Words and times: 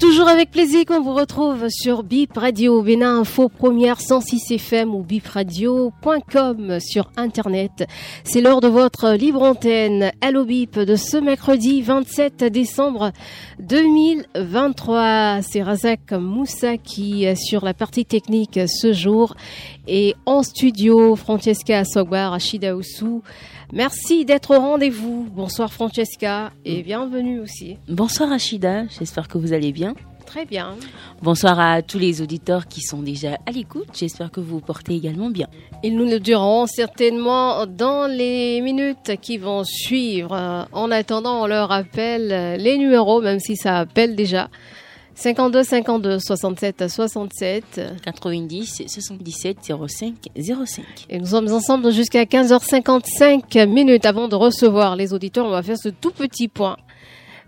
Toujours 0.00 0.28
avec 0.28 0.50
plaisir 0.50 0.86
qu'on 0.86 1.02
vous 1.02 1.12
retrouve 1.12 1.68
sur 1.68 2.02
Bip 2.02 2.32
Radio, 2.34 2.82
Bénin 2.82 3.20
Info 3.20 3.50
Première 3.50 4.00
106 4.00 4.52
FM 4.52 4.94
ou 4.94 5.02
bipradio.com 5.02 6.80
sur 6.80 7.10
Internet. 7.18 7.86
C'est 8.24 8.40
l'heure 8.40 8.62
de 8.62 8.68
votre 8.68 9.12
libre 9.12 9.42
antenne 9.42 10.10
Allo 10.22 10.46
Bip 10.46 10.78
de 10.78 10.96
ce 10.96 11.18
mercredi 11.18 11.82
27 11.82 12.44
décembre 12.44 13.12
2023. 13.58 15.42
C'est 15.42 15.62
Razak 15.62 16.12
Moussa 16.12 16.78
qui 16.78 17.26
assure 17.26 17.62
la 17.62 17.74
partie 17.74 18.06
technique 18.06 18.58
ce 18.66 18.94
jour 18.94 19.34
et 19.86 20.14
en 20.24 20.42
studio 20.42 21.14
Francesca 21.14 21.84
Sogbar, 21.84 22.30
Rachida 22.30 22.74
Oussou. 22.74 23.22
Merci 23.72 24.24
d'être 24.24 24.56
au 24.56 24.60
rendez-vous. 24.60 25.28
Bonsoir 25.32 25.72
Francesca 25.72 26.50
et 26.64 26.82
bienvenue 26.82 27.38
aussi. 27.38 27.76
Bonsoir 27.88 28.30
Rachida, 28.30 28.86
j'espère 28.98 29.28
que 29.28 29.38
vous 29.38 29.52
allez 29.52 29.72
bien. 29.72 29.89
Très 30.30 30.46
bien. 30.46 30.76
Bonsoir 31.22 31.58
à 31.58 31.82
tous 31.82 31.98
les 31.98 32.22
auditeurs 32.22 32.68
qui 32.68 32.82
sont 32.82 33.02
déjà 33.02 33.36
à 33.46 33.50
l'écoute, 33.50 33.88
j'espère 33.98 34.30
que 34.30 34.38
vous 34.38 34.58
vous 34.58 34.60
portez 34.60 34.94
également 34.94 35.28
bien. 35.28 35.48
Ils 35.82 35.96
nous 35.96 36.04
le 36.04 36.20
diront 36.20 36.68
certainement 36.68 37.66
dans 37.66 38.06
les 38.06 38.60
minutes 38.60 39.16
qui 39.20 39.38
vont 39.38 39.64
suivre. 39.64 40.68
En 40.70 40.90
attendant, 40.92 41.42
on 41.42 41.46
leur 41.48 41.70
rappelle 41.70 42.60
les 42.62 42.78
numéros, 42.78 43.20
même 43.20 43.40
si 43.40 43.56
ça 43.56 43.78
appelle 43.78 44.14
déjà. 44.14 44.50
52 45.16 45.64
52 45.64 46.18
67 46.20 46.88
67 46.88 47.80
90 48.04 48.82
77 48.86 49.58
05 49.88 50.14
05. 50.36 50.84
Et 51.08 51.18
nous 51.18 51.26
sommes 51.26 51.52
ensemble 51.52 51.90
jusqu'à 51.90 52.22
15h55 52.22 53.66
minutes 53.66 54.06
avant 54.06 54.28
de 54.28 54.36
recevoir 54.36 54.94
les 54.94 55.12
auditeurs. 55.12 55.46
On 55.46 55.50
va 55.50 55.64
faire 55.64 55.76
ce 55.76 55.88
tout 55.88 56.12
petit 56.12 56.46
point. 56.46 56.76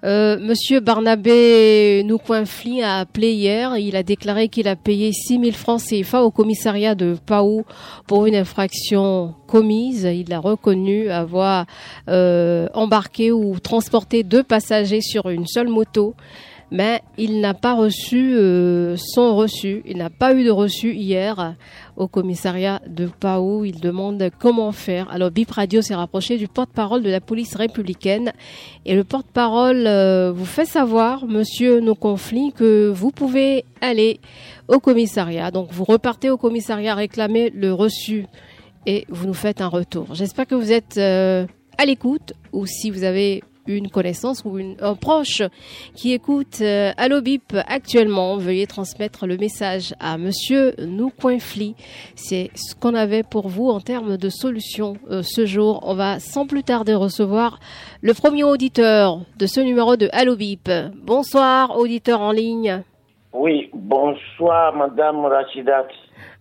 Euh, 0.04 0.36
Monsieur 0.40 0.80
Barnabé 0.80 2.02
Noucoinfli 2.04 2.82
a 2.82 2.98
appelé 2.98 3.32
hier. 3.32 3.76
Il 3.76 3.94
a 3.94 4.02
déclaré 4.02 4.48
qu'il 4.48 4.66
a 4.66 4.74
payé 4.74 5.12
6 5.12 5.38
000 5.38 5.52
francs 5.52 5.80
CFA 5.80 6.24
au 6.24 6.32
commissariat 6.32 6.96
de 6.96 7.16
Pau 7.24 7.64
pour 8.08 8.26
une 8.26 8.34
infraction 8.34 9.34
commise. 9.46 10.02
Il 10.12 10.32
a 10.32 10.40
reconnu 10.40 11.08
avoir 11.08 11.66
euh, 12.08 12.66
embarqué 12.74 13.30
ou 13.30 13.60
transporté 13.60 14.24
deux 14.24 14.42
passagers 14.42 15.02
sur 15.02 15.28
une 15.28 15.46
seule 15.46 15.68
moto 15.68 16.16
mais 16.72 17.02
il 17.18 17.40
n'a 17.40 17.52
pas 17.52 17.74
reçu 17.74 18.34
euh, 18.34 18.96
son 18.96 19.36
reçu. 19.36 19.82
Il 19.84 19.98
n'a 19.98 20.08
pas 20.08 20.34
eu 20.34 20.42
de 20.42 20.50
reçu 20.50 20.94
hier 20.94 21.54
au 21.96 22.08
commissariat 22.08 22.80
de 22.88 23.06
Pau. 23.06 23.64
Il 23.64 23.78
demande 23.78 24.30
comment 24.38 24.72
faire. 24.72 25.10
Alors 25.10 25.30
Bip 25.30 25.50
Radio 25.50 25.82
s'est 25.82 25.94
rapproché 25.94 26.38
du 26.38 26.48
porte-parole 26.48 27.02
de 27.02 27.10
la 27.10 27.20
police 27.20 27.54
républicaine 27.56 28.32
et 28.86 28.94
le 28.94 29.04
porte-parole 29.04 29.86
euh, 29.86 30.32
vous 30.32 30.46
fait 30.46 30.64
savoir, 30.64 31.26
monsieur 31.26 31.80
nos 31.80 31.94
conflits, 31.94 32.52
que 32.56 32.88
vous 32.88 33.10
pouvez 33.10 33.66
aller 33.82 34.18
au 34.66 34.80
commissariat. 34.80 35.50
Donc 35.50 35.68
vous 35.72 35.84
repartez 35.84 36.30
au 36.30 36.38
commissariat 36.38 36.94
réclamer 36.94 37.50
le 37.50 37.74
reçu 37.74 38.24
et 38.86 39.04
vous 39.10 39.26
nous 39.26 39.34
faites 39.34 39.60
un 39.60 39.68
retour. 39.68 40.14
J'espère 40.14 40.46
que 40.46 40.54
vous 40.54 40.72
êtes 40.72 40.96
euh, 40.96 41.46
à 41.76 41.84
l'écoute 41.84 42.32
ou 42.54 42.64
si 42.64 42.90
vous 42.90 43.04
avez 43.04 43.42
une 43.66 43.90
connaissance 43.90 44.44
ou 44.44 44.58
une, 44.58 44.76
un 44.80 44.94
proche 44.94 45.42
qui 45.94 46.12
écoute 46.12 46.60
euh, 46.60 46.92
Allo 46.96 47.20
Bip 47.20 47.54
actuellement, 47.66 48.36
veuillez 48.36 48.66
transmettre 48.66 49.26
le 49.26 49.36
message 49.36 49.94
à 50.00 50.18
Monsieur 50.18 50.74
Noucoinfli. 50.78 51.74
C'est 52.14 52.50
ce 52.54 52.74
qu'on 52.74 52.94
avait 52.94 53.22
pour 53.22 53.48
vous 53.48 53.68
en 53.68 53.80
termes 53.80 54.16
de 54.16 54.28
solutions 54.28 54.96
euh, 55.10 55.22
ce 55.22 55.46
jour. 55.46 55.80
On 55.84 55.94
va 55.94 56.18
sans 56.18 56.46
plus 56.46 56.62
tarder 56.62 56.94
recevoir 56.94 57.60
le 58.00 58.14
premier 58.14 58.44
auditeur 58.44 59.20
de 59.38 59.46
ce 59.46 59.60
numéro 59.60 59.96
de 59.96 60.08
Allo 60.12 60.36
Bip. 60.36 60.68
Bonsoir, 61.02 61.78
auditeur 61.78 62.20
en 62.20 62.32
ligne. 62.32 62.82
Oui, 63.32 63.70
bonsoir, 63.72 64.74
Madame 64.74 65.24
Rachidat. 65.24 65.88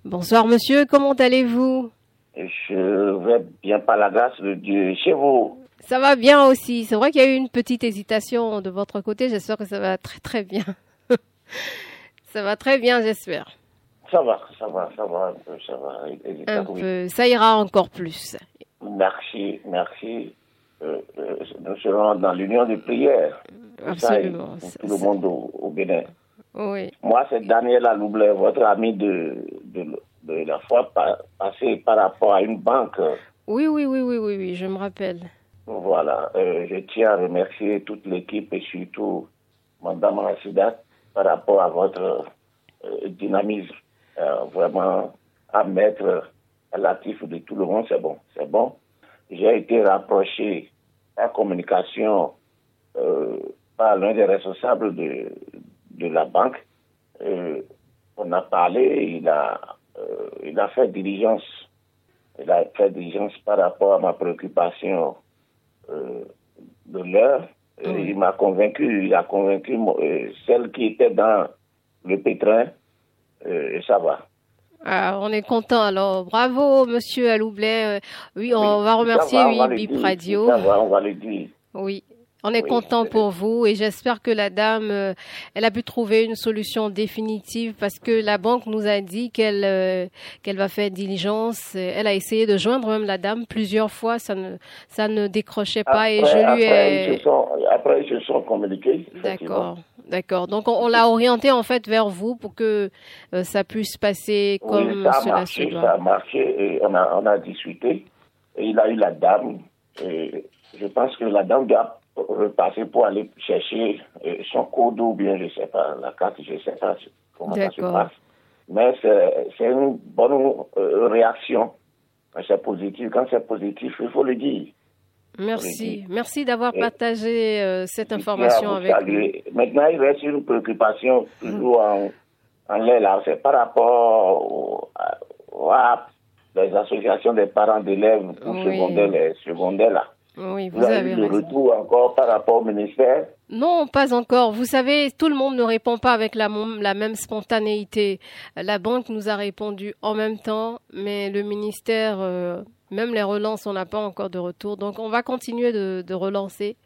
Bonsoir, 0.03 0.45
monsieur. 0.45 0.85
Comment 0.85 1.13
allez-vous? 1.13 1.91
Je 2.35 3.25
vais 3.25 3.45
bien 3.61 3.79
par 3.79 3.97
la 3.97 4.09
grâce 4.09 4.39
de 4.41 4.55
Dieu. 4.55 4.95
Chez 4.95 5.13
vous 5.13 5.60
Ça 5.83 5.99
va 5.99 6.15
bien 6.15 6.45
aussi. 6.45 6.85
C'est 6.85 6.95
vrai 6.95 7.11
qu'il 7.11 7.21
y 7.21 7.25
a 7.25 7.27
eu 7.27 7.35
une 7.35 7.49
petite 7.49 7.83
hésitation 7.83 8.61
de 8.61 8.69
votre 8.69 9.01
côté. 9.01 9.29
J'espère 9.29 9.57
que 9.57 9.65
ça 9.65 9.79
va 9.79 9.97
très 9.97 10.19
très 10.19 10.43
bien. 10.43 10.63
ça 12.33 12.43
va 12.43 12.55
très 12.55 12.77
bien, 12.79 13.01
j'espère. 13.01 13.49
Ça 14.09 14.21
va, 14.21 14.39
ça 14.59 14.67
va, 14.67 14.89
ça 14.95 15.05
va 15.05 15.27
un 15.27 15.33
peu, 15.33 15.57
ça 15.65 15.75
va. 15.77 16.03
Un 16.47 16.65
Oui. 16.65 16.81
peu. 16.81 17.07
Ça 17.07 17.27
ira 17.27 17.55
encore 17.57 17.89
plus. 17.89 18.35
Merci, 18.83 19.61
merci. 19.65 20.33
Euh, 20.81 20.97
euh, 21.19 21.35
nous 21.65 21.77
serons 21.77 22.15
dans 22.15 22.33
l'union 22.33 22.65
de 22.65 22.75
prière. 22.75 23.41
Pour 23.77 23.99
ça 23.99 24.15
et 24.15 24.25
Absolument. 24.25 24.57
pour 24.59 24.71
tout 24.73 24.87
le 24.87 24.97
monde 24.97 25.25
au, 25.25 25.51
au 25.59 25.69
Bénin. 25.69 26.03
Oui. 26.53 26.91
Moi, 27.01 27.25
c'est 27.29 27.45
Daniel 27.45 27.85
Aloublé, 27.85 28.31
votre 28.31 28.63
ami 28.63 28.93
de, 28.93 29.37
de, 29.65 29.85
de 30.23 30.33
la 30.45 30.59
fois 30.59 30.91
pa- 30.93 31.19
passée 31.39 31.77
par 31.77 31.97
rapport 31.97 32.33
à 32.33 32.41
une 32.41 32.57
banque. 32.57 32.99
Oui, 33.47 33.67
oui, 33.67 33.85
oui, 33.85 34.01
oui, 34.01 34.17
oui, 34.17 34.35
oui, 34.37 34.55
je 34.55 34.65
me 34.65 34.77
rappelle. 34.77 35.19
Voilà, 35.79 36.29
euh, 36.35 36.67
je 36.69 36.75
tiens 36.93 37.11
à 37.11 37.15
remercier 37.15 37.81
toute 37.83 38.05
l'équipe 38.05 38.53
et 38.53 38.59
surtout 38.59 39.29
Madame 39.81 40.19
Rachidat 40.19 40.81
par 41.13 41.23
rapport 41.23 41.61
à 41.61 41.69
votre 41.69 42.25
euh, 42.83 43.07
dynamisme. 43.07 43.73
Euh, 44.17 44.43
vraiment, 44.53 45.13
à 45.53 45.63
mettre 45.63 46.29
à 46.73 46.77
l'actif 46.77 47.23
de 47.23 47.37
tout 47.37 47.55
le 47.55 47.63
monde, 47.63 47.85
c'est 47.87 48.01
bon, 48.01 48.17
c'est 48.35 48.51
bon. 48.51 48.73
J'ai 49.29 49.59
été 49.59 49.81
rapproché 49.81 50.69
en 51.17 51.29
communication 51.29 52.33
par 53.77 53.95
l'un 53.95 54.13
des 54.13 54.25
responsables 54.25 54.93
de, 54.93 55.31
de 55.91 56.07
la 56.07 56.25
banque. 56.25 56.65
On 58.17 58.31
a 58.33 58.41
parlé, 58.41 59.17
il 59.21 59.29
a, 59.29 59.57
il 60.43 60.59
a 60.59 60.67
fait 60.67 60.89
diligence. 60.89 61.43
Il 62.37 62.51
a 62.51 62.65
fait 62.75 62.89
diligence 62.89 63.37
par 63.45 63.57
rapport 63.57 63.93
à 63.93 63.99
ma 63.99 64.11
préoccupation 64.11 65.15
de 66.85 66.99
l'heure. 67.03 67.47
Oui. 67.85 68.09
Il 68.09 68.17
m'a 68.17 68.31
convaincu, 68.33 69.05
il 69.07 69.13
a 69.15 69.23
convaincu 69.23 69.75
euh, 69.75 70.29
celle 70.45 70.71
qui 70.71 70.85
était 70.87 71.09
dans 71.09 71.47
le 72.05 72.19
pétrin, 72.19 72.65
euh, 73.47 73.77
et 73.77 73.81
ça 73.87 73.97
va. 73.97 74.27
Ah, 74.85 75.17
on 75.21 75.31
est 75.31 75.41
content. 75.45 75.81
Alors, 75.81 76.25
bravo, 76.25 76.85
monsieur 76.85 77.29
Aloublet. 77.31 77.97
Euh, 77.97 77.99
Oui, 78.35 78.53
on 78.55 78.79
Oui, 78.79 78.83
va 78.83 78.93
remercier 78.95 79.37
va, 79.39 79.49
on 79.49 79.67
Bip 79.67 79.91
dire, 79.91 80.01
Radio. 80.01 80.47
Ça 80.47 80.57
va, 80.57 80.81
on 80.81 80.89
va 80.89 80.99
le 81.01 81.13
dire. 81.13 81.47
Oui. 81.73 82.03
On 82.43 82.53
est 82.53 82.63
Oui, 82.63 82.69
content 82.69 83.05
pour 83.05 83.29
vous 83.29 83.65
et 83.65 83.75
j'espère 83.75 84.21
que 84.21 84.31
la 84.31 84.49
dame, 84.49 84.89
euh, 84.89 85.13
elle 85.53 85.63
a 85.65 85.71
pu 85.71 85.83
trouver 85.83 86.23
une 86.23 86.35
solution 86.35 86.89
définitive 86.89 87.75
parce 87.79 87.99
que 87.99 88.23
la 88.23 88.37
banque 88.37 88.65
nous 88.65 88.87
a 88.87 88.99
dit 89.01 89.29
qu'elle 89.31 89.63
euh, 89.63 90.07
qu'elle 90.43 90.57
va 90.57 90.67
faire 90.67 90.89
diligence. 90.89 91.75
Elle 91.75 92.07
a 92.07 92.13
essayé 92.13 92.45
de 92.47 92.57
joindre 92.57 92.87
même 92.89 93.05
la 93.05 93.17
dame 93.17 93.45
plusieurs 93.47 93.91
fois, 93.91 94.17
ça 94.19 94.33
ne 94.35 94.57
ça 94.87 95.07
ne 95.07 95.27
décrochait 95.27 95.83
pas 95.83 96.09
et 96.11 96.19
Après- 96.19 96.31
je 96.31 96.37
lui 96.37 96.43
après, 96.43 96.93
ai 97.09 97.13
ils 97.13 97.17
se 97.19 97.23
sont, 97.23 97.47
après, 97.71 98.01
ils 98.03 98.09
se 98.09 98.19
sont 98.25 98.41
communiqués. 98.41 99.05
D'accord, 99.23 99.77
d'accord. 100.09 100.47
Donc 100.47 100.67
on, 100.67 100.73
on 100.85 100.87
l'a 100.87 101.07
orienté 101.07 101.51
en 101.51 101.63
fait 101.63 101.87
vers 101.87 102.09
vous 102.09 102.35
pour 102.35 102.55
que 102.55 102.89
euh, 103.33 103.43
ça 103.43 103.63
puisse 103.63 103.97
passer 103.97 104.59
comme 104.67 104.87
oui, 104.87 105.03
ça 105.03 105.09
a 105.09 105.21
cela 105.21 105.35
marché, 105.35 105.65
se 105.65 105.71
ça 105.73 105.77
a 105.77 105.81
doit. 105.97 106.03
marché 106.03 106.39
et 106.57 106.79
on 106.83 106.93
a, 106.95 107.19
on 107.21 107.25
a 107.27 107.37
discuté. 107.37 108.05
Et 108.57 108.65
il 108.65 108.79
a 108.79 108.89
eu 108.89 108.95
la 108.95 109.11
dame. 109.11 109.59
Et 110.03 110.45
je 110.77 110.87
pense 110.87 111.15
que 111.17 111.23
la 111.25 111.43
dame 111.43 111.67
doit 111.67 112.00
repasser 112.15 112.85
pour 112.85 113.05
aller 113.05 113.29
chercher 113.37 114.01
euh, 114.25 114.35
son 114.51 114.65
code 114.65 114.99
ou 114.99 115.13
bien, 115.13 115.37
je 115.37 115.47
sais 115.53 115.67
pas, 115.67 115.95
la 116.01 116.11
carte, 116.11 116.35
je 116.41 116.57
sais 116.59 116.75
pas 116.79 116.95
comment 117.37 117.55
ça 117.55 117.69
se 117.69 117.81
passe. 117.81 118.11
Mais 118.69 118.93
c'est 119.57 119.65
une 119.65 119.97
bonne 119.97 120.53
euh, 120.77 121.07
réaction. 121.07 121.71
C'est 122.47 122.61
positif, 122.61 123.09
quand 123.11 123.25
c'est 123.29 123.45
positif, 123.45 123.93
il 123.99 124.09
faut 124.09 124.23
le 124.23 124.35
dire. 124.35 124.67
Merci, 125.39 126.05
merci 126.09 126.43
d'avoir 126.45 126.73
partagé 126.73 127.61
euh, 127.61 127.85
cette 127.87 128.11
information 128.11 128.71
avec 128.71 128.93
nous. 129.07 129.31
Maintenant, 129.53 129.87
il 129.87 129.99
reste 129.99 130.23
une 130.23 130.43
préoccupation 130.43 131.25
toujours 131.39 131.79
en, 131.79 132.09
en 132.69 132.75
l'air 132.77 132.99
là. 132.99 133.21
C'est 133.25 133.41
par 133.41 133.53
rapport 133.53 134.51
au- 134.51 134.89
à, 135.69 136.07
les 136.55 136.73
associations 136.75 137.33
des 137.33 137.45
parents 137.47 137.79
d'élèves 137.79 138.33
pour 138.41 138.51
Oui. 138.53 138.63
les 138.65 139.33
secondaires 139.45 139.91
là. 139.91 140.05
Oui, 140.37 140.69
vous, 140.69 140.79
Vous 140.79 140.85
avez 140.85 140.95
avez 140.95 141.11
eu 141.11 141.15
le 141.15 141.23
raison. 141.23 141.35
retour 141.35 141.73
encore 141.77 142.15
par 142.15 142.27
rapport 142.27 142.61
au 142.61 142.63
ministère 142.63 143.25
Non, 143.49 143.85
pas 143.87 144.13
encore. 144.13 144.53
Vous 144.53 144.63
savez, 144.65 145.09
tout 145.17 145.27
le 145.27 145.35
monde 145.35 145.55
ne 145.57 145.63
répond 145.63 145.97
pas 145.97 146.13
avec 146.13 146.35
la, 146.35 146.47
même 146.49 147.15
spontanéité. 147.15 148.19
La 148.55 148.79
banque 148.79 149.09
nous 149.09 149.27
a 149.27 149.35
répondu 149.35 149.93
en 150.01 150.13
même 150.13 150.37
temps, 150.39 150.79
mais 150.93 151.29
le 151.29 151.43
ministère, 151.43 152.17
euh, 152.21 152.61
même 152.91 153.13
les 153.13 153.23
relances, 153.23 153.67
on 153.67 153.73
n'a 153.73 153.85
pas 153.85 153.99
encore 153.99 154.29
de 154.29 154.39
retour. 154.39 154.77
Donc, 154.77 154.99
on 154.99 155.09
va 155.09 155.21
continuer 155.21 155.73
de, 155.73 156.01
de 156.05 156.13
relancer 156.13 156.77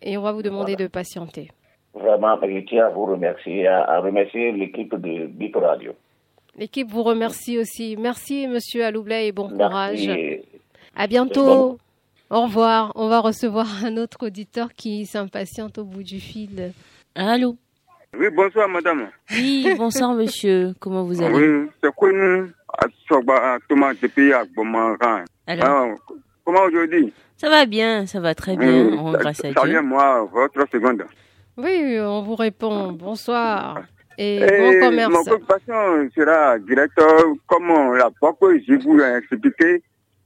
et 0.00 0.16
on 0.16 0.22
va 0.22 0.30
vous 0.32 0.42
demander 0.42 0.76
de 0.76 0.86
patienter. 0.86 1.48
Vraiment, 1.94 2.36
je 2.42 2.60
tiens 2.66 2.86
à 2.86 2.90
vous 2.90 3.06
remercier, 3.06 3.66
à, 3.66 3.82
à 3.84 4.00
remercier 4.00 4.52
l'équipe 4.52 4.94
de 4.94 5.26
BIP 5.26 5.56
Radio. 5.56 5.92
L'équipe 6.56 6.88
vous 6.88 7.02
remercie 7.02 7.58
aussi. 7.58 7.96
Merci, 7.98 8.46
monsieur 8.46 8.84
Aloublay, 8.84 9.28
et 9.28 9.32
bon 9.32 9.48
courage. 9.48 10.06
Merci. 10.06 10.42
À 10.94 11.08
bientôt. 11.08 11.78
Au 12.30 12.42
revoir. 12.42 12.92
On 12.94 13.08
va 13.08 13.20
recevoir 13.20 13.66
un 13.84 13.96
autre 13.96 14.26
auditeur 14.26 14.72
qui 14.74 15.06
s'impatiente 15.06 15.78
au 15.78 15.84
bout 15.84 16.02
du 16.02 16.20
fil. 16.20 16.72
Allô 17.14 17.56
Oui, 18.18 18.26
bonsoir 18.34 18.68
madame. 18.68 19.08
Oui, 19.30 19.66
bonsoir 19.76 20.12
monsieur. 20.20 20.74
Comment 20.80 21.04
vous 21.04 21.22
allez 21.22 21.34
Oui, 21.34 21.70
c'est 21.82 21.94
connu. 21.94 22.50
Alors, 25.46 25.86
Ah, 25.86 25.94
comment 26.44 26.62
aujourd'hui 26.62 27.12
ça 27.36 27.50
va 27.50 27.66
bien, 27.66 28.06
ça 28.06 28.20
va 28.20 28.34
très 28.34 28.56
bien, 28.56 28.86
Oui, 28.86 28.96
on- 28.98 29.12
grâce 29.12 29.40
à 29.44 29.52
ça 29.52 29.60
Dieu. 29.62 29.70
vient, 29.72 29.82
moi, 29.82 30.26
votre 30.32 30.66
seconde. 30.70 31.04
Oui, 31.56 31.98
on 32.00 32.22
vous 32.22 32.36
répond. 32.36 32.92
Bonsoir. 32.92 33.82
Et 34.16 34.36
Et 34.36 34.46
bon 34.58 34.72
Mon 34.72 34.80
commerce. 34.80 35.24
préoccupation 35.24 36.08
sera 36.16 36.58
directeur, 36.60 37.08
comme 37.48 37.68
la 37.96 38.08
que 38.10 38.58
je 38.66 38.82
vous 38.82 38.98
ai 39.00 39.16
expliqué, 39.18 39.82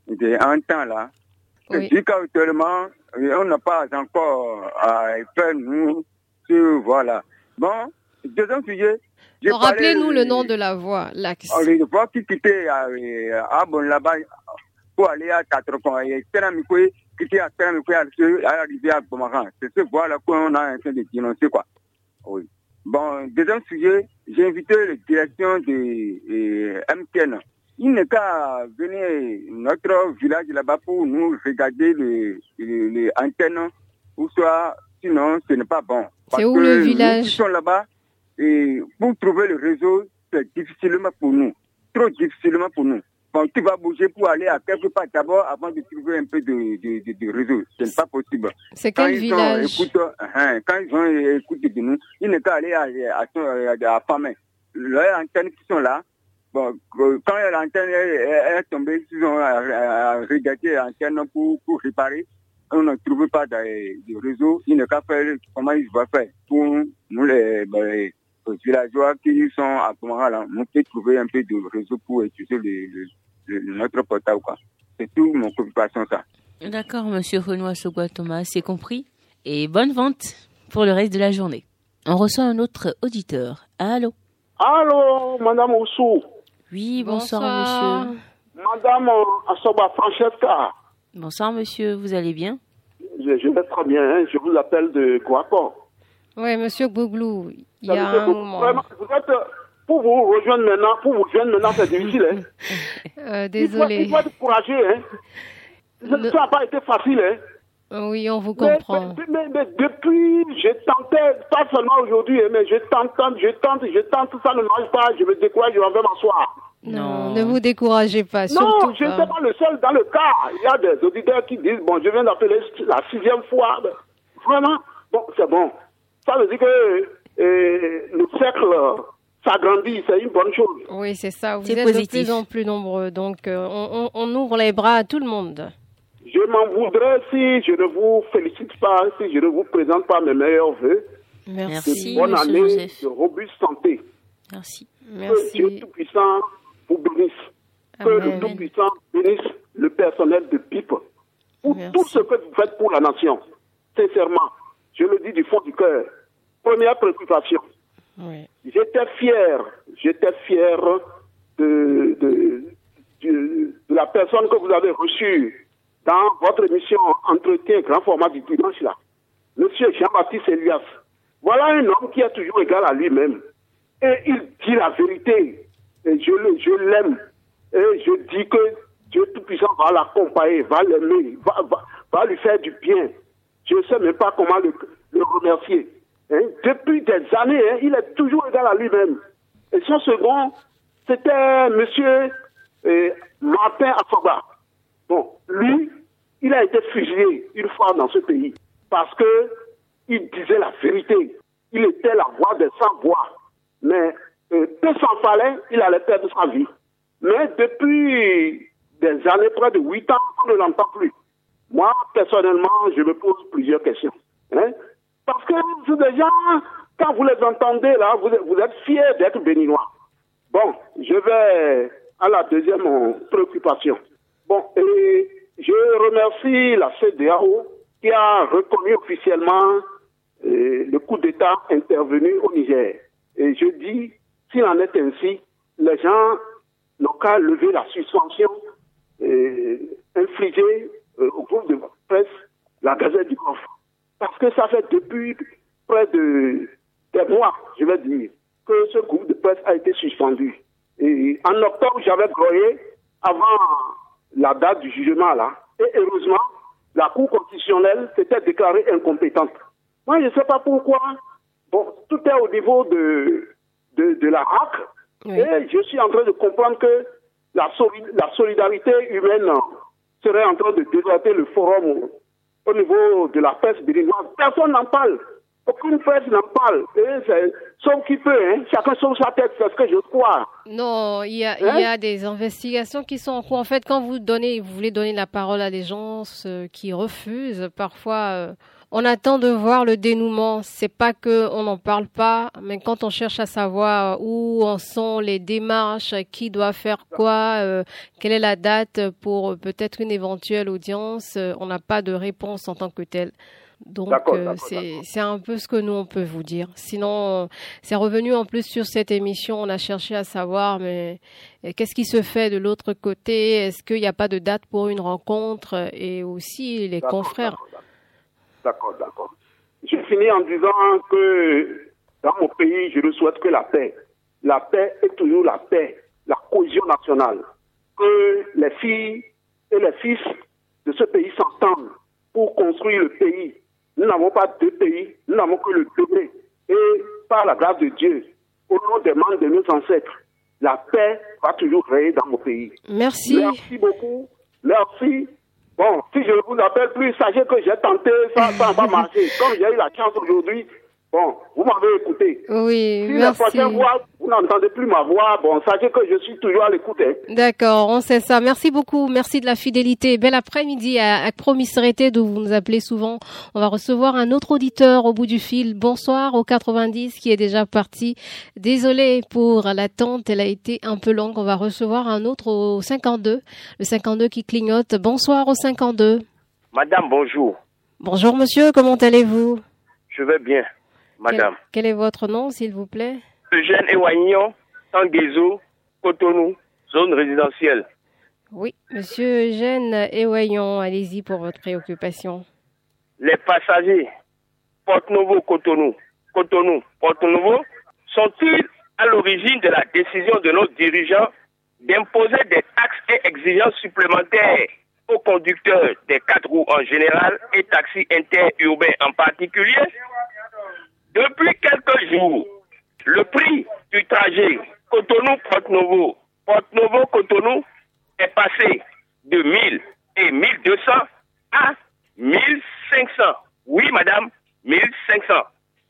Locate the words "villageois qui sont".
68.65-69.63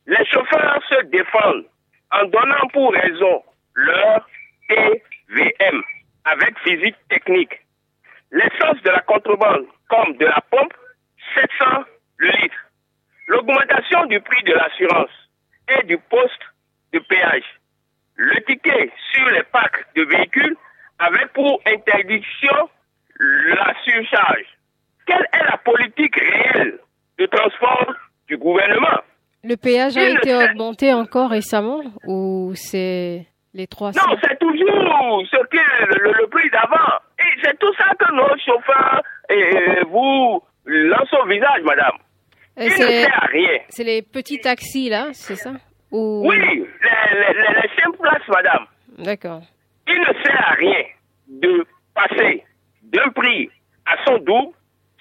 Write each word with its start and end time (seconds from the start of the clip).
Les 0.07 0.25
chauffeurs 0.27 0.83
se 0.89 1.05
défendent 1.07 1.67
en 2.11 2.25
donnant 2.27 2.69
pour 2.73 2.93
raison 2.93 3.43
leur 3.75 4.27
TVM 4.69 5.83
avec 6.25 6.59
physique 6.61 6.97
technique. 7.09 7.61
L'essence 8.33 8.83
de 8.83 8.91
la 8.91 9.01
contrebande 9.01 9.67
comme 9.89 10.17
de 10.17 10.27
la 10.27 10.41
pompe, 10.51 10.75
700 11.35 11.85
le 12.19 12.31
litre. 12.43 12.57
L'augmentation 13.29 14.07
du 14.07 14.21
prix 14.21 14.43
de 14.45 14.53
l'assurance 14.53 15.28
et 15.79 15.85
du 15.85 15.99
poste 15.99 16.43
de 16.93 16.99
péage. 17.01 17.45
Le 18.17 18.41
ticket 18.45 18.91
sur 19.13 19.29
les 19.31 19.43
packs 19.45 19.85
de 19.95 20.03
véhicules 20.05 20.57
avec 20.99 21.33
pour 21.33 21.61
interdiction 21.67 22.69
la 23.21 23.75
surcharge. 23.85 24.47
Quelle 25.07 25.27
est 25.33 25.45
la 25.51 25.57
politique 25.59 26.17
réelle 26.17 26.79
de 27.19 27.27
transport 27.27 27.93
du 28.29 28.37
gouvernement? 28.37 29.01
Le 29.45 29.57
péage 29.57 29.97
a 29.97 30.09
été 30.09 30.35
augmenté 30.35 30.93
encore 30.93 31.31
récemment 31.31 31.81
ou 32.05 32.53
c'est 32.55 33.27
les 33.55 33.67
300 33.67 34.01
Non, 34.07 34.17
c'est 34.23 34.39
toujours 34.39 35.23
ce 35.31 35.37
que 35.47 35.57
le, 35.57 36.03
le- 36.05 36.13
le 36.21 36.27
prix 36.29 36.51
d'avant. 36.51 36.99
Et 37.21 37.41
c'est 37.43 37.59
tout 37.59 37.73
ça 37.75 37.95
que 37.99 38.13
nos 38.15 38.37
chauffeurs 38.39 39.03
et 39.31 39.81
vous 39.89 40.43
lancent 40.67 41.15
au 41.23 41.27
visage, 41.27 41.63
madame. 41.65 41.97
Euh, 42.59 42.65
Il 42.65 42.71
ne 42.71 42.71
C'est 42.71 43.03
sert 43.05 43.23
à 43.23 43.27
rien. 43.27 43.59
c'est 43.69 43.85
les 43.85 44.03
petits 44.03 44.41
taxis 44.41 44.89
là, 44.89 45.09
c'est 45.13 45.37
ça? 45.37 45.53
Ou... 45.93 46.25
Oui, 46.29 46.37
les, 46.39 46.45
les, 46.55 47.33
les, 47.33 47.61
les 47.63 47.69
cinq 47.81 47.97
places, 47.99 48.29
madame. 48.29 48.67
D'accord. 48.99 49.43
Il 49.87 50.01
ne 50.01 50.23
sert 50.25 50.45
à 50.49 50.53
rien 50.55 50.85
de 51.29 51.67
passer 51.95 52.45
d'un 52.83 53.09
prix 53.11 53.49
à 53.87 53.97
son 54.05 54.19
double 54.19 54.53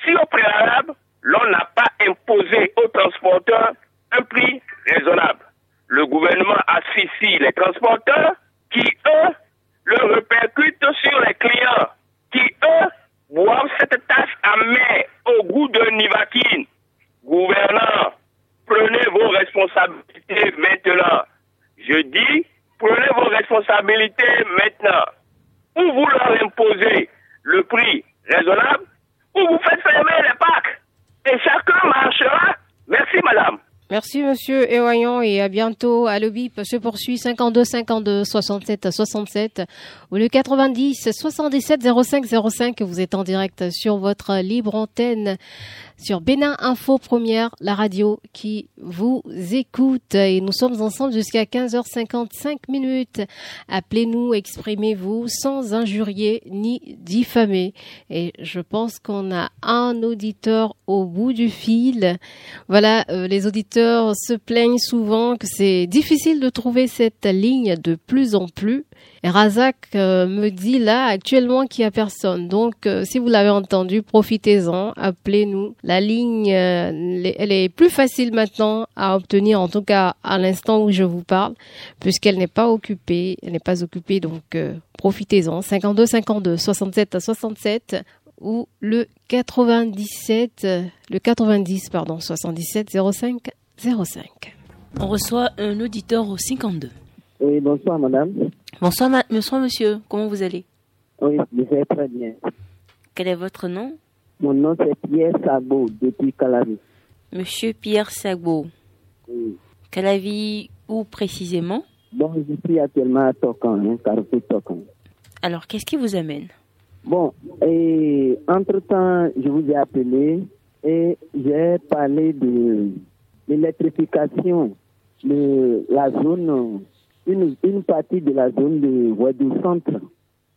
si 0.05 0.13
au 0.15 0.25
préalable, 0.27 0.93
l'on 1.21 1.49
n'a 1.49 1.67
pas 1.75 1.91
imposé 2.07 2.71
aux 2.77 2.87
transporteurs 2.89 3.73
un 4.11 4.21
prix 4.23 4.61
raisonnable. 4.85 5.39
Le 5.87 6.05
gouvernement 6.05 6.59
asphyxie 6.67 7.39
les 7.39 7.51
transporteurs 7.53 8.33
qui, 8.71 8.81
eux, 8.81 9.33
le 9.85 10.13
répercutent 10.15 10.85
sur 11.01 11.19
les 11.21 11.33
clients, 11.33 11.87
qui, 12.31 12.39
eux, 12.39 12.87
boivent 13.29 13.69
cette 13.79 14.05
tasse 14.07 14.29
amère 14.43 15.03
au 15.25 15.43
goût 15.43 15.67
de 15.69 15.89
nivaquine. 15.91 16.65
Gouvernants, 17.27 18.13
prenez 18.65 19.05
vos 19.11 19.29
responsabilités 19.29 20.53
maintenant. 20.57 21.23
Je 21.77 22.01
dis, 22.03 22.45
prenez 22.79 23.07
vos 23.15 23.29
responsabilités 23.29 24.45
maintenant. 24.57 25.05
Ou 25.75 25.91
vous 25.91 26.05
leur 26.05 26.41
imposez 26.41 27.09
le 27.43 27.63
prix 27.63 28.03
raisonnable, 28.29 28.85
ou 29.35 29.39
vous 29.47 29.59
faites 29.59 29.81
fermer 29.81 30.21
les 30.23 30.37
packs. 30.39 30.81
Et 31.25 31.37
chacun 31.39 31.87
marchera. 31.87 32.55
Merci, 32.87 33.17
madame. 33.23 33.57
Merci 33.89 34.21
monsieur 34.21 34.69
Ewayon 34.69 35.21
et 35.21 35.39
à 35.39 35.47
bientôt. 35.47 36.07
À 36.07 36.19
Bip 36.19 36.59
se 36.65 36.75
poursuit 36.75 37.17
52 37.17 37.63
52 37.63 38.25
67 38.25 38.91
67 38.91 39.61
ou 40.11 40.17
le 40.17 40.27
90 40.27 41.09
77 41.13 41.87
05 42.03 42.25
05. 42.25 42.81
Vous 42.81 42.99
êtes 42.99 43.15
en 43.15 43.23
direct 43.23 43.69
sur 43.71 43.95
votre 43.95 44.41
libre 44.41 44.75
antenne 44.75 45.37
sur 45.97 46.21
Bénin 46.21 46.55
Info 46.59 46.97
Première, 46.99 47.55
la 47.59 47.73
radio 47.73 48.19
qui 48.31 48.69
vous 48.81 49.23
écoute. 49.51 50.13
Et 50.15 50.41
nous 50.41 50.51
sommes 50.51 50.81
ensemble 50.81 51.13
jusqu'à 51.13 51.43
15h55 51.43 52.57
minutes. 52.69 53.21
Appelez-nous, 53.67 54.33
exprimez-vous 54.33 55.27
sans 55.27 55.73
injurier 55.73 56.43
ni 56.49 56.97
diffamer. 56.99 57.73
Et 58.09 58.31
je 58.39 58.59
pense 58.59 58.99
qu'on 58.99 59.33
a 59.33 59.49
un 59.63 60.01
auditeur 60.03 60.75
au 60.85 61.05
bout 61.05 61.33
du 61.33 61.49
fil. 61.49 62.17
Voilà, 62.67 63.05
euh, 63.09 63.27
les 63.27 63.47
auditeurs 63.47 64.13
se 64.15 64.33
plaignent 64.33 64.77
souvent 64.77 65.35
que 65.35 65.47
c'est 65.47 65.87
difficile 65.87 66.39
de 66.39 66.49
trouver 66.49 66.87
cette 66.87 67.25
ligne 67.25 67.75
de 67.75 67.95
plus 67.95 68.35
en 68.35 68.47
plus. 68.47 68.85
Razak 69.23 69.75
euh, 69.95 70.27
me 70.27 70.49
dit 70.49 70.79
là 70.79 71.05
actuellement 71.05 71.65
qu'il 71.65 71.83
n'y 71.83 71.87
a 71.87 71.91
personne. 71.91 72.47
Donc 72.47 72.85
euh, 72.85 73.03
si 73.05 73.19
vous 73.19 73.27
l'avez 73.27 73.49
entendu, 73.49 74.01
profitez-en, 74.01 74.93
appelez-nous. 74.95 75.75
La 75.83 75.99
ligne, 75.99 76.53
euh, 76.53 77.31
elle 77.37 77.51
est 77.51 77.69
plus 77.69 77.89
facile 77.89 78.33
maintenant 78.33 78.87
à 78.95 79.15
obtenir, 79.15 79.59
en 79.59 79.67
tout 79.67 79.81
cas 79.81 80.15
à 80.23 80.37
l'instant 80.37 80.83
où 80.83 80.91
je 80.91 81.03
vous 81.03 81.23
parle, 81.23 81.53
puisqu'elle 81.99 82.37
n'est 82.37 82.47
pas 82.47 82.69
occupée. 82.69 83.37
Elle 83.41 83.53
n'est 83.53 83.59
pas 83.59 83.83
occupée, 83.83 84.19
donc 84.19 84.57
profitez-en. 84.97 85.61
52 85.61 86.05
52 86.05 86.57
67 86.57 87.15
à 87.15 87.19
67 87.19 87.95
ou 88.39 88.67
le 88.79 89.07
97, 89.29 90.67
le 91.09 91.19
90 91.19 91.89
pardon, 91.89 92.19
77 92.19 92.95
05 93.11 93.49
05. 93.77 94.55
On 94.99 95.07
reçoit 95.07 95.49
un 95.57 95.79
auditeur 95.79 96.27
au 96.27 96.37
52. 96.37 96.89
Oui, 97.39 97.59
bonsoir 97.59 97.99
madame. 97.99 98.49
Bonsoir, 98.81 99.23
bonsoir 99.29 99.61
monsieur, 99.61 99.97
comment 100.09 100.27
vous 100.27 100.41
allez? 100.41 100.65
Oui, 101.21 101.37
je 101.55 101.63
vais 101.63 101.85
très 101.85 102.07
bien. 102.07 102.33
Quel 103.13 103.27
est 103.27 103.35
votre 103.35 103.67
nom? 103.67 103.93
Mon 104.39 104.53
nom 104.53 104.75
c'est 104.77 104.95
Pierre 105.07 105.33
Sagbo, 105.43 105.87
depuis 106.01 106.33
Calavi. 106.33 106.77
Monsieur 107.31 107.73
Pierre 107.73 108.09
Sagbo. 108.09 108.65
Oui. 109.27 109.57
Calavi, 109.91 110.69
où 110.87 111.03
précisément? 111.03 111.83
Bon, 112.11 112.31
je 112.35 112.55
suis 112.65 112.79
actuellement 112.79 113.27
à 113.27 113.33
Tokan, 113.33 113.79
hein, 113.85 113.97
Carrefour 114.03 114.41
Tokan. 114.49 114.79
Alors, 115.41 115.67
qu'est-ce 115.67 115.85
qui 115.85 115.97
vous 115.97 116.15
amène? 116.15 116.47
Bon, 117.03 117.33
et 117.61 118.37
entre-temps, 118.47 119.29
je 119.41 119.47
vous 119.47 119.69
ai 119.69 119.75
appelé 119.75 120.43
et 120.83 121.17
j'ai 121.33 121.77
parlé 121.89 122.33
de 122.33 122.89
l'électrification 123.47 124.75
de 125.23 125.85
la 125.89 126.11
zone 126.11 126.81
une, 127.27 127.83
partie 127.83 128.21
de 128.21 128.31
la 128.31 128.49
zone 128.51 128.79
de 128.79 129.11
Ouadou 129.11 129.61
Centre 129.61 129.99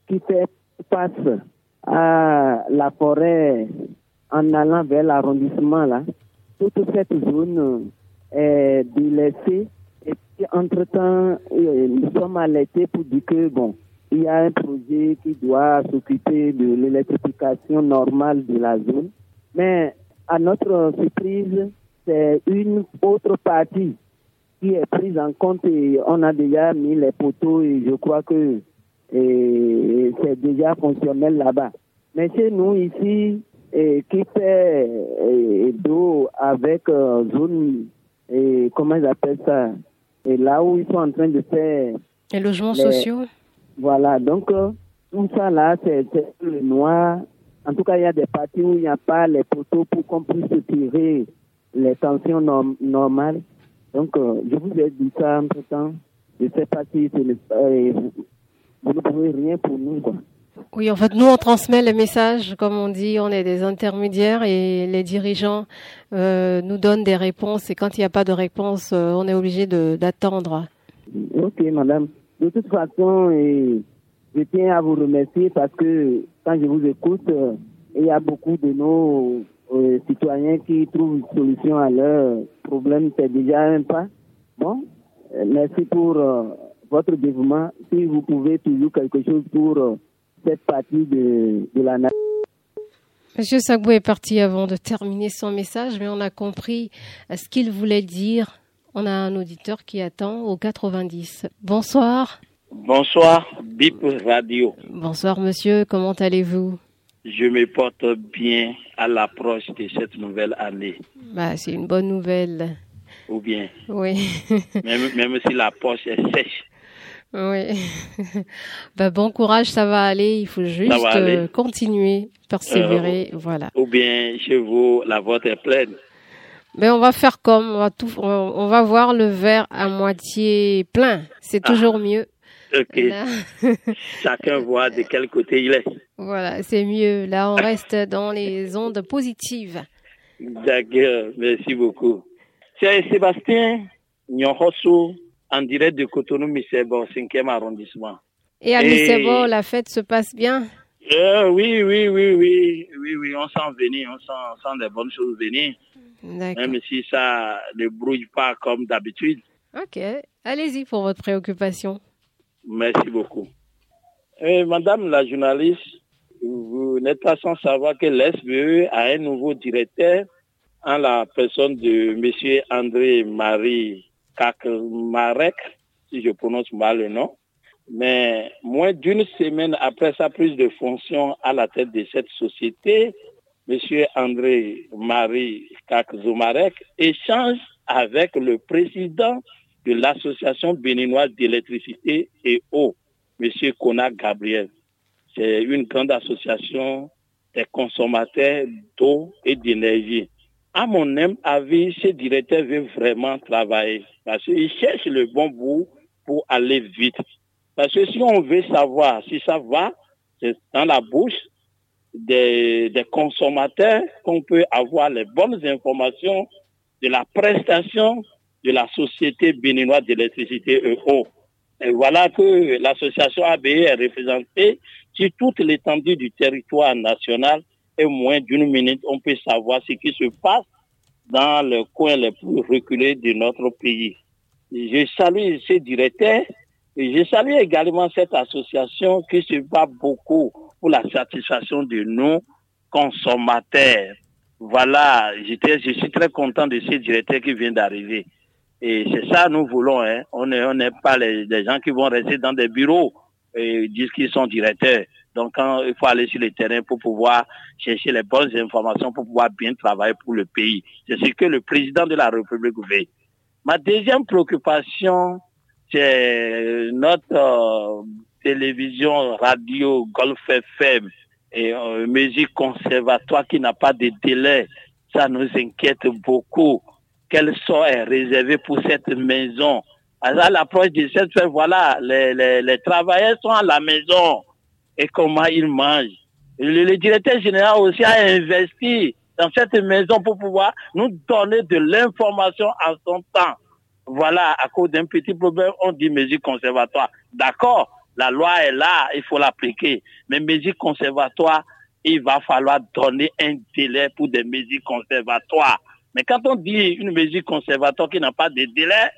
qui 0.07 0.21
fait 0.21 0.47
face 0.89 1.11
à 1.87 2.65
la 2.71 2.91
forêt 2.93 3.69
en 4.31 4.53
allant 4.53 4.85
vers 4.85 5.03
l'arrondissement 5.03 5.85
là. 5.87 6.03
Toute 6.59 6.79
cette 6.95 7.13
zone 7.25 7.91
est 8.33 8.85
délaissée 8.95 9.69
et 10.07 10.15
entre-temps, 10.53 11.39
euh, 11.53 11.89
nous 11.89 12.11
sommes 12.13 12.37
alertés 12.37 12.87
pour 12.87 13.05
dire 13.05 13.25
que 13.27 13.49
bon, 13.49 13.75
il 14.11 14.23
y 14.23 14.29
a 14.29 14.45
un 14.45 14.51
projet 14.51 15.17
qui 15.23 15.37
doit 15.43 15.83
s'occuper 15.91 16.53
de 16.53 16.75
l'électrification 16.75 17.83
normale 17.83 18.47
de 18.47 18.59
la 18.59 18.79
zone. 18.79 19.11
Mais 19.55 19.95
à 20.29 20.39
notre 20.39 20.93
surprise, 20.99 21.71
c'est 22.07 22.41
une 22.47 22.85
autre 23.03 23.37
partie 23.37 23.97
qui 24.61 24.75
est 24.75 24.87
prise 24.87 25.19
en 25.19 25.33
compte 25.33 25.65
et 25.65 25.99
on 26.07 26.23
a 26.23 26.33
déjà 26.33 26.75
mis 26.75 26.95
les 26.95 27.13
poteaux 27.13 27.63
et 27.63 27.83
je 27.87 27.95
crois 27.95 28.23
que 28.23 28.61
c'est 29.13 30.41
déjà 30.41 30.75
fonctionnel 30.75 31.37
là-bas. 31.37 31.73
Mais 32.15 32.29
chez 32.35 32.51
nous 32.51 32.75
ici, 32.77 33.43
et, 33.73 34.05
qui 34.11 34.25
fait 34.37 34.89
d'eau 35.73 36.29
avec 36.39 36.89
euh, 36.89 37.25
zone, 37.31 37.87
et, 38.33 38.71
comment 38.75 38.97
ils 38.97 39.07
appellent 39.07 39.39
ça, 39.45 39.71
et 40.27 40.37
là 40.37 40.63
où 40.63 40.79
ils 40.79 40.87
sont 40.87 40.99
en 40.99 41.11
train 41.11 41.29
de 41.29 41.43
faire... 41.43 41.95
Les 42.33 42.41
logements 42.41 42.75
sociaux 42.75 43.23
Voilà, 43.79 44.19
donc 44.19 44.51
euh, 44.51 44.71
tout 45.13 45.29
ça 45.37 45.51
là, 45.51 45.77
c'est 45.85 46.07
le 46.43 46.61
noir. 46.61 47.21
En 47.65 47.75
tout 47.75 47.85
cas, 47.85 47.97
il 47.97 48.03
y 48.03 48.07
a 48.07 48.13
des 48.13 48.27
parties 48.27 48.63
où 48.63 48.75
il 48.75 48.81
n'y 48.81 48.89
a 48.89 48.97
pas 48.97 49.27
les 49.27 49.45
poteaux 49.45 49.85
pour 49.85 50.07
qu'on 50.07 50.23
puisse 50.23 50.47
tirer 50.69 51.27
les 51.75 51.97
tensions 51.97 52.41
normales. 52.81 53.43
Donc, 53.95 54.17
euh, 54.17 54.41
je 54.51 54.57
vous 54.57 54.79
ai 54.79 54.91
dit 54.91 55.11
ça 55.19 55.41
entre 55.41 55.63
temps. 55.69 55.93
Je 56.39 56.47
ne 56.47 56.51
sais 56.51 56.67
pas 56.67 56.83
si 56.93 57.11
c'est 57.13 57.37
euh, 57.53 57.93
vous 58.83 58.93
ne 58.93 59.01
pouvez 59.01 59.31
rien 59.31 59.59
pour 59.59 59.79
nous. 59.79 60.01
Quoi. 60.01 60.15
Oui, 60.75 60.91
en 60.91 60.97
fait, 60.97 61.15
nous, 61.15 61.27
on 61.27 61.37
transmet 61.37 61.83
les 61.83 61.93
messages, 61.93 62.55
comme 62.57 62.75
on 62.75 62.89
dit, 62.89 63.19
on 63.21 63.29
est 63.29 63.45
des 63.45 63.63
intermédiaires 63.63 64.43
et 64.43 64.87
les 64.87 65.03
dirigeants 65.03 65.67
euh, 66.13 66.63
nous 66.63 66.79
donnent 66.79 67.05
des 67.05 67.17
réponses. 67.17 67.71
Et 67.71 67.75
quand 67.75 67.99
il 67.99 68.01
n'y 68.01 68.05
a 68.05 68.11
pas 68.11 68.25
de 68.25 68.33
réponse, 68.33 68.93
euh, 68.93 69.13
on 69.13 69.27
est 69.27 69.35
obligé 69.35 69.67
d'attendre. 69.67 70.67
Ok, 71.35 71.61
madame. 71.73 72.09
De 72.41 72.49
toute 72.51 72.69
façon, 72.69 73.31
et, 73.31 73.83
je 74.35 74.43
tiens 74.55 74.77
à 74.77 74.81
vous 74.81 74.95
remercier 74.95 75.51
parce 75.51 75.73
que 75.73 76.23
quand 76.45 76.59
je 76.59 76.67
vous 76.67 76.87
écoute, 76.87 77.29
il 77.97 78.05
y 78.05 78.11
a 78.11 78.21
beaucoup 78.21 78.57
de 78.57 78.73
nos 78.73 79.43
citoyens 80.07 80.59
qui 80.59 80.87
trouvent 80.93 81.19
une 81.19 81.27
solution 81.35 81.79
à 81.79 81.91
leur 81.91 82.39
problème, 82.63 83.11
c'est 83.19 83.33
déjà 83.33 83.61
un 83.61 83.83
pas. 83.83 84.07
Bon, 84.59 84.85
euh, 85.35 85.45
merci 85.47 85.85
pour 85.85 86.17
euh, 86.17 86.45
votre 86.91 87.15
dévouement. 87.17 87.71
Si 87.93 88.05
vous 88.05 88.23
pouvez 88.23 88.59
toujours 88.59 88.93
quelque 88.93 89.23
chose 89.23 89.43
pour 89.53 89.79
euh, 89.79 89.97
cette 90.47 90.61
partie 90.63 91.05
de, 91.07 91.69
de 91.75 91.83
la 91.83 91.99
nation. 91.99 92.17
Monsieur 93.39 93.59
Sagbou 93.61 93.93
est 93.93 94.01
parti 94.01 94.41
avant 94.41 94.67
de 94.67 94.77
terminer 94.77 95.29
son 95.29 95.53
message, 95.53 95.99
mais 96.01 96.09
on 96.09 96.21
a 96.21 96.31
compris 96.31 96.91
ce 97.35 97.49
qu'il 97.49 97.71
voulait 97.71 98.03
dire. 98.03 98.59
On 98.95 99.07
a 99.07 99.11
un 99.11 99.37
auditeur 99.37 99.85
qui 99.85 100.01
attend 100.01 100.43
au 100.43 100.57
90. 100.57 101.47
Bonsoir. 101.63 102.41
Bonsoir, 102.73 103.47
BIP 103.63 104.05
Radio. 104.27 104.75
Bonsoir, 104.89 105.39
monsieur. 105.39 105.85
Comment 105.85 106.13
allez-vous? 106.13 106.79
Je 107.25 107.45
me 107.45 107.67
porte 107.67 108.05
bien 108.33 108.75
à 108.97 109.09
l'approche 109.09 109.67
de 109.67 109.89
cette 109.89 110.17
nouvelle 110.17 110.55
année. 110.59 110.99
Bah, 111.35 111.57
c'est 111.57 111.73
une 111.73 111.87
bonne 111.87 112.09
nouvelle. 112.09 112.77
Ou 113.29 113.41
bien. 113.41 113.69
Oui. 113.89 114.17
même, 114.85 115.15
même 115.15 115.39
si 115.47 115.55
la 115.55 115.71
poche 115.71 116.07
est 116.07 116.23
sèche. 116.35 116.65
Oui. 117.33 117.79
bah, 118.97 119.11
bon 119.11 119.31
courage, 119.31 119.67
ça 119.67 119.87
va 119.87 120.05
aller. 120.05 120.41
Il 120.41 120.47
faut 120.47 120.65
juste 120.65 120.93
euh, 121.15 121.47
continuer, 121.49 122.31
persévérer. 122.49 123.31
Euh, 123.33 123.37
voilà. 123.37 123.71
Ou 123.75 123.87
bien 123.87 124.37
chez 124.39 124.59
vous, 124.59 125.03
la 125.07 125.21
vôtre 125.21 125.47
est 125.47 125.63
pleine. 125.63 125.95
Mais 126.77 126.91
on 126.91 126.99
va 126.99 127.13
faire 127.13 127.43
comme, 127.43 127.71
on 127.71 127.79
va 127.79 127.91
tout, 127.91 128.09
on 128.19 128.69
va 128.69 128.83
voir 128.83 129.13
le 129.13 129.27
verre 129.27 129.67
à 129.71 129.89
moitié 129.89 130.85
plein. 130.93 131.23
C'est 131.41 131.61
ah. 131.65 131.69
toujours 131.69 131.99
mieux. 131.99 132.27
Ok. 132.79 133.01
Chacun 134.23 134.59
voit 134.59 134.91
de 134.91 135.03
quel 135.03 135.29
côté 135.29 135.63
il 135.63 135.73
est. 135.73 135.85
Voilà, 136.17 136.63
c'est 136.63 136.85
mieux. 136.85 137.27
Là, 137.27 137.51
on 137.51 137.57
reste 137.57 137.95
dans 137.95 138.33
les 138.33 138.77
ondes 138.77 139.03
positives. 139.03 139.83
D'accord, 140.39 141.33
merci 141.37 141.75
beaucoup. 141.75 142.25
C'est 142.81 143.05
Sébastien 143.11 143.87
Nyonhoso, 144.29 145.15
en 145.51 145.63
direct 145.63 145.99
de 145.99 146.05
Cotonou, 146.07 146.47
Misebo, 146.47 147.05
5e 147.07 147.49
arrondissement. 147.49 148.19
Et 148.61 148.75
à 148.75 148.83
Misebo, 148.83 149.47
la 149.47 149.63
fête 149.63 149.89
se 149.89 150.01
passe 150.01 150.35
bien? 150.35 150.67
Euh, 151.13 151.49
Oui, 151.49 151.83
oui, 151.83 152.09
oui, 152.09 152.35
oui, 152.35 152.89
oui, 152.99 153.17
oui, 153.17 153.35
on 153.35 153.49
sent 153.49 153.75
venir, 153.79 154.09
on 154.15 154.19
sent, 154.19 154.33
on 154.33 154.57
sent 154.57 154.79
des 154.81 154.89
bonnes 154.89 155.11
choses 155.11 155.37
venir. 155.39 155.75
Même 156.23 156.79
si 156.89 157.05
ça 157.11 157.61
ne 157.77 157.89
brouille 157.89 158.27
pas 158.35 158.55
comme 158.61 158.85
d'habitude. 158.87 159.41
Ok, 159.75 159.99
allez-y 160.45 160.85
pour 160.85 161.03
votre 161.03 161.23
préoccupation. 161.23 162.01
Merci 162.73 163.11
beaucoup. 163.11 163.49
Eh, 164.41 164.65
madame 164.65 165.11
la 165.11 165.27
journaliste, 165.27 165.83
vous 166.41 167.01
n'êtes 167.01 167.21
pas 167.21 167.35
sans 167.37 167.57
savoir 167.57 167.99
que 167.99 168.07
l'SBE 168.07 168.89
a 168.93 169.07
un 169.07 169.19
nouveau 169.19 169.55
directeur 169.55 170.25
en 170.83 170.99
la 170.99 171.27
personne 171.35 171.75
de 171.75 172.13
M. 172.13 172.63
André-Marie 172.71 174.05
Kakmarek, 174.37 175.57
si 176.11 176.23
je 176.23 176.31
prononce 176.31 176.73
mal 176.73 176.99
le 176.99 177.09
nom. 177.09 177.37
Mais 177.91 178.53
moins 178.63 178.93
d'une 178.93 179.25
semaine 179.37 179.77
après 179.81 180.15
sa 180.17 180.31
prise 180.31 180.57
de 180.57 180.69
fonction 180.79 181.35
à 181.43 181.53
la 181.53 181.67
tête 181.67 181.91
de 181.91 182.07
cette 182.13 182.29
société, 182.39 183.13
M. 183.69 183.79
André-Marie 184.15 185.69
Kakzoumarek 185.89 186.75
échange 186.99 187.59
avec 187.89 188.37
le 188.37 188.59
président 188.59 189.41
de 189.87 189.93
l'Association 189.95 190.75
béninoise 190.75 191.31
d'électricité 191.37 192.29
et 192.45 192.63
eau, 192.73 192.95
M. 193.41 193.51
Kona 193.79 194.11
Gabriel. 194.11 194.69
C'est 195.35 195.63
une 195.63 195.85
grande 195.85 196.11
association 196.11 197.11
des 197.55 197.65
consommateurs 197.71 198.67
d'eau 198.99 199.33
et 199.45 199.57
d'énergie. 199.57 200.29
À 200.73 200.87
mon 200.87 201.17
avis, 201.43 201.97
ce 202.01 202.09
directeur 202.09 202.65
veut 202.65 202.87
vraiment 202.97 203.39
travailler 203.39 204.05
parce 204.25 204.45
qu'il 204.45 204.71
cherche 204.73 205.05
le 205.07 205.27
bon 205.27 205.49
bout 205.49 205.89
pour 206.25 206.45
aller 206.49 206.81
vite. 206.81 207.17
Parce 207.75 207.93
que 207.93 208.07
si 208.07 208.23
on 208.23 208.41
veut 208.43 208.63
savoir 208.65 209.23
si 209.25 209.41
ça 209.45 209.59
va, 209.59 209.93
c'est 210.41 210.57
dans 210.73 210.85
la 210.85 211.01
bouche, 211.01 211.35
des, 212.15 212.91
des 212.91 213.05
consommateurs, 213.05 214.03
qu'on 214.25 214.43
peut 214.43 214.65
avoir 214.71 215.11
les 215.11 215.25
bonnes 215.25 215.65
informations 215.65 216.49
de 217.03 217.09
la 217.09 217.25
prestation 217.35 218.23
de 218.65 218.73
la 218.73 218.87
société 218.95 219.53
béninoise 219.53 220.05
d'électricité 220.05 220.83
EO. 220.85 221.27
Et 221.83 221.91
voilà 221.93 222.29
que 222.29 222.79
l'association 222.83 223.45
ABE 223.45 223.67
est 223.67 223.95
représentée 223.95 224.81
sur 225.15 225.29
toute 225.39 225.61
l'étendue 225.61 226.17
du 226.17 226.31
territoire 226.31 226.95
national 226.95 227.63
et 227.97 228.07
moins 228.07 228.41
d'une 228.41 228.71
minute, 228.71 229.03
on 229.09 229.19
peut 229.19 229.37
savoir 229.47 229.81
ce 229.87 229.93
qui 229.93 230.13
se 230.13 230.25
passe 230.43 230.65
dans 231.31 231.67
le 231.67 231.85
coin 231.95 232.17
les 232.17 232.33
plus 232.33 232.61
reculés 232.69 233.15
de 233.15 233.33
notre 233.35 233.71
pays. 233.79 234.17
Je 234.73 235.07
salue 235.17 235.59
ces 235.67 235.81
directeurs 235.81 236.43
et 236.97 237.17
je 237.17 237.25
salue 237.25 237.57
également 237.59 238.09
cette 238.11 238.35
association 238.35 239.23
qui 239.31 239.43
se 239.43 239.61
bat 239.61 239.87
beaucoup 239.87 240.53
pour 240.81 240.91
la 240.91 241.03
satisfaction 241.11 241.83
de 241.83 242.05
nos 242.05 242.43
consommateurs. 242.91 244.15
Voilà, 244.59 245.33
je 245.39 245.93
suis 245.93 246.11
très 246.11 246.29
content 246.29 246.67
de 246.67 246.81
ces 246.89 246.99
directeurs 246.99 247.41
qui 247.41 247.55
viennent 247.55 247.75
d'arriver. 247.75 248.27
Et 248.83 249.07
c'est 249.13 249.33
ça 249.33 249.49
nous 249.49 249.67
voulons. 249.67 250.01
Hein. 250.01 250.23
On 250.33 250.47
n'est 250.47 250.65
on 250.65 250.77
pas 251.03 251.19
les, 251.19 251.47
des 251.47 251.65
gens 251.65 251.79
qui 251.81 251.91
vont 251.91 252.09
rester 252.09 252.39
dans 252.39 252.53
des 252.53 252.69
bureaux 252.69 253.13
et 253.55 253.89
disent 253.89 254.11
qu'ils 254.13 254.31
sont 254.31 254.47
directeurs. 254.47 255.05
Donc 255.35 255.53
quand, 255.55 255.83
il 255.83 255.95
faut 255.99 256.07
aller 256.07 256.27
sur 256.27 256.41
le 256.41 256.51
terrain 256.51 256.83
pour 256.83 256.99
pouvoir 256.99 257.45
chercher 257.79 258.13
les 258.13 258.23
bonnes 258.23 258.55
informations, 258.57 259.13
pour 259.13 259.27
pouvoir 259.27 259.51
bien 259.51 259.75
travailler 259.75 260.15
pour 260.25 260.35
le 260.35 260.45
pays. 260.45 260.83
C'est 261.07 261.19
ce 261.19 261.31
que 261.33 261.45
le 261.45 261.61
président 261.61 262.07
de 262.07 262.15
la 262.15 262.31
République 262.31 262.75
veut. 262.77 263.07
Ma 263.65 263.79
deuxième 263.79 264.25
préoccupation, 264.25 265.41
c'est 265.93 266.91
notre 266.93 267.33
euh, 267.33 268.03
télévision, 268.43 269.37
radio, 269.37 270.07
Golf 270.13 270.39
FM 270.49 271.09
et 271.53 271.75
euh, 271.75 272.07
musique 272.07 272.53
conservatoire 272.55 273.47
qui 273.47 273.61
n'a 273.61 273.73
pas 273.73 273.93
de 273.93 274.11
délai. 274.23 274.67
Ça 275.15 275.29
nous 275.29 275.49
inquiète 275.55 276.07
beaucoup. 276.25 276.83
Quel 277.31 277.55
sort 277.67 277.87
est 277.87 278.05
réservé 278.05 278.59
pour 278.59 278.79
cette 278.87 279.09
maison 279.09 279.83
À 280.21 280.51
l'approche 280.51 280.91
de 280.91 281.09
cette 281.15 281.33
fête, 281.33 281.47
voilà, 281.47 281.99
les, 282.03 282.35
les, 282.35 282.61
les 282.61 282.79
travailleurs 282.79 283.37
sont 283.41 283.51
à 283.51 283.63
la 283.63 283.81
maison 283.81 284.43
et 284.99 285.07
comment 285.09 285.47
ils 285.47 285.67
mangent. 285.69 286.19
Le, 286.59 286.85
le 286.85 286.97
directeur 286.99 287.41
général 287.41 287.79
aussi 287.79 288.05
a 288.05 288.21
investi 288.27 289.15
dans 289.39 289.51
cette 289.57 289.73
maison 289.83 290.21
pour 290.23 290.37
pouvoir 290.39 290.75
nous 290.95 291.09
donner 291.29 291.63
de 291.63 291.77
l'information 291.77 292.67
en 292.87 292.95
son 293.07 293.23
temps. 293.33 293.55
Voilà, 294.07 294.55
à 294.59 294.69
cause 294.69 294.91
d'un 294.91 295.07
petit 295.07 295.33
problème, 295.33 295.73
on 295.83 295.93
dit 295.93 296.11
mesure 296.11 296.41
conservatoire. 296.43 297.09
D'accord, 297.33 297.89
la 298.17 298.31
loi 298.31 298.51
est 298.65 298.73
là, 298.73 299.09
il 299.15 299.23
faut 299.23 299.39
l'appliquer. 299.39 300.03
Mais 300.29 300.41
mesure 300.41 300.77
conservatoire, 300.77 301.65
il 302.05 302.21
va 302.23 302.41
falloir 302.41 302.81
donner 302.95 303.31
un 303.41 303.55
délai 303.77 304.09
pour 304.17 304.29
des 304.29 304.43
mesures 304.43 304.83
conservatoires. 304.85 305.79
Mais 306.15 306.23
quand 306.25 306.41
on 306.45 306.57
dit 306.57 306.89
une 306.99 307.13
mesure 307.13 307.45
conservatoire 307.45 308.09
qui 308.09 308.21
n'a 308.21 308.33
pas 308.33 308.49
de 308.51 308.65
délai, 308.75 309.11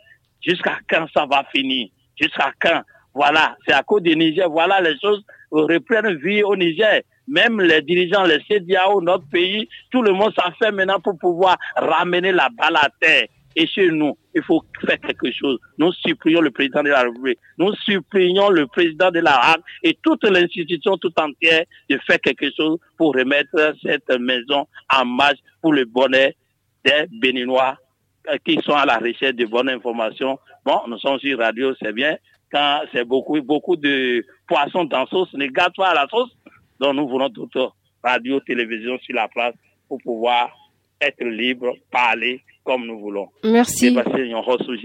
jusqu'à 0.44 0.78
quand 0.88 1.06
ça 1.14 1.26
va 1.26 1.44
finir? 1.54 1.88
Jusqu'à 2.20 2.52
quand? 2.60 2.82
Voilà, 3.14 3.56
c'est 3.66 3.74
à 3.74 3.82
cause 3.82 4.02
du 4.02 4.16
Niger. 4.16 4.48
Voilà, 4.48 4.80
les 4.80 4.98
choses 4.98 5.22
reprennent 5.50 6.16
vie 6.16 6.42
au 6.42 6.56
Niger. 6.56 7.02
Même 7.28 7.60
les 7.60 7.82
dirigeants, 7.82 8.24
les 8.24 8.40
CDAO, 8.48 9.00
notre 9.00 9.28
pays, 9.28 9.68
tout 9.90 10.02
le 10.02 10.12
monde 10.12 10.32
s'en 10.34 10.50
fait 10.52 10.72
maintenant 10.72 11.00
pour 11.00 11.18
pouvoir 11.18 11.56
ramener 11.76 12.32
la 12.32 12.48
balle 12.48 12.76
à 12.76 12.88
terre. 13.00 13.26
Et 13.54 13.66
chez 13.66 13.88
nous, 13.90 14.16
il 14.34 14.42
faut 14.42 14.62
faire 14.86 14.98
quelque 14.98 15.30
chose. 15.30 15.58
Nous 15.76 15.92
supplions 15.92 16.40
le 16.40 16.50
président 16.50 16.82
de 16.82 16.88
la 16.88 17.02
République, 17.02 17.38
nous 17.58 17.74
supplions 17.84 18.48
le 18.48 18.66
président 18.66 19.10
de 19.10 19.20
la 19.20 19.32
RAC 19.36 19.60
et 19.82 19.96
toute 20.02 20.24
l'institution 20.24 20.96
tout 20.96 21.12
entière 21.20 21.64
de 21.90 21.98
faire 22.06 22.18
quelque 22.18 22.50
chose 22.56 22.78
pour 22.96 23.14
remettre 23.14 23.74
cette 23.82 24.08
maison 24.18 24.66
en 24.90 25.04
marche 25.04 25.38
pour 25.60 25.74
le 25.74 25.84
bonheur 25.84 26.30
des 26.84 27.06
Béninois 27.10 27.76
qui 28.44 28.60
sont 28.62 28.74
à 28.74 28.86
la 28.86 28.98
recherche 28.98 29.34
de 29.34 29.46
bonnes 29.46 29.68
informations. 29.68 30.38
Bon, 30.64 30.80
nous 30.86 30.98
sommes 30.98 31.18
sur 31.18 31.38
radio, 31.38 31.74
c'est 31.80 31.92
bien. 31.92 32.16
Quand 32.52 32.82
c'est 32.92 33.04
beaucoup, 33.04 33.40
beaucoup 33.42 33.76
de 33.76 34.24
poissons 34.46 34.84
dans 34.84 35.00
la 35.00 35.06
sauce, 35.06 35.32
ne 35.34 35.46
gâte 35.46 35.74
pas 35.76 35.94
la 35.94 36.06
sauce. 36.08 36.30
Donc 36.78 36.94
nous 36.94 37.08
voulons 37.08 37.30
toute 37.30 37.56
radio, 38.02 38.40
télévision 38.40 38.98
sur 38.98 39.14
la 39.14 39.28
place 39.28 39.54
pour 39.88 39.98
pouvoir 40.02 40.50
être 41.00 41.24
libre, 41.24 41.74
parler 41.90 42.42
comme 42.64 42.86
nous 42.86 43.00
voulons. 43.00 43.28
Merci. 43.44 43.96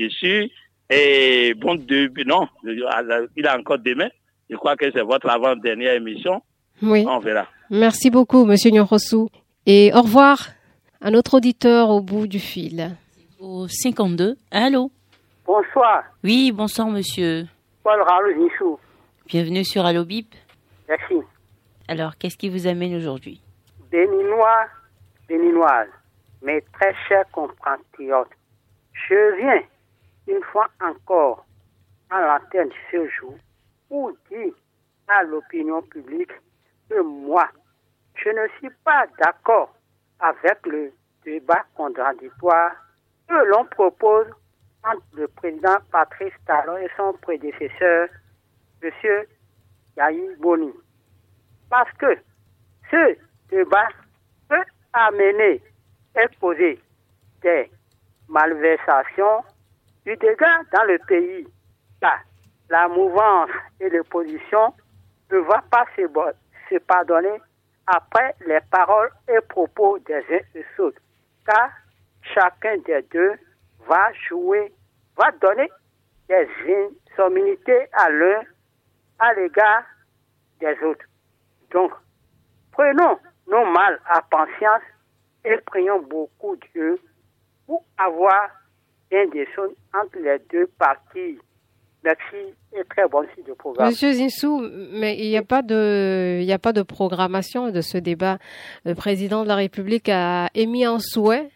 Suis. 0.10 0.52
Et 0.90 1.54
bon 1.56 1.76
début, 1.76 2.24
non, 2.26 2.48
il 2.64 3.46
a 3.46 3.58
encore 3.58 3.80
demain. 3.80 4.10
Je 4.50 4.56
crois 4.56 4.76
que 4.78 4.90
c'est 4.92 5.02
votre 5.02 5.30
avant-dernière 5.30 5.94
émission. 5.94 6.42
Oui. 6.82 7.06
On 7.08 7.20
verra. 7.20 7.48
Merci 7.70 8.10
beaucoup, 8.10 8.46
Monsieur 8.46 8.72
Nyorosu. 8.72 9.28
Et 9.66 9.92
au 9.94 10.02
revoir 10.02 10.48
à 11.02 11.12
notre 11.12 11.36
auditeur 11.36 11.90
au 11.90 12.02
bout 12.02 12.28
du 12.28 12.40
fil. 12.40 12.96
Au 13.40 13.68
52. 13.68 14.36
Allô 14.52 14.92
Bonsoir, 15.46 16.04
Oui, 16.24 16.52
bonsoir 16.52 16.88
monsieur. 16.88 17.46
Paul. 17.84 18.04
Bienvenue 19.28 19.64
sur 19.64 19.86
Allo 19.86 20.04
Bip. 20.04 20.34
Merci. 20.90 21.16
Alors, 21.88 22.18
qu'est-ce 22.18 22.38
qui 22.38 22.50
vous 22.50 22.68
amène 22.68 22.96
aujourd'hui 22.96 23.42
Béninois, 23.90 24.66
Béninoises, 25.30 25.88
mes 26.42 26.62
très 26.74 26.94
chers 27.08 27.30
compatriotes, 27.32 28.28
je 28.94 29.38
viens 29.40 29.62
une 30.28 30.44
fois 30.52 30.68
encore 30.82 31.46
à 32.10 32.20
l'antenne 32.22 32.70
ce 32.92 33.08
jour 33.20 33.36
pour 33.88 34.12
dire 34.30 34.54
à 35.08 35.24
l'opinion 35.24 35.82
publique 35.84 36.32
que 36.90 37.02
moi, 37.02 37.48
je 38.16 38.30
ne 38.30 38.48
suis 38.60 38.76
pas 38.84 39.06
d'accord 39.20 39.74
avec 40.20 40.66
le 40.66 40.92
débat 41.24 41.66
contradictoire 41.76 42.72
que 43.28 43.36
l'on 43.46 43.66
propose 43.66 44.28
entre 44.84 45.04
le 45.14 45.28
président 45.28 45.78
Patrice 45.92 46.34
Talon 46.46 46.78
et 46.78 46.90
son 46.96 47.14
prédécesseur, 47.14 48.08
M. 48.82 48.92
Yahi 49.98 50.36
Boni. 50.40 50.72
Parce 51.70 51.92
que 51.94 52.18
ce 52.90 53.18
débat 53.50 53.88
peut 54.48 54.64
amener 54.94 55.62
et 56.16 56.36
causer 56.40 56.80
des 57.42 57.70
malversations, 58.30 59.44
du 60.06 60.16
dégât 60.16 60.62
dans 60.72 60.84
le 60.84 60.98
pays. 61.08 61.48
Car 62.00 62.20
la 62.70 62.88
mouvance 62.88 63.50
et 63.80 63.90
l'opposition 63.90 64.74
ne 65.32 65.38
va 65.40 65.64
pas 65.70 65.86
se 65.96 66.78
pardonner 66.80 67.42
après 67.88 68.36
les 68.46 68.60
paroles 68.70 69.12
et 69.28 69.42
propos 69.48 69.98
des 70.00 70.16
uns 70.16 70.22
et 70.30 70.46
des 70.54 70.66
autres. 70.80 71.02
Car 71.46 71.70
chacun 72.34 72.78
des 72.80 73.02
deux 73.12 73.34
va 73.88 74.12
jouer, 74.28 74.74
va 75.18 75.32
donner 75.42 75.70
des 76.28 76.48
insomnités 77.12 77.88
à 77.94 78.10
l'un 78.10 78.42
à 79.20 79.34
l'égard 79.34 79.84
des 80.60 80.78
autres. 80.84 81.06
Donc, 81.72 81.92
prenons 82.72 83.18
nos 83.48 83.66
mal 83.66 84.00
à 84.06 84.22
patience 84.22 84.84
et 85.46 85.58
prions 85.66 86.02
beaucoup 86.02 86.58
Dieu 86.74 87.00
pour 87.66 87.84
avoir 87.98 88.50
un 89.12 89.26
des 89.28 89.48
entre 89.94 90.20
les 90.20 90.40
deux 90.52 90.68
parties. 90.78 91.40
Merci 92.04 92.54
et 92.74 92.84
très 92.90 93.04
suite 93.34 93.48
de 93.48 93.54
programme. 93.54 93.90
Monsieur 93.90 94.14
Zinsou, 94.14 94.62
mais 94.92 95.18
il 95.18 95.30
n'y 95.30 95.38
a 95.38 95.44
pas 95.44 95.62
de, 95.62 96.38
il 96.40 96.46
n'y 96.46 96.54
a 96.54 96.60
pas 96.60 96.74
de 96.74 96.82
programmation 96.82 97.70
de 97.70 97.82
ce 97.82 97.98
débat. 97.98 98.38
Le 98.86 98.96
président 98.96 99.44
de 99.44 99.48
la 99.48 99.56
République 99.56 100.10
a 100.10 100.50
émis 100.54 100.86
un 100.86 101.00
souhait. 101.00 101.50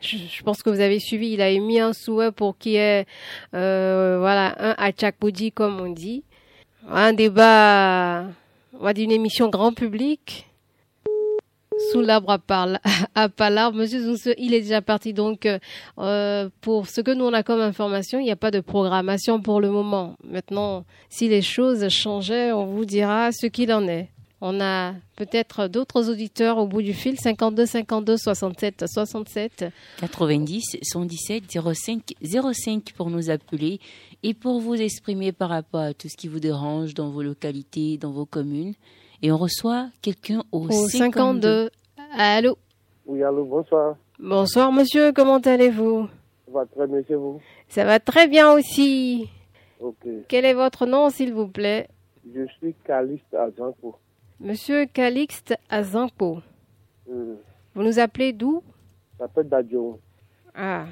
Je, 0.00 0.16
je 0.16 0.42
pense 0.42 0.62
que 0.62 0.70
vous 0.70 0.80
avez 0.80 0.98
suivi. 0.98 1.32
Il 1.32 1.42
a 1.42 1.48
émis 1.50 1.78
un 1.78 1.92
souhait 1.92 2.32
pour 2.32 2.58
qu'il 2.58 2.72
y 2.72 2.76
ait, 2.76 3.06
euh, 3.54 4.16
voilà, 4.18 4.54
un 4.58 4.74
Achakboudi, 4.78 5.52
comme 5.52 5.80
on 5.80 5.92
dit. 5.92 6.24
Un 6.88 7.12
débat, 7.12 8.24
on 8.72 8.82
va 8.82 8.92
dire 8.92 9.04
une 9.04 9.12
émission 9.12 9.48
grand 9.48 9.72
public. 9.72 10.48
Sous 11.92 12.00
l'arbre 12.00 12.30
à, 12.30 12.38
parle, 12.38 12.78
à 13.14 13.28
palabre. 13.28 13.76
Monsieur 13.76 14.00
Zinsou, 14.00 14.30
il 14.38 14.54
est 14.54 14.62
déjà 14.62 14.80
parti. 14.80 15.12
Donc, 15.12 15.46
euh, 15.98 16.48
pour 16.60 16.88
ce 16.88 17.00
que 17.00 17.10
nous 17.10 17.24
on 17.24 17.32
a 17.32 17.42
comme 17.42 17.60
information, 17.60 18.18
il 18.18 18.24
n'y 18.24 18.30
a 18.30 18.36
pas 18.36 18.50
de 18.50 18.60
programmation 18.60 19.40
pour 19.40 19.60
le 19.60 19.70
moment. 19.70 20.16
Maintenant, 20.24 20.84
si 21.10 21.28
les 21.28 21.42
choses 21.42 21.88
changeaient, 21.88 22.52
on 22.52 22.66
vous 22.66 22.84
dira 22.84 23.30
ce 23.32 23.46
qu'il 23.46 23.72
en 23.72 23.86
est. 23.88 24.08
On 24.44 24.60
a 24.60 24.94
peut-être 25.14 25.68
d'autres 25.68 26.10
auditeurs 26.10 26.58
au 26.58 26.66
bout 26.66 26.82
du 26.82 26.94
fil, 26.94 27.16
52 27.16 27.64
52 27.64 28.16
67 28.16 28.86
67. 28.92 29.66
90 30.00 30.78
117 30.82 31.44
05 31.74 32.14
05 32.52 32.92
pour 32.96 33.08
nous 33.08 33.30
appeler 33.30 33.78
et 34.24 34.34
pour 34.34 34.60
vous 34.60 34.74
exprimer 34.74 35.30
par 35.30 35.50
rapport 35.50 35.82
à 35.82 35.94
tout 35.94 36.08
ce 36.08 36.16
qui 36.16 36.26
vous 36.26 36.40
dérange 36.40 36.94
dans 36.94 37.10
vos 37.10 37.22
localités, 37.22 37.98
dans 37.98 38.10
vos 38.10 38.26
communes. 38.26 38.74
Et 39.22 39.30
on 39.30 39.38
reçoit 39.38 39.88
quelqu'un 40.02 40.42
au, 40.50 40.66
Au 40.66 40.88
52. 40.88 41.70
Allô 42.16 42.56
Oui, 43.06 43.22
allô, 43.22 43.44
bonsoir. 43.44 43.96
Bonsoir 44.18 44.72
monsieur, 44.72 45.12
comment 45.12 45.38
allez-vous 45.38 46.08
Ça 46.46 46.52
va 46.52 46.66
très 46.66 46.86
bien 46.86 47.02
chez 47.06 47.14
vous 47.14 47.40
Ça 47.68 47.84
va 47.84 47.98
très 48.00 48.28
bien 48.28 48.52
aussi. 48.52 49.28
Ok. 49.80 50.06
Quel 50.28 50.44
est 50.44 50.54
votre 50.54 50.86
nom 50.86 51.10
s'il 51.10 51.32
vous 51.32 51.48
plaît 51.48 51.88
Je 52.34 52.46
suis 52.58 52.74
Caliste 52.84 53.34
à 53.34 53.50
Zancourt. 53.50 53.98
Monsieur 54.40 54.86
Calixte 54.86 55.54
Azanko, 55.70 56.38
Hmm. 57.08 57.34
vous 57.74 57.82
nous 57.82 57.98
appelez 57.98 58.32
d'où 58.32 58.62
Ça 59.18 59.26
peut 59.28 59.42
d'Adjo. 59.44 59.98
Ah, 60.54 60.86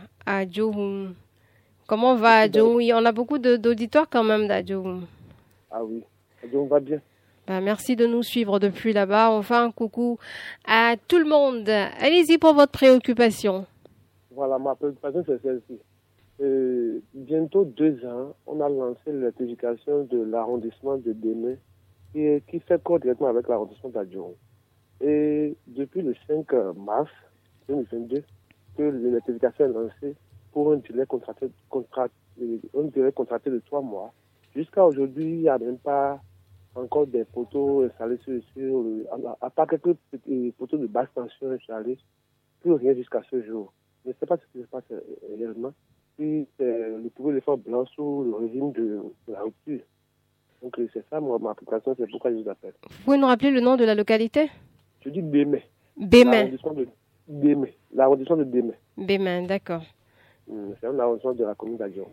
Djohou. 0.50 1.08
Comment 1.86 2.16
va 2.16 2.46
Oui, 2.48 2.92
On 2.94 3.04
a 3.04 3.12
beaucoup 3.12 3.38
d'auditeurs 3.38 4.08
quand 4.08 4.24
même 4.24 4.48
d'Adjohou. 4.48 5.00
Ah 5.70 5.84
oui. 5.84 6.02
Adjo, 6.44 6.62
on 6.62 6.66
va 6.66 6.80
bien? 6.80 7.00
Ben, 7.50 7.60
merci 7.60 7.96
de 7.96 8.06
nous 8.06 8.22
suivre 8.22 8.60
depuis 8.60 8.92
là-bas. 8.92 9.42
Un 9.50 9.72
coucou 9.72 10.18
à 10.64 10.94
tout 11.08 11.18
le 11.18 11.28
monde. 11.28 11.68
Allez-y 11.68 12.38
pour 12.38 12.54
votre 12.54 12.70
préoccupation. 12.70 13.66
Voilà, 14.30 14.56
ma 14.60 14.76
préoccupation, 14.76 15.24
c'est 15.26 15.42
celle-ci. 15.42 15.80
Euh, 16.40 17.00
bientôt 17.12 17.64
deux 17.64 18.06
ans, 18.06 18.36
on 18.46 18.60
a 18.60 18.68
lancé 18.68 19.00
l'électrification 19.08 20.04
de 20.04 20.22
l'arrondissement 20.22 20.96
de 20.98 21.12
Démé, 21.12 21.58
qui, 22.12 22.60
fait 22.60 22.80
corps 22.84 23.00
directement 23.00 23.30
avec 23.30 23.48
l'arrondissement 23.48 23.90
d'Adjon. 23.90 24.32
Et 25.00 25.56
depuis 25.66 26.02
le 26.02 26.14
5 26.28 26.52
mars 26.76 27.10
2022, 27.68 28.22
que 28.76 28.82
est 28.82 29.68
lancée 29.68 30.14
pour 30.52 30.70
un 30.70 30.76
délai 30.76 31.04
contracté, 31.04 31.46
euh, 31.74 32.58
un 32.78 32.84
délai 32.94 33.10
contracté 33.10 33.50
de 33.50 33.58
trois 33.58 33.82
mois. 33.82 34.12
Jusqu'à 34.54 34.84
aujourd'hui, 34.84 35.24
il 35.24 35.40
n'y 35.40 35.48
a 35.48 35.58
même 35.58 35.78
pas 35.78 36.20
encore 36.74 37.06
des 37.06 37.24
poteaux 37.24 37.82
installés 37.82 38.18
sur, 38.18 38.40
sur 38.54 38.82
le- 38.82 39.06
à, 39.10 39.36
à 39.46 39.50
part 39.50 39.66
quelques 39.66 39.94
poteaux 40.58 40.78
de 40.78 40.86
basse 40.86 41.08
tension 41.14 41.50
installés, 41.50 41.98
plus 42.60 42.72
rien 42.72 42.94
jusqu'à 42.94 43.22
ce 43.30 43.42
jour. 43.42 43.72
Je 44.04 44.10
ne 44.10 44.14
sais 44.18 44.26
pas 44.26 44.36
ce 44.36 44.42
qui 44.52 44.62
se 44.62 44.68
passe 44.68 44.84
euh, 44.92 45.00
réellement. 45.36 45.72
Si 46.18 46.46
c'est 46.58 46.64
le 46.96 47.08
pouvoir 47.14 47.34
l'effort 47.34 47.58
blanc 47.58 47.84
sous 47.86 48.24
le 48.24 48.34
régime 48.34 48.72
de, 48.72 49.00
de 49.28 49.32
la 49.32 49.42
rupture. 49.42 49.80
Donc 50.62 50.78
euh, 50.78 50.88
c'est 50.92 51.04
ça 51.08 51.20
moi, 51.20 51.38
ma 51.38 51.54
préoccupation, 51.54 51.94
c'est 51.98 52.08
pourquoi 52.10 52.30
je 52.30 52.36
vous 52.36 52.48
appelle. 52.48 52.74
Vous 52.88 53.04
pouvez 53.04 53.18
nous 53.18 53.26
rappeler 53.26 53.50
le 53.50 53.60
nom 53.60 53.76
de 53.76 53.84
la 53.84 53.94
localité? 53.94 54.50
Je 55.04 55.08
dis 55.10 55.22
Bémé. 55.22 55.64
Bémin. 55.96 56.30
L'arrondissement 56.32 56.72
de. 56.74 56.88
L'arrondissement 57.94 58.36
Bémé. 58.38 58.72
Bémin, 58.98 59.42
d'accord. 59.46 59.82
Hum, 60.50 60.74
C'est 60.80 60.86
un 60.86 60.98
arrondissement 60.98 61.32
de 61.32 61.44
la 61.44 61.54
commune 61.54 61.76
d'Adjon. 61.78 62.06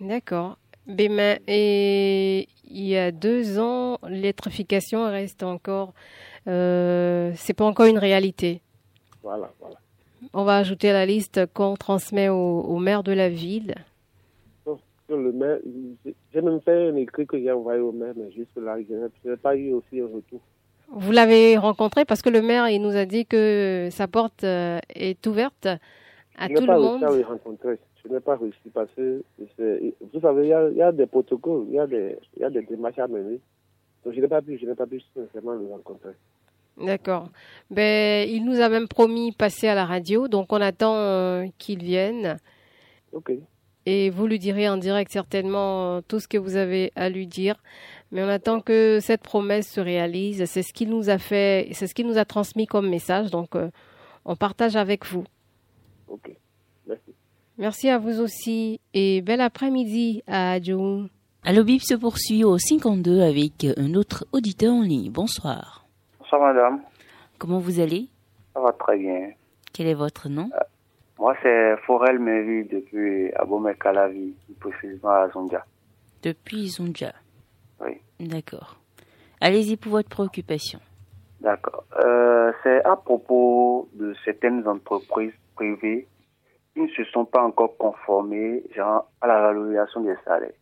D'accord. 0.00 0.56
Bémin. 0.86 1.36
Et 1.46 2.48
il 2.68 2.86
y 2.86 2.96
a 2.96 3.10
deux 3.12 3.58
ans, 3.58 3.98
l'électrification 4.08 5.04
reste 5.04 5.42
encore. 5.42 5.92
Euh, 6.48 7.32
c'est 7.36 7.54
pas 7.54 7.64
encore 7.64 7.86
une 7.86 7.98
réalité. 7.98 8.60
Voilà, 9.22 9.50
voilà. 9.60 9.76
On 10.34 10.44
va 10.44 10.56
ajouter 10.58 10.90
à 10.90 10.92
la 10.92 11.06
liste 11.06 11.46
qu'on 11.54 11.74
transmet 11.76 12.28
au, 12.28 12.60
au 12.60 12.78
maire 12.78 13.02
de 13.02 13.12
la 13.12 13.28
ville. 13.28 13.74
Le 15.08 15.32
maire, 15.32 15.58
j'ai- 16.32 16.40
même 16.40 16.60
fait 16.60 16.88
un 16.88 16.94
écrit 16.94 17.26
que 17.26 17.36
j'ai 17.36 17.50
envoyé 17.50 17.80
au 17.80 17.90
maire, 17.90 18.12
mais 18.16 18.30
juste 18.30 18.56
là, 18.56 18.76
je 18.78 18.94
n'ai- 18.94 19.08
je 19.24 19.34
pas 19.34 19.56
eu 19.56 19.72
aussi 19.72 20.00
un 20.00 20.04
retour. 20.06 20.40
Vous 20.92 21.10
l'avez 21.10 21.56
rencontré 21.56 22.04
parce 22.04 22.22
que 22.22 22.30
le 22.30 22.42
maire, 22.42 22.68
il 22.68 22.80
nous 22.80 22.94
a 22.96 23.06
dit 23.06 23.26
que 23.26 23.88
sa 23.90 24.06
porte 24.06 24.44
euh, 24.44 24.78
est 24.94 25.26
ouverte 25.26 25.66
à 25.66 26.48
je 26.48 26.54
tout 26.54 26.60
n'ai 26.60 26.66
pas 26.66 26.74
le 26.74 26.80
réussi 26.80 26.92
monde. 26.94 27.04
à 27.04 27.16
le 27.16 27.24
rencontrer. 27.24 27.78
Je 28.02 28.12
n'ai 28.12 28.20
pas 28.20 28.36
réussi 28.36 28.70
parce 28.72 28.90
que, 28.96 29.22
vous 29.38 30.20
savez, 30.20 30.46
il 30.46 30.48
y, 30.48 30.52
a, 30.52 30.68
il 30.70 30.76
y 30.76 30.82
a 30.82 30.92
des 30.92 31.06
protocoles, 31.06 31.66
il 31.68 31.74
y 31.74 31.78
a 31.78 31.86
des, 31.86 32.16
y 32.38 32.44
a 32.44 32.50
des 32.50 32.62
démarches 32.62 32.98
à 32.98 33.06
mener. 33.06 33.40
Donc, 34.04 34.14
je 34.14 34.20
n'ai 34.20 34.28
pas 34.28 34.40
pu, 34.40 34.58
je 34.58 34.66
n'ai 34.66 34.74
pas 34.74 34.86
pu 34.86 35.02
sincèrement 35.14 35.52
le 35.52 35.66
rencontrer. 35.66 36.12
D'accord. 36.78 37.28
Ben, 37.70 38.26
il 38.28 38.44
nous 38.44 38.60
a 38.60 38.68
même 38.68 38.88
promis 38.88 39.32
passer 39.32 39.68
à 39.68 39.74
la 39.74 39.84
radio, 39.84 40.28
donc 40.28 40.52
on 40.52 40.60
attend 40.60 40.94
euh, 40.96 41.46
qu'il 41.58 41.82
vienne. 41.82 42.38
Ok. 43.12 43.32
Et 43.86 44.10
vous 44.10 44.26
lui 44.26 44.38
direz 44.38 44.68
en 44.68 44.76
direct 44.76 45.10
certainement 45.10 45.96
euh, 45.96 46.00
tout 46.06 46.20
ce 46.20 46.28
que 46.28 46.38
vous 46.38 46.56
avez 46.56 46.92
à 46.96 47.08
lui 47.10 47.26
dire. 47.26 47.56
Mais 48.12 48.22
on 48.22 48.28
attend 48.28 48.60
que 48.60 48.98
cette 49.00 49.22
promesse 49.22 49.68
se 49.68 49.80
réalise. 49.80 50.44
C'est 50.46 50.62
ce 50.62 50.72
qu'il 50.72 50.90
nous 50.90 51.10
a 51.10 51.18
fait, 51.18 51.68
c'est 51.72 51.86
ce 51.86 51.94
qu'il 51.94 52.06
nous 52.06 52.18
a 52.18 52.24
transmis 52.24 52.66
comme 52.66 52.88
message. 52.88 53.30
Donc, 53.30 53.56
euh, 53.56 53.70
on 54.24 54.36
partage 54.36 54.76
avec 54.76 55.06
vous. 55.06 55.24
Ok. 56.08 56.34
Merci. 57.60 57.90
À 57.90 57.98
vous 57.98 58.22
aussi 58.22 58.80
et 58.94 59.20
bel 59.20 59.42
après-midi 59.42 60.22
à 60.26 60.58
Joe. 60.62 61.10
Allo 61.44 61.62
Bip 61.62 61.82
se 61.82 61.94
poursuit 61.94 62.42
au 62.42 62.56
52 62.56 63.20
avec 63.20 63.66
un 63.76 63.92
autre 63.92 64.24
auditeur 64.32 64.72
en 64.72 64.80
ligne. 64.80 65.10
Bonsoir. 65.10 65.84
Bonsoir 66.18 66.40
madame, 66.40 66.80
Comment 67.38 67.58
vous 67.58 67.78
allez? 67.78 68.08
Ça 68.54 68.60
va 68.60 68.72
très 68.72 68.96
bien. 68.96 69.32
Quel 69.74 69.88
est 69.88 69.94
votre 69.94 70.30
nom? 70.30 70.48
Moi 71.18 71.36
c'est 71.42 71.76
Forel 71.84 72.18
Mevi 72.18 72.66
depuis 72.66 73.30
Abomey-Calavi, 73.34 74.32
plus 74.46 74.54
précisément 74.54 75.10
à 75.10 75.28
Zondia. 75.28 75.62
Depuis 76.22 76.68
Zonja. 76.68 77.12
Oui. 77.84 78.00
D'accord. 78.20 78.78
Allez-y 79.42 79.76
pour 79.76 79.92
votre 79.92 80.08
préoccupation. 80.08 80.80
D'accord. 81.42 81.84
Euh, 82.02 82.52
c'est 82.62 82.82
à 82.84 82.96
propos 82.96 83.90
de 83.92 84.14
certaines 84.24 84.66
entreprises 84.66 85.34
privées 85.54 86.08
ne 86.80 86.88
se 86.88 87.04
sont 87.04 87.24
pas 87.24 87.42
encore 87.42 87.76
conformées 87.76 88.62
genre, 88.74 89.10
à 89.20 89.26
la 89.26 89.40
valorisation 89.40 90.00
des 90.00 90.14
salaires. 90.24 90.52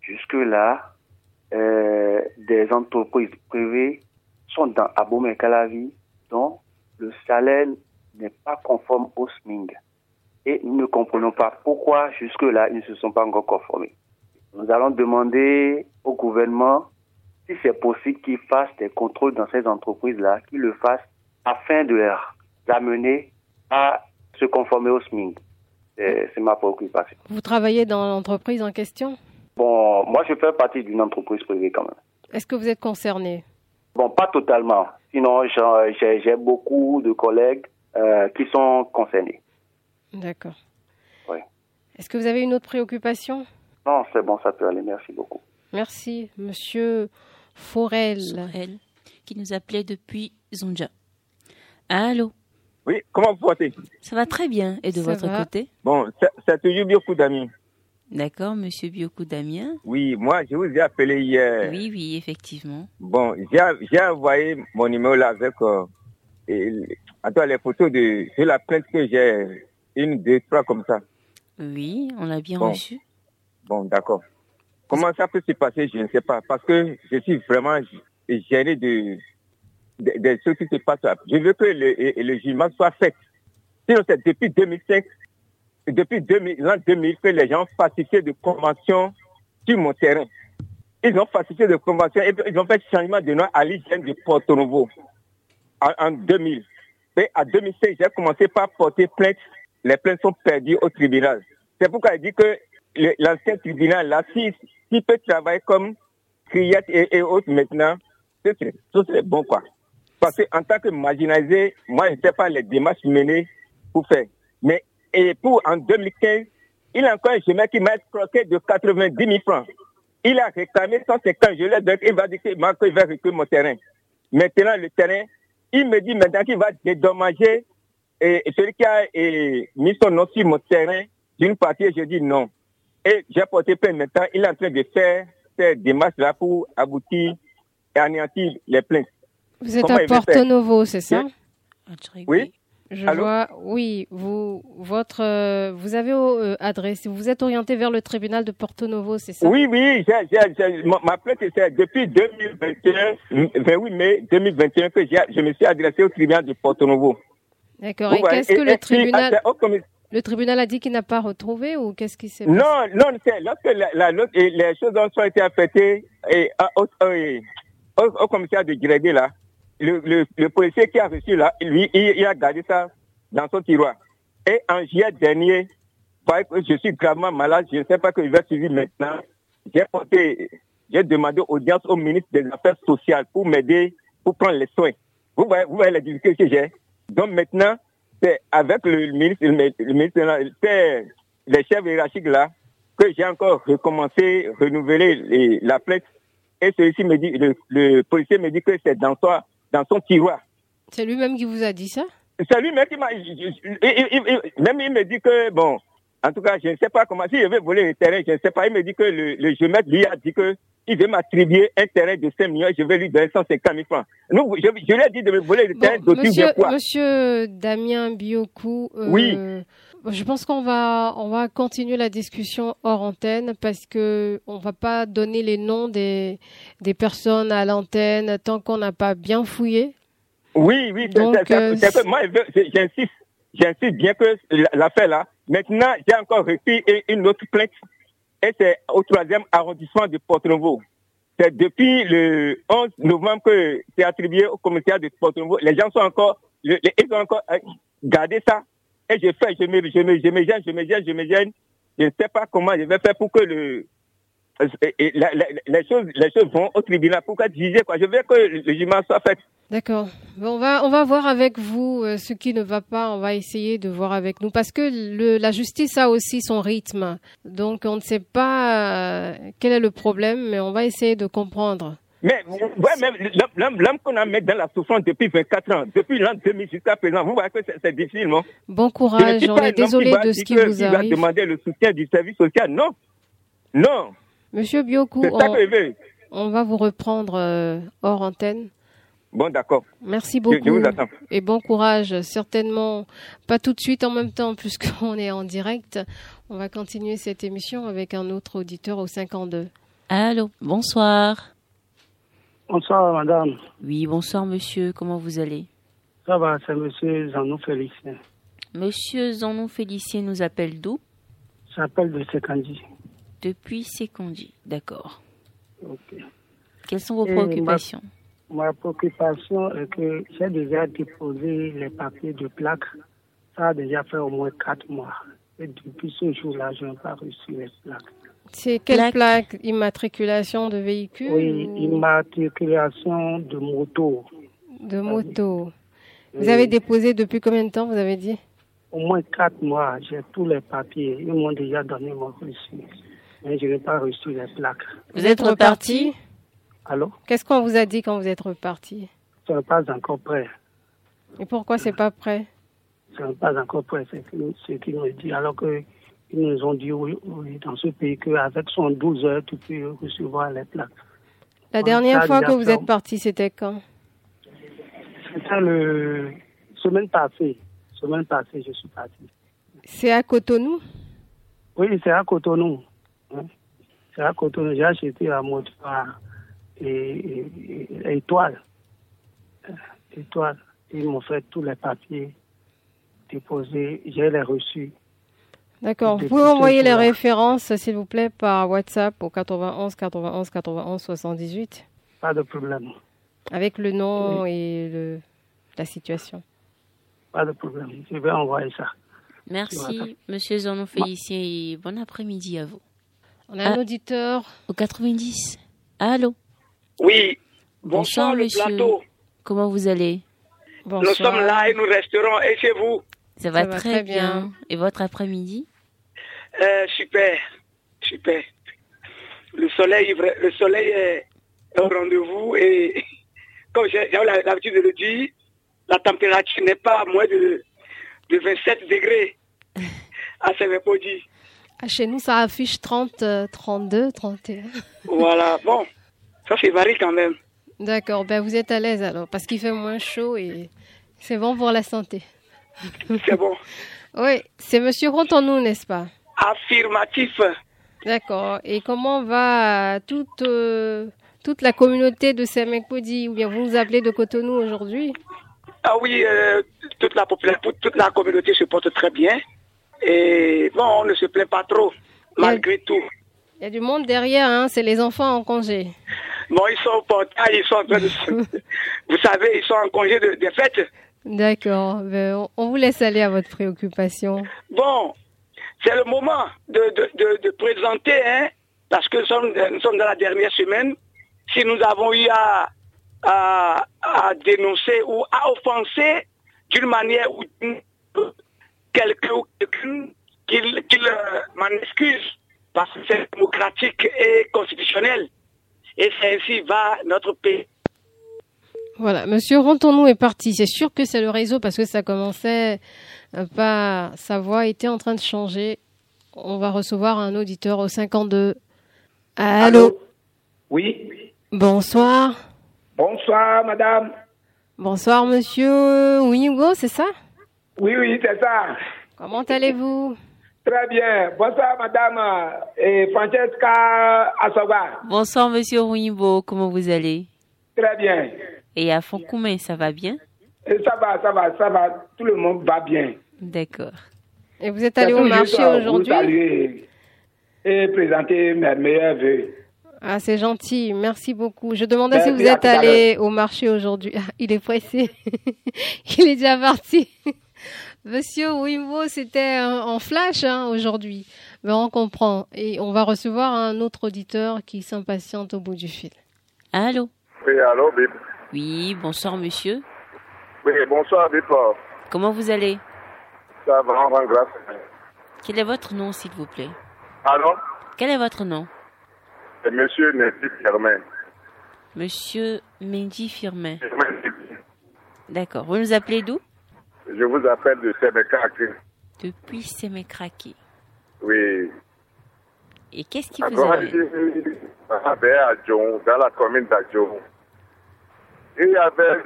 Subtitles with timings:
[0.00, 0.94] Jusque-là,
[1.52, 4.00] euh, des entreprises privées
[4.48, 5.92] sont dans Abomey-Calavi
[6.30, 6.58] dont
[6.98, 7.66] le salaire
[8.16, 9.72] n'est pas conforme au SMING.
[10.46, 13.94] Et nous ne comprenons pas pourquoi jusque-là ils ne se sont pas encore conformés.
[14.54, 16.86] Nous allons demander au gouvernement
[17.46, 21.08] si c'est possible qu'ils fassent des contrôles dans ces entreprises-là, qu'ils le fassent
[21.44, 22.14] afin de les
[22.72, 23.32] amener
[23.70, 24.04] à
[24.44, 25.38] se conformer au SMIC.
[25.96, 27.16] C'est ma préoccupation.
[27.30, 29.16] Vous travaillez dans l'entreprise en question?
[29.56, 31.94] Bon, moi je fais partie d'une entreprise privée quand même.
[32.32, 33.44] Est-ce que vous êtes concerné?
[33.94, 34.88] Bon, pas totalement.
[35.12, 35.42] Sinon,
[36.00, 37.64] j'ai beaucoup de collègues
[37.96, 39.40] euh, qui sont concernés.
[40.12, 40.56] D'accord.
[41.28, 41.38] Oui.
[41.96, 43.46] Est-ce que vous avez une autre préoccupation?
[43.86, 44.82] Non, c'est bon, ça peut aller.
[44.82, 45.40] Merci beaucoup.
[45.72, 47.08] Merci, monsieur
[47.54, 48.20] Forel.
[48.20, 48.78] Sorel,
[49.24, 50.88] qui nous appelait depuis Zonja.
[51.88, 52.32] Allô?
[52.86, 53.72] Oui, comment vous portez?
[54.00, 54.78] Ça va très bien.
[54.82, 55.44] Et de Ça votre va.
[55.44, 55.68] côté?
[55.82, 57.48] Bon, c'est- c'est toujours beaucoup d'amis.
[58.10, 61.70] D'accord, monsieur Bioku Damien Oui, moi, je vous ai appelé hier.
[61.70, 62.86] Oui, oui, effectivement.
[63.00, 63.58] Bon, j'ai
[63.90, 65.86] j'ai envoyé mon numéro là avec euh,
[66.46, 69.64] et- attends, les photos de, de la plainte que j'ai.
[69.96, 70.98] Une, deux, trois comme ça.
[71.58, 72.70] Oui, on l'a bien Bon.
[72.70, 72.98] reçu.
[73.64, 74.20] Bon, d'accord.
[74.88, 76.40] Comment ça peut se passer, je ne sais pas.
[76.46, 77.78] Parce que je suis vraiment
[78.28, 79.16] gêné de,
[79.98, 80.98] de, de ce qui se passe.
[81.30, 83.14] Je veux que le, le jugement soit fait.
[83.88, 85.04] Sinon, c'est depuis 2005,
[85.88, 89.12] depuis 2000, l'an 2000 que les gens ont falsifié de conventions
[89.68, 90.24] sur mon terrain.
[91.02, 94.14] Ils ont falsifié de conventions et ils ont fait changement de nom à l'hygiène de
[94.24, 94.88] Porto Novo
[95.80, 96.64] en, en 2000.
[97.16, 99.36] Et en 2016, j'ai commencé par porter plainte.
[99.84, 101.42] Les plaintes sont perdues au tribunal.
[101.80, 102.58] C'est pourquoi il dit que
[103.18, 104.54] l'ancien tribunal, là, s'il
[104.88, 105.94] s'il peut travailler comme
[106.48, 107.96] criette et, et autres maintenant,
[108.44, 109.62] ce serait, ce serait bon, quoi.
[110.24, 113.46] Parce qu'en tant que marginalisé, moi, je ne sais pas les démarches menées
[113.92, 114.24] pour faire.
[114.62, 114.82] Mais,
[115.12, 116.46] et pour en 2015,
[116.94, 119.66] il a encore un chemin qui m'a croqué de 90 000 francs.
[120.24, 123.74] Il a réclamé 150, je l'ai donné, il va dire qu'il va récupérer mon terrain.
[124.32, 125.24] Maintenant, le terrain,
[125.72, 127.66] il me dit maintenant qu'il va dédommager
[128.18, 129.02] et, celui qui a
[129.76, 131.02] mis son nom sur mon terrain
[131.38, 132.48] d'une partie, je dis non.
[133.04, 135.26] Et j'ai porté plainte maintenant, il est en train de faire
[135.58, 137.34] ces démarches-là pour aboutir
[137.94, 139.08] et anéantir les plaintes.
[139.64, 141.24] Vous êtes Comment à Porto Novo, c'est ça
[142.28, 142.52] Oui.
[142.90, 147.90] Je Allô vois, oui, vous, votre, euh, vous avez euh, adressé, vous êtes orienté vers
[147.90, 151.38] le tribunal de Porto Novo, c'est ça Oui, oui, j'ai- j'ai- j'ai- ma ma plainte
[151.56, 156.52] c'est depuis 2021, 28 mai 2021 que j'ai- je me suis adressé au tribunal de
[156.52, 157.18] Porto Novo.
[157.80, 158.12] D'accord.
[158.14, 159.40] Et qu'est-ce que et- le tribunal,
[160.12, 163.16] le tribunal a dit qu'il n'a pas retrouvé ou qu'est-ce qui s'est passé Non, non,
[163.26, 168.28] c'est lorsque la, la- les choses ont été affectées et, à- au, au- au, au
[168.28, 169.30] commissariat de Grédé, là,
[169.84, 172.88] le, policier qui a reçu là, lui, il, a gardé ça
[173.32, 173.94] dans son tiroir.
[174.46, 175.68] Et en juillet dernier,
[176.28, 179.18] je suis gravement malade, je ne sais pas que je vais suivre maintenant,
[179.72, 180.50] j'ai porté,
[180.92, 184.92] j'ai demandé audience au ministre des Affaires sociales pour m'aider, pour prendre les soins.
[185.36, 186.72] Vous voyez, vous voyez la difficulté que j'ai.
[187.08, 187.76] Donc maintenant,
[188.22, 190.20] c'est avec le ministre, le, ministre,
[190.62, 191.06] c'est
[191.46, 192.48] les chefs hiérarchiques là,
[192.96, 196.04] que j'ai encore recommencé, renouvelé la plainte.
[196.60, 199.40] Et celui-ci me dit, le, le policier me dit que c'est dans son,
[199.74, 200.38] dans son tiroir.
[200.92, 202.04] C'est lui-même qui vous a dit ça?
[202.48, 205.78] C'est lui-même qui m'a, même il me dit que, bon,
[206.22, 208.32] en tout cas, je ne sais pas comment, si je vais voler le terrain, je
[208.32, 210.54] ne sais pas, il me dit que le, le géomètre lui a dit que
[210.86, 214.04] il veut m'attribuer un terrain de 5 millions, je vais lui donner 150 000 francs.
[214.30, 216.70] Nous, je, je lui ai dit de me voler le terrain d'autant Monsieur, de quoi?
[216.72, 219.36] Monsieur Damien Biokou, euh, Oui.
[220.06, 224.72] Je pense qu'on va on va continuer la discussion hors antenne parce que on va
[224.74, 226.38] pas donner les noms des
[226.82, 229.94] des personnes à l'antenne tant qu'on n'a pas bien fouillé.
[230.54, 232.20] Oui, oui, Donc, c'est- c'est- euh, c'est moi,
[232.54, 233.12] j'insiste,
[233.54, 237.70] j'insiste bien que la- l'affaire là, maintenant, j'ai encore reçu une- autre plainte,
[238.42, 240.80] et c'est au troisième arrondissement de Porto-Novo.
[241.40, 245.58] C'est depuis le 11 novembre que c'est attribué au commissariat de Porto-Novo.
[245.60, 246.78] Les gens sont encore, ils
[247.10, 247.58] ont encore euh,
[248.04, 248.62] gardé ça,
[249.08, 251.26] et je fais, je me, je me, je me gêne, je me gêne, je me
[251.26, 251.52] gêne.
[251.98, 253.86] Je ne sais pas comment je vais faire pour que le,
[254.60, 257.98] les choses, les choses vont au tribunal pour être jugées, quoi.
[257.98, 259.38] Je veux que le jugement soit fait.
[259.70, 260.08] D'accord.
[260.36, 263.10] Bon, on va on va voir avec vous euh, ce qui ne va pas.
[263.10, 266.60] On va essayer de voir avec nous parce que le, la justice a aussi son
[266.60, 267.18] rythme.
[267.44, 271.26] Donc on ne sait pas euh, quel est le problème, mais on va essayer de
[271.26, 271.96] comprendre.
[272.24, 273.14] Mais, ouais, même
[273.76, 277.22] l'homme- qu'on a mis dans la souffrance depuis 24 ans, depuis l'an 2000 jusqu'à présent,
[277.22, 278.42] vous voyez que c'est- c'est difficile, non?
[278.66, 279.44] Bon courage.
[279.46, 281.10] On est désolé va de ce qui que- vous qui va arrive.
[281.10, 282.70] demander le soutien du service social.
[282.70, 282.88] Non.
[283.74, 284.14] Non.
[284.54, 284.88] Monsieur ça
[286.30, 288.68] on, va vous reprendre euh, hors antenne.
[289.32, 289.84] Bon, d'accord.
[290.00, 290.64] Merci Je- beaucoup.
[290.64, 291.08] je vous attends.
[291.30, 292.20] Et bon courage.
[292.22, 293.06] Certainement
[293.46, 296.00] pas tout de suite en même temps puisqu'on est en direct.
[296.48, 299.68] On va continuer cette émission avec un autre auditeur au 52.
[300.08, 301.53] Allô, bonsoir.
[302.68, 303.56] Bonsoir, madame.
[303.82, 304.92] Oui, bonsoir, monsieur.
[304.92, 305.66] Comment vous allez?
[306.26, 308.16] Ça va, c'est monsieur Zanou Félicien.
[308.74, 310.98] Monsieur Zanon Félicien nous appelle d'où?
[311.76, 312.80] J'appelle de Sekandi.
[313.42, 314.54] Depuis Sekondi.
[314.64, 315.20] D'accord.
[315.86, 316.16] Ok.
[316.88, 318.00] Quelles sont vos Et préoccupations?
[318.48, 322.84] Ma, ma préoccupation est que j'ai déjà déposé les papiers de plaque.
[323.56, 325.12] Ça a déjà fait au moins quatre mois.
[325.58, 328.02] Et depuis ce jour-là, je n'ai pas reçu les plaques.
[328.52, 334.24] C'est quelle plaque, Immatriculation de véhicule Oui, ou immatriculation de moto.
[334.80, 335.72] de moto
[336.34, 338.38] Vous avez déposé depuis combien de temps, vous avez dit?
[338.92, 341.16] Au moins quatre mois, j'ai tous les papiers.
[341.20, 342.84] Ils m'ont déjà donné mon reçu.
[343.44, 344.82] Mais je n'ai pas reçu les plaques.
[345.14, 346.12] Vous êtes reparti?
[346.84, 347.10] Allô?
[347.26, 349.08] Qu'est-ce qu'on vous a dit quand vous êtes reparti?
[349.48, 350.46] Ce n'est pas encore prêt.
[351.40, 352.46] Et pourquoi c'est pas prêt?
[353.16, 354.22] Ce n'est pas encore prêt, c'est
[354.66, 355.32] ce qu'ils me dit.
[355.32, 355.56] Alors
[356.34, 359.92] qu'ils nous ont dit, oui, oui, dans ce pays, qu'avec son 12 heures, tu peux
[360.02, 360.88] recevoir les plaques.
[361.72, 363.80] La dernière fois que vous êtes parti, c'était quand?
[365.32, 366.32] C'était le
[366.76, 367.58] semaine passée.
[367.94, 369.28] Semaine passée, je suis parti.
[369.84, 370.80] C'est à Cotonou?
[371.76, 372.82] Oui, c'est à Cotonou.
[373.34, 373.44] hein.
[374.14, 374.74] C'est à Cotonou.
[374.74, 376.04] J'ai acheté la moto à
[376.80, 378.60] et, et- Étoile.
[380.16, 380.56] Étoile.
[380.92, 382.32] Ils m'ont fait tous les papiers
[383.30, 384.00] déposés.
[384.06, 384.92] J'ai les reçus.
[385.84, 386.18] D'accord.
[386.18, 391.84] Vous pouvez envoyer les références, s'il vous plaît, par WhatsApp au 91 91 91 78
[392.20, 392.88] Pas de problème.
[393.52, 395.20] avec le nom et le,
[395.78, 396.42] la situation.
[397.32, 397.90] Pas de problème.
[398.10, 398.86] Je vais envoyer ça.
[399.50, 402.80] Merci, monsieur Zanon Félicien, et bon après-midi à vous.
[403.50, 404.42] On a un auditeur.
[404.68, 405.58] Au 90.
[405.98, 406.34] Allô?
[407.00, 407.36] Oui,
[407.82, 408.64] Bonsoir, bonsoir le monsieur.
[408.64, 409.02] plateau.
[409.42, 410.22] Comment vous allez?
[410.86, 412.40] Nous sommes là et nous resterons.
[412.40, 413.02] Et chez vous?
[413.36, 414.14] Ça va, Ça va très, très bien.
[414.40, 414.52] bien.
[414.70, 415.66] Et votre après-midi?
[416.60, 417.38] Euh, Super,
[418.02, 418.42] super.
[419.54, 421.26] Le soleil, le soleil est
[421.78, 423.04] au rendez-vous et
[423.72, 424.08] comme j'ai
[424.44, 425.28] l'habitude de le dire,
[425.88, 427.62] la température n'est pas moins de,
[428.30, 429.36] de 27 degrés
[430.40, 431.22] à Sévépodi.
[431.82, 434.62] Ah, chez nous, ça affiche 30, euh, 32, 31.
[435.04, 435.86] Voilà, bon,
[436.48, 437.34] ça c'est varie quand même.
[437.80, 440.70] D'accord, ben vous êtes à l'aise alors, parce qu'il fait moins chaud et
[441.18, 442.22] c'est bon pour la santé.
[443.08, 443.54] C'est bon.
[444.16, 446.06] Oui, c'est Monsieur Rontonou, n'est-ce pas?
[446.36, 447.40] Affirmatif.
[448.04, 448.58] D'accord.
[448.64, 451.06] Et comment va toute, euh,
[451.44, 455.12] toute la communauté de Semekodi, ou bien vous nous appelez de Cotonou aujourd'hui?
[455.82, 456.62] Ah oui, euh,
[456.98, 459.38] toute, la population, toute la communauté se porte très bien.
[460.02, 461.92] Et bon, on ne se plaint pas trop,
[462.36, 463.02] malgré tout.
[463.60, 465.88] Il y a du monde derrière, hein, c'est les enfants en congé.
[466.50, 468.08] Bon, ils sont au portail, ils sont en train de...
[468.08, 468.30] se-
[469.08, 470.88] Vous savez, ils sont en congé de, de fête.
[471.24, 474.42] D'accord, ben, on vous laisse aller à votre préoccupation.
[474.70, 475.14] Bon,
[475.84, 478.48] c'est le moment de, de, de, présenter, hein,
[478.88, 480.94] parce que nous sommes, dans la dernière semaine.
[481.52, 482.68] Si nous avons eu à,
[483.22, 486.26] à, à dénoncer ou à offenser
[486.70, 487.80] d'une manière ou d'une
[488.94, 489.42] quelqu'un
[490.46, 492.22] qu'il euh, m'en excuse,
[492.72, 495.28] parce que c'est démocratique et constitutionnel.
[495.96, 497.66] Et c'est ainsi va notre pays.
[498.98, 500.54] Voilà, Monsieur Rontonou est parti.
[500.54, 502.78] C'est sûr que c'est le réseau parce que ça commençait
[503.36, 505.78] euh, pas, sa voix était en train de changer.
[506.34, 508.54] On va recevoir un auditeur au 52.
[509.36, 509.98] Allô.
[510.70, 511.32] Oui.
[511.52, 512.34] Bonsoir.
[512.96, 514.12] Bonsoir, madame.
[514.76, 517.06] Bonsoir, Monsieur Wingo, c'est ça?
[517.80, 518.76] Oui, oui, c'est ça.
[519.16, 520.16] Comment allez-vous?
[520.64, 521.30] Très bien.
[521.38, 525.00] Bonsoir, madame euh, et Francesca Asoba.
[525.04, 526.40] Bonsoir, monsieur Rouimbo.
[526.40, 527.26] Comment vous allez?
[527.76, 528.30] Très bien.
[528.74, 530.16] Et à Fonkoumen, ça va bien?
[530.66, 532.06] Et ça va, ça va, ça va.
[532.16, 533.12] Tout le monde va bien.
[533.40, 533.92] D'accord.
[534.60, 536.88] Et vous êtes allé au marché aujourd'hui Vous saluer
[537.64, 539.54] et présenter mes meilleurs vœux.
[540.00, 541.74] Ah, c'est gentil, merci beaucoup.
[541.74, 544.12] Je demandais Ben, si vous êtes allé au marché aujourd'hui.
[544.14, 545.10] Ah, il est pressé.
[546.18, 547.08] il est déjà parti.
[548.04, 551.26] Monsieur Wimbo, c'était en flash hein, aujourd'hui.
[551.62, 552.46] Mais on comprend.
[552.54, 556.10] Et on va recevoir un autre auditeur qui s'impatiente au bout du fil.
[556.70, 557.08] Allô?
[557.46, 558.10] Oui, allô, Bip.
[558.52, 559.80] Oui, bonsoir, monsieur.
[560.66, 561.44] Oui, bonsoir, Bip.
[562.10, 562.78] Comment vous allez?
[563.66, 564.48] Ça va, on rend grâce.
[565.46, 566.70] Quel est votre nom, s'il vous plaît
[567.24, 567.54] Allô
[567.96, 568.66] Quel est votre nom
[569.62, 570.98] C'est Monsieur Nessie Germain.
[571.96, 573.76] Monsieur Mendy Firmin.
[575.28, 575.64] D'accord.
[575.64, 576.38] Vous nous appelez d'où
[577.08, 578.52] Je vous appelle de Sénécac.
[579.22, 580.54] Depuis Sémécraqué.
[581.22, 581.70] Oui.
[582.92, 583.50] Et qu'est-ce qui vous
[585.66, 587.18] Djon, dans la commune d'Adjon.
[588.58, 589.22] Il y avait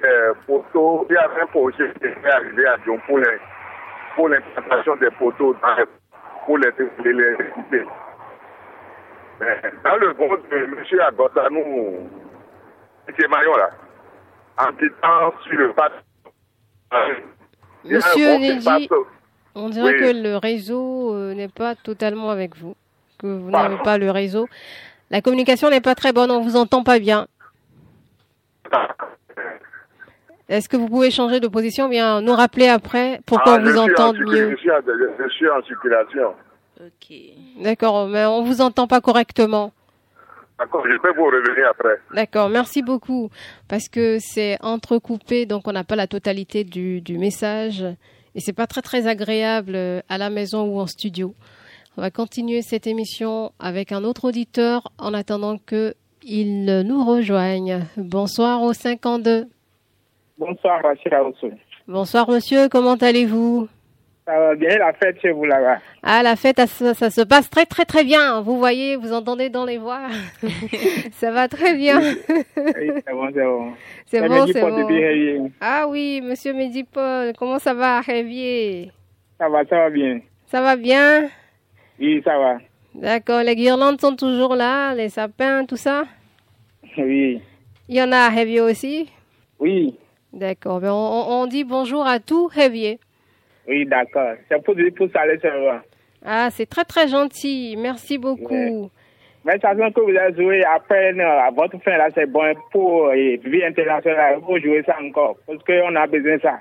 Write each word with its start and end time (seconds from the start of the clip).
poteaux, 0.46 1.06
il 1.10 1.14
y 1.14 1.16
avait 1.16 1.42
un 1.42 1.46
projet 1.46 1.92
qui 2.00 2.06
était 2.06 2.30
arrivé 2.30 2.66
à 2.66 2.76
Djon 2.84 2.98
pour 4.18 4.28
l'implantation 4.28 4.96
des 4.96 5.10
poteaux 5.12 5.54
dans 5.62 5.76
les- 5.76 5.86
pour 6.44 6.58
les. 6.58 6.72
Mais 9.40 9.62
Dans 9.84 9.96
le 9.96 10.12
groupe 10.14 10.50
de 10.50 10.56
M. 10.56 11.00
Agotanou, 11.06 12.10
qui 13.16 13.22
est 13.22 13.28
Maillon 13.28 13.56
là, 13.56 13.70
en 14.58 14.72
quittant 14.72 15.32
sur 15.44 15.56
le 15.56 15.72
pas. 15.72 15.92
il 17.84 17.92
y 17.92 17.94
a 17.94 17.98
un 17.98 18.00
Monsieur 18.00 18.64
passe- 18.64 18.98
on 19.54 19.68
dirait 19.68 19.92
Oui. 19.92 19.98
que 20.00 20.22
le 20.28 20.36
réseau 20.36 21.14
euh, 21.14 21.34
n'est 21.34 21.46
pas 21.48 21.76
totalement 21.76 22.30
avec 22.30 22.56
vous, 22.56 22.74
que 23.20 23.28
vous 23.28 23.50
n'avez 23.50 23.78
pas 23.78 23.98
le 23.98 24.10
réseau. 24.10 24.48
La 25.10 25.20
communication 25.22 25.70
n'est 25.70 25.80
pas 25.80 25.94
très 25.94 26.12
bonne, 26.12 26.32
on 26.32 26.40
vous 26.40 26.56
entend 26.56 26.82
pas 26.82 26.98
bien. 26.98 27.28
Est-ce 30.48 30.68
que 30.68 30.76
vous 30.78 30.88
pouvez 30.88 31.10
changer 31.10 31.40
de 31.40 31.48
position 31.48 31.86
ou 31.86 31.88
bien 31.90 32.22
nous 32.22 32.32
rappeler 32.34 32.68
après 32.68 33.20
pour 33.26 33.40
qu'on 33.42 33.52
Ah, 33.52 33.58
vous 33.58 33.76
en 33.76 33.84
entende 33.90 34.16
mieux 34.18 34.50
Je 34.52 34.56
suis, 34.56 34.70
en, 34.70 34.80
je 35.18 35.28
suis 35.30 35.48
en 35.48 35.62
circulation. 35.62 36.34
D'accord, 37.60 38.08
mais 38.08 38.24
on 38.24 38.42
vous 38.44 38.60
entend 38.60 38.86
pas 38.86 39.00
correctement. 39.00 39.72
D'accord, 40.58 40.84
je 40.90 40.96
peux 40.96 41.12
vous 41.14 41.26
revenir 41.26 41.68
après. 41.70 42.00
D'accord, 42.14 42.48
merci 42.48 42.82
beaucoup. 42.82 43.30
Parce 43.68 43.88
que 43.88 44.18
c'est 44.20 44.56
entrecoupé, 44.62 45.44
donc 45.44 45.68
on 45.68 45.72
n'a 45.72 45.84
pas 45.84 45.96
la 45.96 46.06
totalité 46.06 46.64
du, 46.64 47.00
du 47.00 47.18
message. 47.18 47.84
Et 48.34 48.40
c'est 48.40 48.52
pas 48.54 48.66
très 48.66 48.82
très 48.82 49.06
agréable 49.06 49.74
euh, 49.74 50.00
à 50.08 50.16
la 50.16 50.30
maison 50.30 50.64
ou 50.64 50.80
en 50.80 50.86
studio. 50.86 51.34
On 51.96 52.00
va 52.00 52.10
continuer 52.10 52.62
cette 52.62 52.86
émission 52.86 53.52
avec 53.58 53.92
un 53.92 54.04
autre 54.04 54.28
auditeur 54.28 54.92
en 54.98 55.12
attendant 55.12 55.58
que 55.58 55.94
il 56.22 56.64
nous 56.82 57.04
rejoigne. 57.04 57.84
Bonsoir 57.96 58.62
au 58.62 58.72
52. 58.72 59.46
Bonsoir. 60.38 60.80
Bonsoir 61.88 62.30
monsieur, 62.30 62.68
comment 62.68 62.94
allez-vous? 62.94 63.68
Ça 64.24 64.38
va 64.38 64.54
bien, 64.54 64.78
la 64.78 64.92
fête 64.92 65.20
chez 65.20 65.32
vous 65.32 65.44
là-bas. 65.44 65.78
Ah, 66.02 66.22
la 66.22 66.36
fête, 66.36 66.60
ça, 66.66 66.94
ça 66.94 67.10
se 67.10 67.22
passe 67.22 67.50
très 67.50 67.66
très 67.66 67.84
très 67.84 68.04
bien. 68.04 68.40
Vous 68.42 68.56
voyez, 68.56 68.94
vous 68.94 69.12
entendez 69.12 69.48
dans 69.48 69.64
les 69.64 69.78
voix. 69.78 70.02
ça 71.12 71.32
va 71.32 71.48
très 71.48 71.74
bien. 71.74 71.98
Oui, 71.98 72.14
c'est 72.56 73.12
bon, 73.12 73.30
c'est 73.34 73.44
bon. 73.44 73.72
C'est 74.06 74.28
bon, 74.28 74.46
c'est 74.46 74.60
bon. 74.60 75.50
Ah 75.60 75.86
oui, 75.88 76.20
monsieur 76.22 76.54
Medipol, 76.54 77.32
comment 77.36 77.58
ça 77.58 77.74
va, 77.74 78.00
Révier? 78.00 78.92
Ça 79.38 79.48
va, 79.48 79.64
ça 79.64 79.76
va 79.76 79.90
bien. 79.90 80.20
Ça 80.46 80.62
va 80.62 80.76
bien? 80.76 81.28
Oui, 81.98 82.22
ça 82.24 82.38
va. 82.38 82.58
D'accord, 82.94 83.42
les 83.42 83.56
guirlandes 83.56 84.00
sont 84.00 84.14
toujours 84.14 84.54
là, 84.54 84.94
les 84.94 85.08
sapins, 85.08 85.66
tout 85.66 85.76
ça? 85.76 86.04
Oui. 86.96 87.42
Il 87.88 87.96
y 87.96 88.02
en 88.02 88.12
a 88.12 88.18
à 88.18 88.28
Révier 88.28 88.60
aussi? 88.60 89.10
Oui. 89.58 89.94
D'accord, 90.38 90.80
ben 90.80 90.92
on, 90.92 91.42
on- 91.42 91.46
dit 91.46 91.64
bonjour 91.64 92.06
à 92.06 92.20
tout 92.20 92.46
Révier. 92.46 93.00
Oui, 93.66 93.84
d'accord. 93.86 94.34
C'est 94.48 94.62
pour, 94.62 94.74
pour 94.96 95.08
saluer 95.12 95.38
seulement. 95.40 95.80
Ah, 96.24 96.48
c'est 96.52 96.66
très 96.66 96.84
très 96.84 97.08
gentil, 97.08 97.76
merci 97.76 98.18
beaucoup. 98.18 98.88
Mais 99.44 99.58
ça 99.60 99.74
sent 99.74 99.92
que 99.94 100.00
vous 100.00 100.16
avez 100.16 100.34
joué 100.34 100.62
après, 100.64 101.12
non, 101.14 101.24
à 101.24 101.50
votre 101.50 101.78
fin 101.82 101.96
là, 101.96 102.08
c'est 102.14 102.30
bon 102.30 102.54
pour 102.70 103.06
euh, 103.06 103.14
vie 103.14 103.64
internationale. 103.64 104.40
Pour 104.40 104.58
jouer 104.60 104.82
ça 104.86 104.96
encore. 105.02 105.36
Parce 105.46 105.62
qu'on 105.64 105.94
a 105.96 106.06
besoin 106.06 106.36
de 106.36 106.40
ça. 106.40 106.58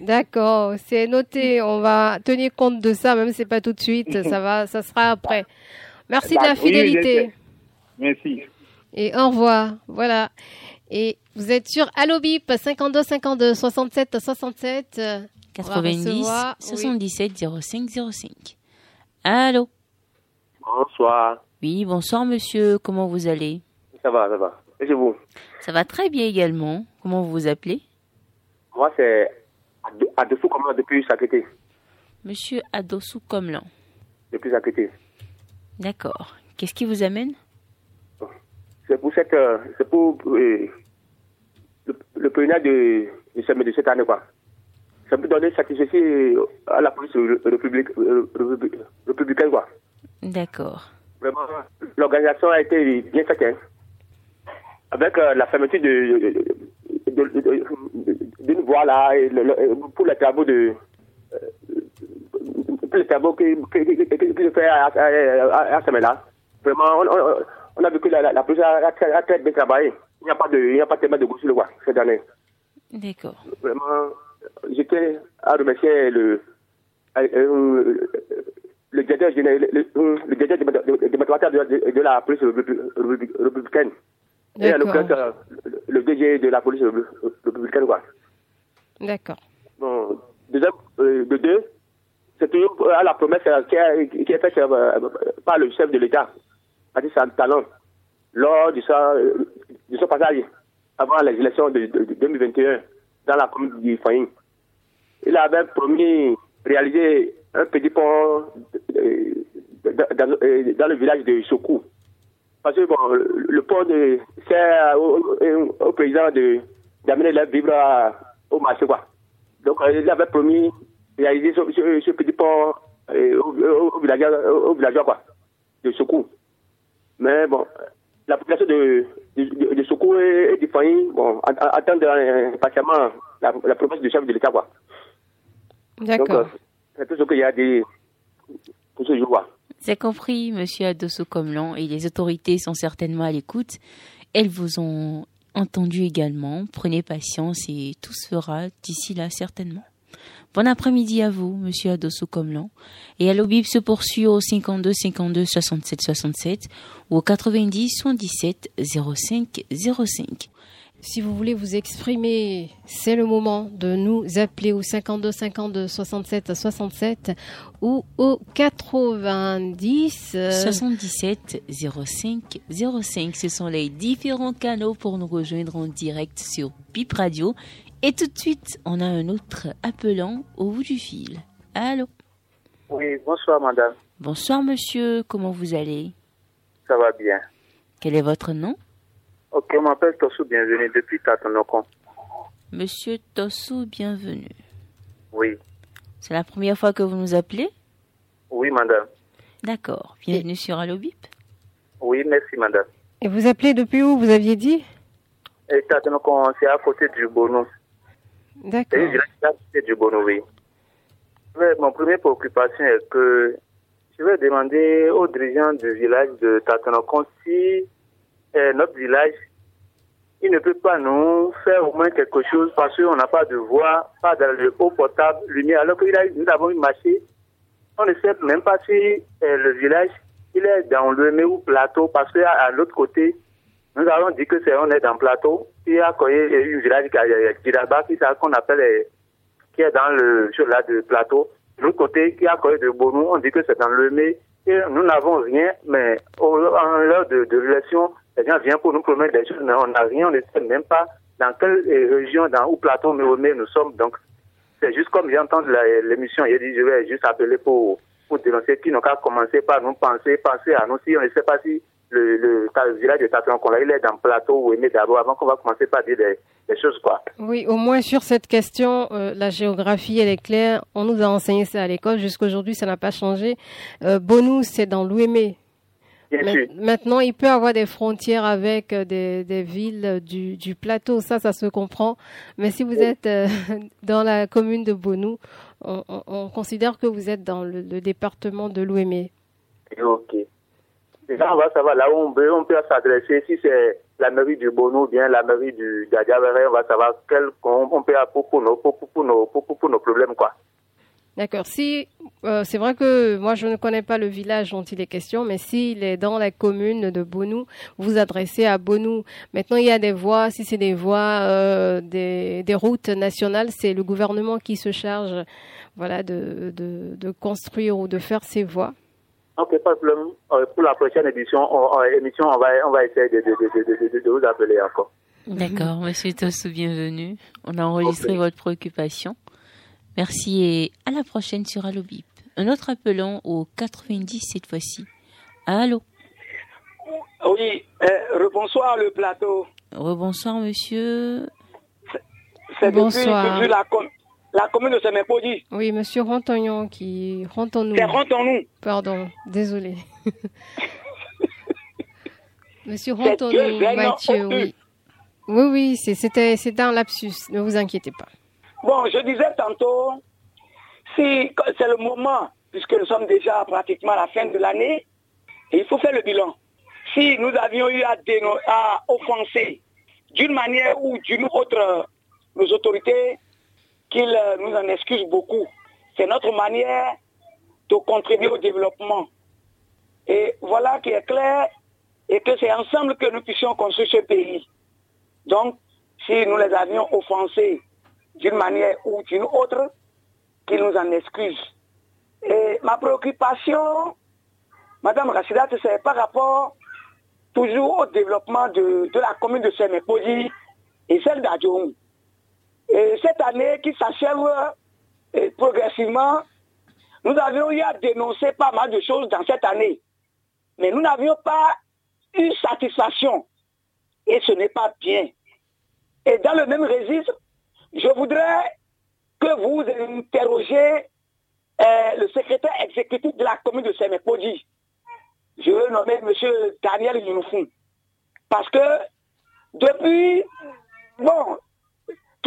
D'accord, 0.00 0.74
c'est 0.76 1.06
noté, 1.06 1.62
on 1.62 1.80
va 1.80 2.18
tenir 2.24 2.50
compte 2.54 2.80
de 2.80 2.92
ça, 2.92 3.14
même 3.14 3.28
si 3.28 3.34
c'est 3.34 3.48
pas 3.48 3.60
tout 3.60 3.72
de 3.72 3.80
suite, 3.80 4.22
ça 4.28 4.40
va, 4.40 4.66
ça 4.66 4.82
sera 4.82 5.10
après. 5.12 5.44
Merci 6.10 6.36
de 6.36 6.42
la. 6.42 6.50
Oui, 6.52 6.56
fidélité. 6.56 7.14
sais. 7.14 7.30
Merci. 7.98 8.42
Et 8.94 9.12
au 9.16 9.28
revoir. 9.30 9.76
Voilà. 9.86 10.28
Et 10.90 11.18
vous 11.38 11.50
êtes 11.52 11.68
sur 11.68 11.86
Allo 11.96 12.20
Bip 12.20 12.50
52 12.50 13.02
52 13.02 13.54
67 13.54 14.18
67. 14.20 14.98
euh, 14.98 15.18
on 15.58 15.62
va 15.62 15.74
90 15.74 16.06
recevoir- 16.08 16.56
oui. 16.60 16.66
77 16.66 17.32
05 17.60 17.88
05. 18.12 18.30
Allô 19.24 19.68
Bonsoir. 20.64 21.42
Oui, 21.62 21.84
bonsoir 21.84 22.24
monsieur, 22.24 22.78
comment 22.78 23.06
vous 23.06 23.26
allez? 23.26 23.62
Ça 24.02 24.10
va, 24.10 24.28
ça 24.28 24.36
va. 24.36 24.60
Et 24.80 24.86
chez 24.86 24.94
vous? 24.94 25.16
Ça 25.60 25.72
va 25.72 25.84
très 25.84 26.08
bien 26.10 26.26
également. 26.26 26.84
Comment 27.02 27.22
vous 27.22 27.30
vous 27.32 27.46
appelez? 27.48 27.80
Moi, 28.76 28.92
c'est 28.96 29.28
Ado- 29.82 30.12
Adolfo 30.16 30.48
Comment 30.48 30.72
depuis 30.74 31.04
Sakété. 31.08 31.44
Monsieur 32.24 32.60
Adossou 32.72 33.20
Comlan. 33.28 33.62
Depuis 34.32 34.50
Sakété. 34.50 34.90
D'accord. 35.78 36.36
Qu'est-ce 36.56 36.74
qui 36.74 36.84
vous 36.84 37.02
amène? 37.02 37.32
C'est 38.86 39.00
pour 39.00 39.12
cette. 39.14 39.32
euh, 39.32 39.58
C'est 39.78 39.88
pour. 39.88 40.18
euh, 40.26 40.68
le 42.18 42.30
président 42.30 42.58
de, 42.58 43.06
de, 43.36 43.42
ce- 43.42 43.52
de 43.52 43.72
cette 43.72 43.88
année, 43.88 44.04
quoi. 44.04 44.20
Ça 45.10 45.16
peut 45.16 45.28
donner 45.28 45.50
satisfaction 45.52 46.00
à 46.66 46.80
la 46.80 46.90
police 46.90 47.12
république, 47.44 47.88
euh, 47.98 48.28
républicaine, 49.06 49.50
quoi. 49.50 49.66
D'accord. 50.22 50.90
Vraiment, 51.20 51.40
l'organisation 51.96 52.50
a 52.50 52.60
été 52.60 53.00
bien 53.02 53.24
faite, 53.24 53.42
hein. 53.42 53.54
Avec 54.90 55.16
euh, 55.18 55.34
la 55.34 55.46
fermeture 55.46 55.80
de, 55.80 56.32
d'une 58.40 58.60
voie 58.62 58.84
là, 58.84 59.14
et 59.16 59.28
le- 59.28 59.42
le- 59.44 59.88
pour 59.94 60.06
les 60.06 60.16
travaux 60.16 60.44
de. 60.44 60.72
euh, 61.34 61.38
pour 62.88 62.96
les 62.98 63.06
travaux 63.06 63.34
qui, 63.34 63.54
se 63.54 64.50
fait 64.54 64.66
à, 64.66 64.86
à, 64.86 64.88
à, 64.88 65.76
à 65.76 65.80
ce 65.82 65.86
moment-là. 65.90 66.24
Vraiment, 66.64 66.84
on, 67.00 67.06
on, 67.06 67.34
on 67.76 67.84
a 67.84 67.90
vu 67.90 68.00
que 68.00 68.08
la, 68.08 68.22
la, 68.22 68.32
la 68.32 68.42
police 68.42 68.62
a, 68.62 68.78
a 68.88 69.16
a 69.18 69.22
très 69.22 69.38
bien 69.38 69.52
travaillé. 69.52 69.92
Il 70.20 70.24
n'y 70.24 70.30
a 70.30 70.34
pas 70.34 70.48
de, 70.48 70.58
il 70.58 70.74
n'y 70.74 70.80
a 70.80 70.86
pas 70.86 70.96
tellement 70.96 71.16
de 71.18 71.24
gauche 71.24 71.40
sur 71.40 71.48
le 71.48 71.54
quoi, 71.54 71.68
cette 71.84 71.96
année. 71.98 72.20
D'accord. 72.92 73.44
Vraiment, 73.62 74.10
j'étais 74.74 75.18
à 75.42 75.54
remercier 75.54 76.10
le, 76.10 76.40
euh, 77.16 77.28
euh, 77.34 78.08
le 78.90 79.02
directeur 79.04 79.30
général, 79.32 79.68
le, 79.72 79.86
le, 79.94 80.18
le 80.26 80.36
directeur 80.36 80.58
de, 80.58 81.90
de, 81.90 82.00
la 82.00 82.20
police 82.22 82.40
républi- 82.42 82.92
républi- 82.96 83.42
républicaine. 83.42 83.90
Et 84.60 84.72
l'occurrence, 84.72 85.10
euh, 85.10 85.30
le, 85.64 85.80
le 85.88 86.02
DG 86.02 86.38
de 86.40 86.48
la 86.48 86.60
police 86.60 86.82
républi- 86.82 87.06
républicaine, 87.44 87.86
quoi. 87.86 88.00
D'accord. 89.00 89.38
Bon, 89.78 90.18
deuxième, 90.48 90.72
de 90.98 91.36
deux, 91.36 91.64
c'est 92.40 92.50
toujours 92.50 92.90
à 92.90 93.02
la 93.04 93.14
promesse 93.14 93.42
qui, 93.68 93.76
est 94.32 94.38
faite 94.38 94.58
par 95.44 95.58
le 95.58 95.70
chef 95.70 95.90
de 95.90 95.98
l'État, 95.98 96.30
Patrice 96.92 97.12
Talon, 97.36 97.64
lors 98.34 98.72
de, 98.72 98.80
son 98.80 100.06
passage 100.06 100.42
avant 100.98 101.18
les 101.22 101.32
élections 101.34 101.70
de, 101.70 101.86
de- 101.86 102.04
de 102.04 102.14
2021 102.14 102.80
dans 103.26 103.36
la 103.36 103.48
commune 103.48 103.80
du 103.80 103.96
Fayin. 103.98 104.26
Il 105.26 105.36
avait 105.36 105.64
promis 105.74 106.36
réaliser 106.64 107.34
un 107.54 107.64
petit 107.66 107.90
pont 107.90 108.44
euh, 108.96 109.34
dans, 109.84 110.86
le 110.88 110.94
village 110.96 111.24
de 111.24 111.42
Sokou. 111.42 111.82
Parce 112.62 112.76
que 112.76 112.84
bon, 112.86 112.96
le, 113.12 113.62
pont 113.62 113.84
c'est 114.48 114.94
au, 114.96 115.36
au- 115.80 115.92
d'amener 117.06 117.32
les 117.32 117.46
vivres 117.46 118.12
au 118.50 118.60
marché. 118.60 118.86
Donc 119.64 119.80
euh, 119.80 119.92
il 119.92 120.10
avait 120.10 120.26
promis 120.26 120.70
réaliser 121.18 121.52
ce, 121.54 122.10
petit 122.12 122.32
pont 122.32 122.74
euh, 123.10 123.38
au, 123.40 123.54
au, 123.96 124.00
villageois, 124.00 125.22
de 125.84 125.92
Sokou. 125.92 126.28
Mais 127.18 127.46
bon, 127.46 127.66
la 128.28 128.36
population 128.36 128.66
de, 128.66 129.06
de, 129.36 129.42
de, 129.44 130.20
et, 130.20 130.54
et 130.54 130.56
du 130.58 130.68
Fayin, 130.68 131.10
bon, 131.14 131.40
att- 131.40 131.58
attendent 131.72 132.04
euh, 132.04 132.56
patiemment 132.58 133.10
la, 133.42 133.52
la 133.66 133.74
promesse 133.74 134.00
du 134.00 134.10
chef 134.10 134.24
de 134.26 134.32
l'État 134.32 134.52
D'accord. 136.00 136.36
euh, 136.36 136.44
c'est 136.96 137.08
tout 137.08 137.16
ce 137.16 137.22
qu'il 137.24 137.38
y 137.38 137.42
a 137.42 137.52
pour 138.94 139.06
ce 139.06 139.16
jour. 139.18 139.40
C'est 139.80 139.96
compris, 139.98 140.52
monsieur 140.52 140.86
Adosso 140.86 141.24
Comlan, 141.24 141.74
et 141.76 141.86
les 141.86 142.06
autorités 142.06 142.58
sont 142.58 142.74
certainement 142.74 143.24
à 143.24 143.32
l'écoute. 143.32 143.78
Elles 144.34 144.48
vous 144.48 144.78
ont 144.78 145.24
entendu 145.54 146.02
également. 146.02 146.64
Prenez 146.72 147.02
patience 147.02 147.64
et 147.68 147.92
tout 148.02 148.12
se 148.12 148.28
fera 148.28 148.68
d'ici 148.82 149.14
là, 149.14 149.30
certainement. 149.30 149.84
Bon 150.54 150.66
après-midi 150.66 151.22
à 151.22 151.30
vous, 151.30 151.56
monsieur 151.56 151.92
Adosso 151.92 152.26
Comlan. 152.26 152.70
Et 153.18 153.28
Allo 153.30 153.46
Bib 153.46 153.64
se 153.64 153.78
poursuit 153.78 154.26
au 154.26 154.40
52 154.40 154.92
52 154.92 155.44
67 155.44 156.02
67 156.02 156.68
ou 157.10 157.16
au 157.16 157.22
90 157.22 157.90
77 157.96 158.70
05 158.78 159.64
05. 159.70 160.50
Si 161.00 161.20
vous 161.20 161.36
voulez 161.36 161.54
vous 161.54 161.76
exprimer, 161.76 162.70
c'est 162.84 163.14
le 163.14 163.24
moment 163.24 163.70
de 163.72 163.94
nous 163.94 164.38
appeler 164.38 164.72
au 164.72 164.82
52 164.82 165.30
52 165.30 165.86
67 165.86 166.54
67 166.54 167.36
ou 167.80 168.04
au 168.16 168.40
90 168.54 170.32
euh, 170.34 170.50
77 170.50 171.62
05 171.70 172.60
05. 172.68 173.36
Ce 173.36 173.48
sont 173.48 173.68
les 173.68 173.90
différents 173.90 174.52
canaux 174.52 174.94
pour 174.94 175.18
nous 175.18 175.28
rejoindre 175.28 175.76
en 175.76 175.86
direct 175.86 176.40
sur 176.40 176.72
Bip 176.92 177.12
Radio. 177.12 177.54
Et 178.02 178.12
tout 178.12 178.26
de 178.26 178.38
suite, 178.38 178.78
on 178.84 179.00
a 179.00 179.04
un 179.04 179.28
autre 179.28 179.68
appelant 179.82 180.44
au 180.56 180.70
bout 180.70 180.82
du 180.82 180.98
fil. 180.98 181.40
Allô 181.74 182.06
Oui, 182.88 183.16
bonsoir 183.26 183.60
madame. 183.60 183.94
Bonsoir 184.20 184.62
monsieur, 184.62 185.22
comment 185.24 185.50
vous 185.50 185.74
allez 185.74 186.12
Ça 186.86 186.96
va 186.96 187.10
bien. 187.12 187.40
Quel 188.00 188.14
est 188.14 188.22
votre 188.22 188.52
nom 188.52 188.76
Ok, 189.50 189.74
on 189.76 189.82
m'appelle 189.82 190.16
Tossou 190.20 190.44
Bienvenue 190.44 190.90
depuis 190.94 191.18
Tatonokon. 191.20 191.82
Monsieur 192.70 193.18
Tosso, 193.34 193.86
bienvenue. 193.86 194.48
Oui. 195.32 195.56
C'est 196.20 196.34
la 196.34 196.44
première 196.44 196.76
fois 196.78 196.92
que 196.92 197.02
vous 197.02 197.16
nous 197.16 197.34
appelez 197.34 197.68
Oui, 198.50 198.70
madame. 198.70 199.06
D'accord. 199.64 200.16
Bienvenue 200.20 200.54
sur 200.56 200.78
Allo 200.78 200.98
Bip. 200.98 201.26
Oui, 202.00 202.22
merci 202.26 202.56
madame. 202.56 202.84
Et 203.20 203.26
vous 203.28 203.46
appelez 203.48 203.74
depuis 203.74 204.02
où 204.04 204.16
vous 204.18 204.30
aviez 204.30 204.54
dit 204.54 204.84
Et 205.70 205.82
Tatonokon, 205.88 206.44
c'est 206.60 206.68
à 206.68 206.78
côté 206.78 207.06
du 207.16 207.26
Bono. 207.26 207.66
D'accord. 208.64 208.98
À 209.42 209.48
côté 209.48 209.82
du 209.86 209.94
Bono, 209.94 210.22
oui. 210.24 210.40
Mais 211.58 211.74
mon 211.78 211.92
première 211.92 212.20
préoccupation 212.20 212.84
est 212.84 213.08
que 213.08 213.56
je 214.18 214.24
vais 214.24 214.36
demander 214.38 215.10
aux 215.10 215.26
dirigeants 215.28 215.72
du 215.74 215.92
village 215.94 216.30
de 216.40 216.62
Tatonokon 216.66 217.24
si 217.44 217.84
euh, 218.56 218.72
notre 218.72 218.94
village, 218.96 219.34
il 220.42 220.50
ne 220.50 220.58
peut 220.58 220.74
pas 220.74 220.98
nous 220.98 221.52
faire 221.64 221.88
au 221.88 221.96
moins 221.96 222.10
quelque 222.10 222.42
chose 222.50 222.72
parce 222.76 222.96
qu'on 222.96 223.16
n'a 223.16 223.26
pas 223.26 223.44
de 223.44 223.56
voie, 223.56 224.12
pas 224.22 224.34
le 224.34 224.74
eau 224.78 224.90
potable, 224.90 225.38
lumière. 225.48 225.80
Alors 225.80 225.96
que 225.96 226.04
nous 226.04 226.46
avons 226.48 226.70
une 226.70 226.80
marché, 226.80 227.22
on 227.98 228.06
ne 228.06 228.14
sait 228.14 228.34
même 228.42 228.62
pas 228.62 228.78
si 228.86 228.92
euh, 228.92 229.56
le 229.56 229.72
village, 229.72 230.10
il 230.54 230.64
est 230.64 230.84
dans 230.84 231.10
le 231.10 231.44
ou 231.46 231.58
plateau 231.58 232.08
parce 232.08 232.32
qu'à 232.32 232.70
l'autre 232.70 232.94
côté, 232.94 233.36
nous 233.98 234.08
avons 234.08 234.30
dit 234.30 234.46
que 234.46 234.60
c'est 234.64 234.74
on 234.76 234.90
est 234.90 235.00
dans 235.00 235.12
le 235.12 235.18
plateau. 235.18 235.66
Il 235.86 235.94
y 235.94 236.00
a 236.00 236.12
quoi, 236.12 236.30
il 236.32 236.36
y 236.36 236.54
a 236.54 236.58
un 236.58 236.80
village 236.80 237.10
qu'on 238.40 238.52
appelle, 238.52 238.80
euh, 238.80 239.02
qui 239.74 239.82
est 239.82 239.90
dans 239.90 240.08
le 240.16 240.50
sur 240.52 240.66
là 240.68 240.82
de 240.88 241.00
plateau. 241.02 241.50
De 241.78 241.82
l'autre 241.84 241.98
côté, 241.98 242.34
qui 242.36 242.46
a 242.46 242.56
quoi 242.56 242.76
de 242.78 242.90
Bonou, 242.90 243.26
on 243.30 243.38
dit 243.38 243.50
que 243.50 243.62
c'est 243.66 243.78
dans 243.78 243.88
le 243.88 244.10
mai. 244.10 244.38
Et 244.66 244.78
nous 244.90 245.02
n'avons 245.02 245.36
rien, 245.40 245.72
mais 245.86 246.16
en 246.40 246.56
l'heure 246.56 247.26
de, 247.28 247.44
de 247.44 247.58
l'élection, 247.58 248.12
les 248.36 248.44
gens 248.44 248.58
viennent 248.58 248.78
pour 248.78 248.92
nous 248.92 249.00
promettre 249.02 249.32
des 249.32 249.46
choses, 249.46 249.62
mais 249.62 249.72
on 249.72 249.86
n'a 249.86 250.02
rien, 250.02 250.28
on 250.28 250.30
ne 250.30 250.40
sait 250.52 250.60
même 250.60 250.82
pas 250.84 251.06
dans 251.38 251.52
quelle 251.58 251.82
euh, 251.88 252.16
région, 252.16 252.48
dans 252.48 252.66
où 252.66 252.76
plateau 252.76 253.12
mais 253.12 253.54
nous 253.54 253.66
sommes. 253.68 253.94
Donc, 253.94 254.16
c'est 254.80 254.92
juste 254.92 255.08
comme 255.08 255.30
j'entends 255.30 255.60
la- 255.62 256.00
l'émission, 256.02 256.44
il 256.44 256.58
dit, 256.58 256.74
je 256.74 256.82
vais 256.82 257.06
juste 257.06 257.24
appeler 257.26 257.56
pour, 257.58 257.98
pour 258.28 258.38
dénoncer 258.40 258.78
qui 258.78 258.90
n'ont 258.90 259.00
qu'à 259.00 259.16
commencer 259.22 259.62
par 259.62 259.80
nous 259.80 259.94
penser, 259.94 260.36
penser 260.38 260.74
à 260.74 260.86
nous 260.86 260.98
si 261.04 261.16
on 261.16 261.22
ne 261.22 261.28
sait 261.30 261.42
pas 261.42 261.58
si 261.64 261.82
le, 262.10 262.36
le, 262.38 262.68
le 262.74 262.94
village 263.00 263.20
de 263.20 263.26
Tatlon, 263.26 263.58
là, 263.70 263.78
il 263.82 263.90
est 263.90 264.00
dans 264.00 264.14
le 264.14 264.20
plateau 264.22 264.66
ou 264.68 264.72
aimé 264.72 264.88
d'abord 264.92 265.18
avant 265.18 265.34
qu'on 265.34 265.46
va 265.46 265.56
commencer 265.56 265.86
par 265.86 266.02
dire 266.04 266.16
des, 266.16 266.38
des 266.68 266.80
choses, 266.80 266.98
quoi. 267.02 267.22
Oui, 267.38 267.66
au 267.68 267.76
moins 267.76 268.00
sur 268.00 268.22
cette 268.22 268.46
question, 268.46 269.08
euh, 269.12 269.34
la 269.36 269.50
géographie, 269.50 270.18
elle 270.18 270.28
est 270.28 270.42
claire. 270.42 270.84
On 270.94 271.04
nous 271.04 271.22
a 271.22 271.26
enseigné 271.26 271.64
ça 271.64 271.82
à 271.82 271.86
l'école. 271.88 272.18
Jusqu'aujourd'hui, 272.18 272.74
ça 272.74 272.86
n'a 272.86 272.96
pas 272.96 273.10
changé. 273.10 273.56
Euh, 274.02 274.18
Bonou, 274.18 274.62
c'est 274.62 274.86
dans 274.86 275.04
l'Ouémé. 275.04 275.56
Bien 276.30 276.42
Ma- 276.42 276.52
sûr. 276.52 276.66
Maintenant, 276.76 277.20
il 277.20 277.32
peut 277.32 277.46
avoir 277.48 277.72
des 277.72 277.86
frontières 277.86 278.44
avec 278.44 278.92
euh, 278.92 279.04
des, 279.04 279.44
des 279.44 279.62
villes 279.62 280.20
du, 280.22 280.56
du 280.56 280.74
plateau. 280.74 281.20
Ça, 281.20 281.38
ça 281.38 281.52
se 281.52 281.66
comprend. 281.66 282.16
Mais 282.58 282.70
si 282.70 282.84
vous 282.84 282.98
êtes 283.00 283.26
euh, 283.26 283.46
dans 284.02 284.22
la 284.22 284.46
commune 284.46 284.84
de 284.84 284.92
Bonou, 284.92 285.38
on, 285.82 286.02
on- 286.08 286.22
on 286.26 286.48
considère 286.48 286.98
que 286.98 287.06
vous 287.06 287.30
êtes 287.30 287.44
dans 287.44 287.64
le, 287.64 287.80
le 287.82 288.00
département 288.00 288.68
de 288.68 288.82
l'Ouémé. 288.82 289.30
Ok. 290.02 290.34
Déjà, 291.28 291.52
on 291.52 291.58
va 291.58 291.70
savoir 291.70 291.94
là 291.94 292.10
où 292.10 292.16
on 292.16 292.32
peut, 292.32 292.50
on 292.50 292.64
peut 292.64 292.76
s'adresser. 292.88 293.44
Si 293.46 293.58
c'est 293.60 294.00
la 294.18 294.30
mairie 294.30 294.56
du 294.56 294.70
Bono 294.70 295.06
bien 295.06 295.28
la 295.28 295.42
mairie 295.42 295.74
du 295.74 296.08
d'Adiabere, 296.10 296.68
on 296.70 296.72
va 296.72 296.84
savoir 296.84 297.14
quel 297.28 297.50
on, 297.62 298.02
peut 298.02 298.14
pour, 298.32 298.48
pour, 298.48 298.62
nos, 298.62 298.76
pour, 298.76 299.24
nos, 299.24 299.46
pour, 299.46 299.90
nos 299.90 299.98
problèmes, 299.98 300.34
quoi. 300.34 300.54
D'accord. 301.36 301.66
Si 301.66 302.08
euh, 302.44 302.64
c'est 302.64 302.78
vrai 302.78 302.94
que 302.94 303.36
moi 303.36 303.54
je 303.54 303.68
ne 303.68 303.76
connais 303.76 304.02
pas 304.02 304.18
le 304.18 304.26
village 304.26 304.72
dont 304.72 304.82
il 304.82 305.00
est 305.00 305.06
question, 305.06 305.44
mais 305.44 305.58
s'il 305.58 306.02
est 306.02 306.16
dans 306.16 306.36
la 306.38 306.50
commune 306.50 307.10
de 307.10 307.22
Bonou, 307.22 307.66
vous 307.98 308.18
adressez 308.18 308.64
à 308.64 308.76
Bonou. 308.78 309.22
Maintenant 309.54 309.76
il 309.76 309.84
y 309.84 309.92
a 309.92 310.00
des 310.00 310.12
voies, 310.12 310.50
si 310.50 310.64
c'est 310.64 310.78
des 310.78 310.94
voies, 310.94 311.42
euh, 311.42 312.00
des, 312.00 312.74
routes 312.74 313.08
nationales, 313.10 313.68
c'est 313.70 313.94
le 313.94 314.02
gouvernement 314.02 314.58
qui 314.58 314.76
se 314.76 314.90
charge, 314.90 315.44
voilà, 315.96 316.24
de, 316.24 316.72
de 316.74 317.30
construire 317.30 317.98
ou 317.98 318.08
de 318.08 318.18
faire 318.18 318.42
ces 318.42 318.64
voies. 318.64 318.94
Ok, 319.58 319.70
pas 319.82 319.90
de 319.94 319.98
problème. 319.98 320.28
Euh, 320.52 320.66
pour 320.74 320.82
la 320.84 320.94
prochaine 320.94 321.26
édition, 321.26 321.58
on, 321.58 321.98
on- 321.98 322.02
émission, 322.04 322.46
on 322.46 322.58
va, 322.58 322.68
on 322.86 322.90
va 322.92 323.04
essayer 323.04 323.28
de, 323.28 323.36
de, 323.38 323.50
de, 323.50 323.84
de, 323.84 324.08
de, 324.18 324.24
de 324.24 324.30
vous 324.30 324.44
appeler 324.46 324.80
encore. 324.80 325.10
D'accord, 325.46 325.96
monsieur 326.00 326.32
Tosso, 326.32 326.68
bienvenue. 326.68 327.36
On 327.64 327.76
a 327.78 327.84
enregistré 327.84 328.36
votre 328.36 328.56
préoccupation. 328.56 329.34
Merci 330.16 330.62
et 330.64 330.92
à 331.06 331.10
la 331.10 331.24
prochaine 331.24 331.64
sur 331.64 331.86
Allo 331.86 332.02
Bip. 332.02 332.26
Un 332.56 332.68
autre 332.68 332.90
appelant 332.90 333.40
au 333.44 333.66
90 333.76 334.40
cette 334.52 334.66
fois-ci. 334.66 335.04
Allô 335.66 336.02
Oui, 337.46 337.84
euh, 338.02 338.44
rebonsoir 338.44 338.96
le 338.96 339.10
plateau. 339.10 339.66
Rebonsoir 339.94 340.56
monsieur. 340.56 341.48
C'est 342.80 342.92
depuis 342.92 343.24
la, 343.68 343.84
la 344.58 344.68
commune 344.68 344.92
de 344.92 345.00
Semepodi. 345.00 345.64
Oui, 345.70 345.92
monsieur 345.92 346.22
Rantognon 346.22 346.88
qui 346.88 347.46
Rantons-nous. 347.54 347.96
C'est 347.96 348.04
Rantons-nous. 348.04 348.62
Pardon, 348.80 349.28
désolé. 349.46 349.94
monsieur 352.86 353.14
C'est 353.16 353.28
Rantons-nous, 353.28 353.52
deux 353.52 353.82
N 353.82 353.96
Mathieu, 353.96 354.46
oui. 354.46 354.74
Oui, 355.46 355.62
oui, 355.70 355.96
c'était 355.96 356.80
un 356.80 356.92
lapsus, 356.92 357.50
ne 357.50 357.60
vous 357.60 357.76
inquiétez 357.76 358.10
pas. 358.18 358.26
Bon, 358.82 359.06
je 359.06 359.18
disais 359.24 359.54
tantôt, 359.56 360.22
si 361.16 361.50
c'est 361.78 361.88
le 361.88 361.96
moment, 361.96 362.50
puisque 362.70 362.92
nous 362.92 363.06
sommes 363.06 363.26
déjà 363.26 363.64
pratiquement 363.64 364.12
à 364.12 364.16
la 364.16 364.26
fin 364.28 364.46
de 364.46 364.58
l'année, 364.58 365.06
il 365.72 365.84
faut 365.86 365.98
faire 365.98 366.12
le 366.12 366.20
bilan. 366.22 366.54
Si 367.14 367.38
nous 367.38 367.52
avions 367.60 367.88
eu 367.88 368.02
à, 368.02 368.16
offenser 369.08 369.80
d'une 370.32 370.52
manière 370.52 371.02
ou 371.02 371.16
d'une 371.18 371.46
autre 371.50 372.06
nos 372.54 372.66
autorités, 372.66 373.38
qu'ils 374.10 374.34
euh, 374.34 374.56
nous 374.58 374.74
en 374.74 374.88
excusent 374.88 375.28
beaucoup. 375.28 375.66
C'est 376.16 376.26
notre 376.26 376.50
manière 376.52 377.14
de 377.88 377.96
contribuer 377.96 378.48
au 378.48 378.58
développement. 378.58 379.28
Et 380.26 380.54
voilà 380.60 381.00
qui 381.00 381.10
est 381.10 381.22
clair, 381.22 381.68
et 382.28 382.40
que 382.40 382.56
c'est 382.58 382.72
ensemble 382.72 383.16
que 383.16 383.30
nous 383.30 383.42
puissions 383.42 383.74
construire 383.74 384.08
ce 384.10 384.18
pays. 384.18 384.66
Donc, 385.46 385.76
si 386.26 386.44
nous 386.46 386.56
les 386.56 386.72
avions 386.74 387.06
offensés 387.14 387.80
d'une 388.34 388.54
manière 388.54 388.96
ou 389.06 389.22
d'une 389.24 389.44
autre, 389.44 389.90
qu'ils 390.66 390.80
nous 390.80 390.96
en 390.96 391.10
excusent. 391.12 391.74
Et 392.42 392.78
ma 392.82 392.98
préoccupation, 392.98 394.14
Madame 395.02 395.30
Rachidat, 395.30 395.68
c'est 395.82 396.02
par 396.02 396.14
rapport 396.16 396.76
toujours 397.54 397.98
au 397.98 398.06
développement 398.06 398.68
de, 398.68 399.10
la 399.14 399.34
commune 399.40 399.62
de 399.62 399.70
Sémépodi 399.72 400.50
et 401.08 401.20
celle 401.22 401.40
d'Adjoum. 401.40 401.94
Et 402.88 403.14
cette 403.22 403.40
année 403.40 403.80
qui 403.82 403.94
s'achève 403.94 404.38
euh, 405.36 405.50
progressivement, 405.56 406.40
nous 407.24 407.36
avions 407.38 407.70
eu 407.70 407.80
à 407.80 407.92
dénoncer 407.94 408.52
pas 408.52 408.72
mal 408.72 408.90
de 408.90 409.00
choses 409.00 409.28
dans 409.28 409.44
cette 409.44 409.64
année. 409.64 410.00
Mais 410.78 410.90
nous 410.90 411.00
n'avions 411.00 411.36
pas 411.44 411.76
eu 412.34 412.52
satisfaction. 412.62 413.46
Et 414.26 414.40
ce 414.46 414.52
n'est 414.52 414.68
pas 414.68 414.94
bien. 415.00 415.28
Et 416.24 416.38
dans 416.38 416.54
le 416.54 416.66
même 416.66 416.84
registre, 416.84 417.32
je 417.92 418.08
voudrais 418.14 418.76
que 419.40 419.60
vous 419.60 419.80
interrogiez 420.18 421.06
euh, 421.80 422.10
le 422.18 422.28
secrétaire 422.28 422.72
exécutif 422.80 423.34
de 423.36 423.44
la 423.44 423.56
commune 423.58 423.84
de 423.84 423.92
Sémépodi. 423.92 424.66
Je 425.58 425.70
veux 425.70 425.90
nommer 425.90 426.14
M. 426.14 426.32
Daniel 426.82 427.24
Yunoufou. 427.26 427.66
Parce 428.48 428.68
que 428.70 428.78
depuis, 429.74 430.44
bon, 431.18 431.58